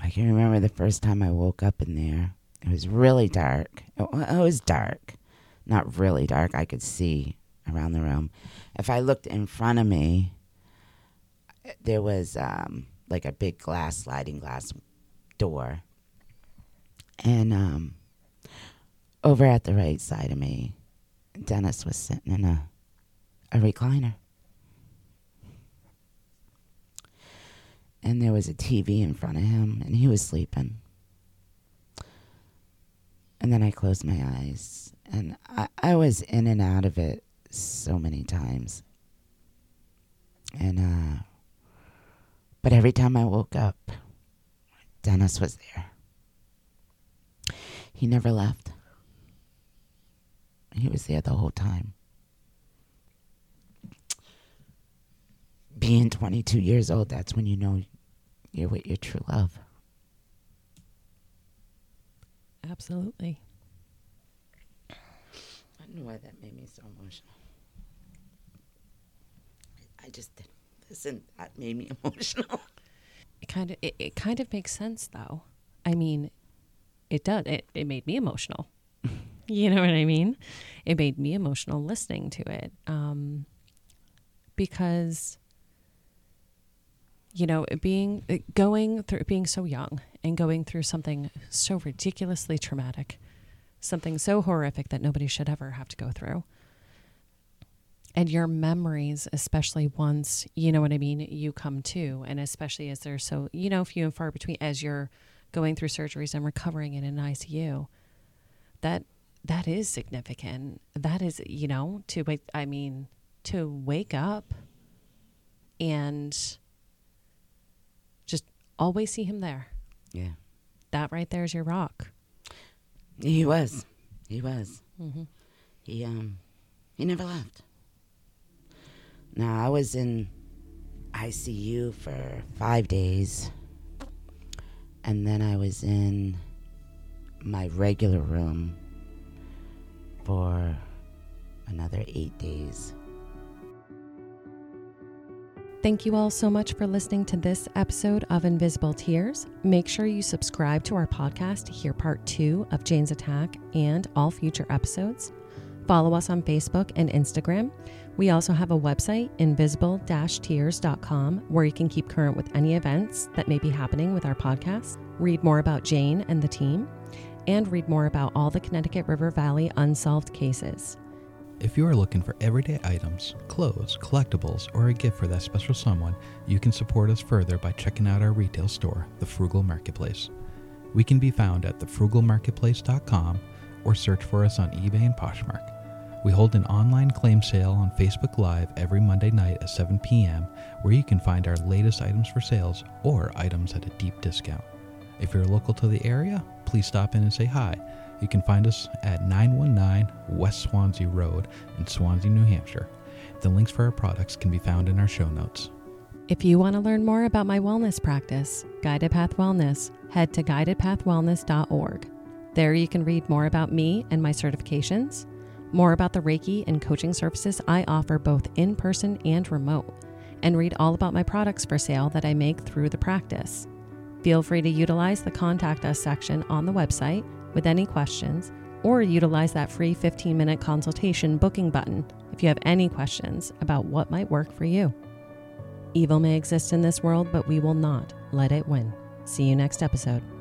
I 0.00 0.10
can 0.10 0.28
remember 0.28 0.60
the 0.60 0.68
first 0.68 1.02
time 1.02 1.22
I 1.22 1.30
woke 1.30 1.62
up 1.62 1.80
in 1.80 1.94
there. 1.94 2.34
It 2.62 2.70
was 2.70 2.88
really 2.88 3.28
dark. 3.28 3.82
It, 3.96 4.02
it 4.12 4.38
was 4.38 4.60
dark, 4.60 5.14
not 5.66 5.98
really 5.98 6.26
dark. 6.26 6.54
I 6.54 6.64
could 6.64 6.82
see 6.82 7.36
around 7.72 7.92
the 7.92 8.00
room. 8.00 8.30
If 8.78 8.90
I 8.90 9.00
looked 9.00 9.26
in 9.26 9.46
front 9.46 9.78
of 9.78 9.86
me, 9.86 10.32
there 11.82 12.02
was 12.02 12.36
um, 12.36 12.86
like 13.08 13.24
a 13.24 13.32
big 13.32 13.58
glass 13.58 13.96
sliding 13.96 14.38
glass 14.38 14.72
door, 15.38 15.80
and 17.24 17.54
um, 17.54 17.94
over 19.22 19.44
at 19.44 19.64
the 19.64 19.74
right 19.74 20.00
side 20.00 20.30
of 20.30 20.38
me, 20.38 20.74
Dennis 21.42 21.86
was 21.86 21.96
sitting 21.96 22.32
in 22.32 22.44
a 22.44 22.68
a 23.54 23.58
recliner. 23.58 24.14
And 28.02 28.20
there 28.20 28.32
was 28.32 28.48
a 28.48 28.54
TV 28.54 29.00
in 29.00 29.14
front 29.14 29.38
of 29.38 29.44
him, 29.44 29.82
and 29.86 29.96
he 29.96 30.08
was 30.08 30.20
sleeping. 30.20 30.78
And 33.40 33.52
then 33.52 33.62
I 33.62 33.70
closed 33.70 34.04
my 34.04 34.22
eyes, 34.38 34.92
and 35.10 35.36
I, 35.48 35.68
I 35.82 35.96
was 35.96 36.20
in 36.22 36.46
and 36.46 36.60
out 36.60 36.84
of 36.84 36.98
it 36.98 37.22
so 37.50 37.98
many 37.98 38.24
times. 38.24 38.82
And, 40.58 40.78
uh, 40.78 41.22
but 42.60 42.72
every 42.72 42.92
time 42.92 43.16
I 43.16 43.24
woke 43.24 43.56
up, 43.56 43.76
Dennis 45.02 45.40
was 45.40 45.56
there. 45.56 45.86
He 47.92 48.06
never 48.06 48.30
left. 48.32 48.72
He 50.74 50.88
was 50.88 51.06
there 51.06 51.20
the 51.20 51.34
whole 51.34 51.50
time. 51.50 51.94
Being 55.78 56.10
22 56.10 56.60
years 56.60 56.90
old, 56.90 57.08
that's 57.08 57.34
when 57.34 57.46
you 57.46 57.56
know 57.56 57.82
you're 58.52 58.68
with 58.68 58.86
your 58.86 58.96
true 58.96 59.24
love. 59.28 59.58
Absolutely. 62.70 63.40
I 64.90 64.94
don't 65.80 65.96
know 65.96 66.02
why 66.04 66.18
that 66.18 66.40
made 66.40 66.54
me 66.56 66.66
so 66.72 66.82
emotional. 66.98 67.34
I 70.02 70.08
just 70.10 70.34
did 70.36 70.46
this 70.88 71.06
and 71.06 71.22
that 71.38 71.58
made 71.58 71.76
me 71.76 71.90
emotional. 72.04 72.60
It 73.40 73.48
kind 73.48 73.70
of 73.70 73.76
it, 73.82 73.94
it 73.98 74.16
kind 74.16 74.40
of 74.40 74.52
makes 74.52 74.72
sense 74.72 75.08
though. 75.12 75.42
I 75.84 75.94
mean, 75.94 76.30
it 77.10 77.24
does. 77.24 77.44
It 77.46 77.68
it 77.74 77.86
made 77.86 78.06
me 78.06 78.16
emotional. 78.16 78.68
you 79.48 79.70
know 79.70 79.80
what 79.80 79.90
I 79.90 80.04
mean? 80.04 80.36
It 80.86 80.96
made 80.98 81.18
me 81.18 81.34
emotional 81.34 81.82
listening 81.82 82.30
to 82.30 82.50
it. 82.50 82.72
Um 82.86 83.46
because 84.56 85.38
you 87.34 87.46
know, 87.46 87.66
being 87.80 88.42
going 88.54 89.02
through 89.02 89.24
being 89.24 89.44
so 89.44 89.64
young 89.64 90.00
and 90.22 90.36
going 90.36 90.64
through 90.64 90.84
something 90.84 91.30
so 91.50 91.80
ridiculously 91.84 92.56
traumatic, 92.56 93.18
something 93.80 94.18
so 94.18 94.40
horrific 94.40 94.88
that 94.90 95.02
nobody 95.02 95.26
should 95.26 95.48
ever 95.50 95.72
have 95.72 95.88
to 95.88 95.96
go 95.96 96.10
through. 96.14 96.44
And 98.14 98.30
your 98.30 98.46
memories, 98.46 99.26
especially 99.32 99.88
once, 99.88 100.46
you 100.54 100.70
know 100.70 100.80
what 100.80 100.92
I 100.92 100.98
mean, 100.98 101.18
you 101.18 101.52
come 101.52 101.82
to, 101.82 102.24
and 102.28 102.38
especially 102.38 102.88
as 102.88 103.00
they're 103.00 103.18
so, 103.18 103.48
you 103.52 103.68
know, 103.68 103.84
few 103.84 104.04
and 104.04 104.14
far 104.14 104.30
between 104.30 104.56
as 104.60 104.80
you're 104.80 105.10
going 105.50 105.74
through 105.74 105.88
surgeries 105.88 106.34
and 106.34 106.44
recovering 106.44 106.94
in 106.94 107.02
an 107.02 107.16
ICU, 107.16 107.88
that 108.82 109.04
that 109.44 109.66
is 109.66 109.88
significant. 109.88 110.80
That 110.94 111.20
is, 111.20 111.42
you 111.44 111.66
know, 111.66 112.02
to 112.08 112.22
wake 112.22 112.48
I 112.54 112.64
mean, 112.66 113.08
to 113.44 113.68
wake 113.68 114.14
up 114.14 114.54
and 115.80 116.56
always 118.78 119.12
see 119.12 119.24
him 119.24 119.40
there. 119.40 119.68
Yeah. 120.12 120.32
That 120.90 121.12
right 121.12 121.28
there 121.28 121.44
is 121.44 121.54
your 121.54 121.64
rock. 121.64 122.10
He 123.20 123.44
was. 123.44 123.84
He 124.28 124.40
was. 124.40 124.82
Mm-hmm. 125.00 125.24
He 125.82 126.04
um 126.04 126.38
he 126.96 127.04
never 127.04 127.24
left. 127.24 127.62
Now 129.36 129.64
I 129.64 129.68
was 129.68 129.94
in 129.94 130.28
ICU 131.12 131.94
for 131.94 132.42
five 132.58 132.88
days, 132.88 133.50
and 135.02 135.26
then 135.26 135.42
I 135.42 135.56
was 135.56 135.82
in 135.82 136.36
my 137.42 137.68
regular 137.74 138.20
room 138.20 138.76
for 140.24 140.76
another 141.66 142.02
eight 142.08 142.36
days. 142.38 142.94
Thank 145.84 146.06
you 146.06 146.16
all 146.16 146.30
so 146.30 146.48
much 146.48 146.72
for 146.72 146.86
listening 146.86 147.26
to 147.26 147.36
this 147.36 147.68
episode 147.76 148.24
of 148.30 148.46
Invisible 148.46 148.94
Tears. 148.94 149.48
Make 149.64 149.86
sure 149.86 150.06
you 150.06 150.22
subscribe 150.22 150.82
to 150.84 150.94
our 150.94 151.06
podcast 151.06 151.66
to 151.66 151.72
hear 151.72 151.92
part 151.92 152.24
two 152.24 152.66
of 152.70 152.84
Jane's 152.84 153.10
attack 153.10 153.58
and 153.74 154.08
all 154.16 154.30
future 154.30 154.64
episodes. 154.70 155.32
Follow 155.86 156.14
us 156.14 156.30
on 156.30 156.42
Facebook 156.42 156.90
and 156.96 157.10
Instagram. 157.10 157.70
We 158.16 158.30
also 158.30 158.54
have 158.54 158.70
a 158.70 158.80
website, 158.80 159.28
invisible 159.36 160.00
tears.com, 160.06 161.44
where 161.48 161.66
you 161.66 161.72
can 161.72 161.90
keep 161.90 162.08
current 162.08 162.34
with 162.34 162.48
any 162.56 162.76
events 162.76 163.28
that 163.34 163.46
may 163.46 163.58
be 163.58 163.68
happening 163.68 164.14
with 164.14 164.24
our 164.24 164.34
podcast, 164.34 164.96
read 165.18 165.44
more 165.44 165.58
about 165.58 165.84
Jane 165.84 166.24
and 166.28 166.40
the 166.40 166.48
team, 166.48 166.88
and 167.46 167.70
read 167.70 167.90
more 167.90 168.06
about 168.06 168.32
all 168.34 168.48
the 168.48 168.58
Connecticut 168.58 169.06
River 169.06 169.30
Valley 169.30 169.70
unsolved 169.76 170.32
cases. 170.32 170.96
If 171.64 171.78
you 171.78 171.86
are 171.86 171.96
looking 171.96 172.20
for 172.20 172.36
everyday 172.42 172.78
items, 172.84 173.36
clothes, 173.48 173.96
collectibles, 173.96 174.68
or 174.74 174.88
a 174.88 174.92
gift 174.92 175.16
for 175.16 175.26
that 175.28 175.40
special 175.40 175.74
someone, 175.74 176.14
you 176.46 176.60
can 176.60 176.72
support 176.72 177.08
us 177.08 177.22
further 177.22 177.56
by 177.56 177.72
checking 177.72 178.06
out 178.06 178.20
our 178.20 178.32
retail 178.32 178.68
store, 178.68 179.06
The 179.18 179.24
Frugal 179.24 179.62
Marketplace. 179.62 180.28
We 180.92 181.04
can 181.04 181.18
be 181.18 181.30
found 181.30 181.64
at 181.64 181.80
thefrugalmarketplace.com 181.80 183.40
or 183.82 183.94
search 183.94 184.22
for 184.24 184.44
us 184.44 184.58
on 184.58 184.72
eBay 184.72 185.06
and 185.06 185.14
Poshmark. 185.14 186.22
We 186.22 186.32
hold 186.32 186.54
an 186.54 186.66
online 186.66 187.10
claim 187.12 187.40
sale 187.40 187.72
on 187.72 187.90
Facebook 187.98 188.36
Live 188.36 188.68
every 188.76 189.00
Monday 189.00 189.30
night 189.30 189.56
at 189.62 189.70
7 189.70 189.98
p.m., 190.00 190.46
where 190.82 190.92
you 190.92 191.02
can 191.02 191.18
find 191.18 191.48
our 191.48 191.56
latest 191.56 192.02
items 192.02 192.28
for 192.28 192.42
sales 192.42 192.84
or 193.04 193.32
items 193.36 193.72
at 193.72 193.86
a 193.86 193.96
deep 193.96 194.20
discount. 194.20 194.64
If 195.18 195.32
you're 195.32 195.46
local 195.46 195.72
to 195.72 195.88
the 195.88 196.04
area, 196.04 196.44
please 196.66 196.86
stop 196.86 197.14
in 197.14 197.22
and 197.22 197.32
say 197.32 197.46
hi. 197.46 197.74
You 198.20 198.28
can 198.28 198.42
find 198.42 198.66
us 198.66 198.88
at 199.02 199.26
919 199.28 200.12
West 200.28 200.68
Swanzey 200.68 201.12
Road 201.12 201.48
in 201.78 201.84
Swanzey, 201.84 202.30
New 202.30 202.44
Hampshire. 202.44 202.88
The 203.40 203.48
links 203.48 203.70
for 203.70 203.84
our 203.84 203.90
products 203.90 204.36
can 204.36 204.50
be 204.50 204.58
found 204.58 204.88
in 204.88 204.98
our 204.98 205.08
show 205.08 205.28
notes. 205.28 205.70
If 206.28 206.42
you 206.42 206.58
want 206.58 206.74
to 206.74 206.80
learn 206.80 207.04
more 207.04 207.24
about 207.24 207.46
my 207.46 207.58
wellness 207.58 208.02
practice, 208.02 208.64
Guided 208.82 209.10
Path 209.10 209.36
Wellness, 209.36 209.90
head 210.10 210.32
to 210.32 210.42
guidedpathwellness.org. 210.42 212.10
There 212.54 212.72
you 212.72 212.88
can 212.88 213.04
read 213.04 213.28
more 213.28 213.44
about 213.44 213.72
me 213.72 214.06
and 214.10 214.22
my 214.22 214.30
certifications, 214.30 215.26
more 215.72 215.92
about 215.92 216.12
the 216.12 216.20
Reiki 216.20 216.64
and 216.66 216.80
coaching 216.80 217.12
services 217.12 217.60
I 217.68 217.84
offer 217.88 218.18
both 218.18 218.48
in 218.54 218.74
person 218.76 219.18
and 219.26 219.50
remote, 219.52 219.92
and 220.42 220.56
read 220.56 220.72
all 220.78 220.94
about 220.94 221.12
my 221.12 221.22
products 221.22 221.64
for 221.64 221.76
sale 221.76 222.08
that 222.10 222.24
I 222.24 222.32
make 222.32 222.60
through 222.60 222.88
the 222.88 222.96
practice. 222.96 223.66
Feel 224.22 224.42
free 224.42 224.62
to 224.62 224.70
utilize 224.70 225.22
the 225.22 225.30
Contact 225.30 225.84
Us 225.84 226.00
section 226.00 226.42
on 226.44 226.64
the 226.64 226.72
website 226.72 227.24
with 227.54 227.66
any 227.66 227.86
questions, 227.86 228.52
or 228.82 229.02
utilize 229.02 229.52
that 229.52 229.70
free 229.70 229.94
15 229.94 230.36
minute 230.36 230.60
consultation 230.60 231.36
booking 231.36 231.70
button 231.70 232.04
if 232.32 232.42
you 232.42 232.48
have 232.48 232.58
any 232.62 232.88
questions 232.88 233.52
about 233.60 233.86
what 233.86 234.10
might 234.10 234.30
work 234.30 234.52
for 234.52 234.64
you. 234.64 234.92
Evil 235.94 236.18
may 236.20 236.36
exist 236.36 236.72
in 236.72 236.82
this 236.82 237.02
world, 237.02 237.28
but 237.30 237.46
we 237.46 237.60
will 237.60 237.74
not 237.74 238.12
let 238.32 238.52
it 238.52 238.68
win. 238.68 238.92
See 239.24 239.44
you 239.44 239.56
next 239.56 239.82
episode. 239.82 240.33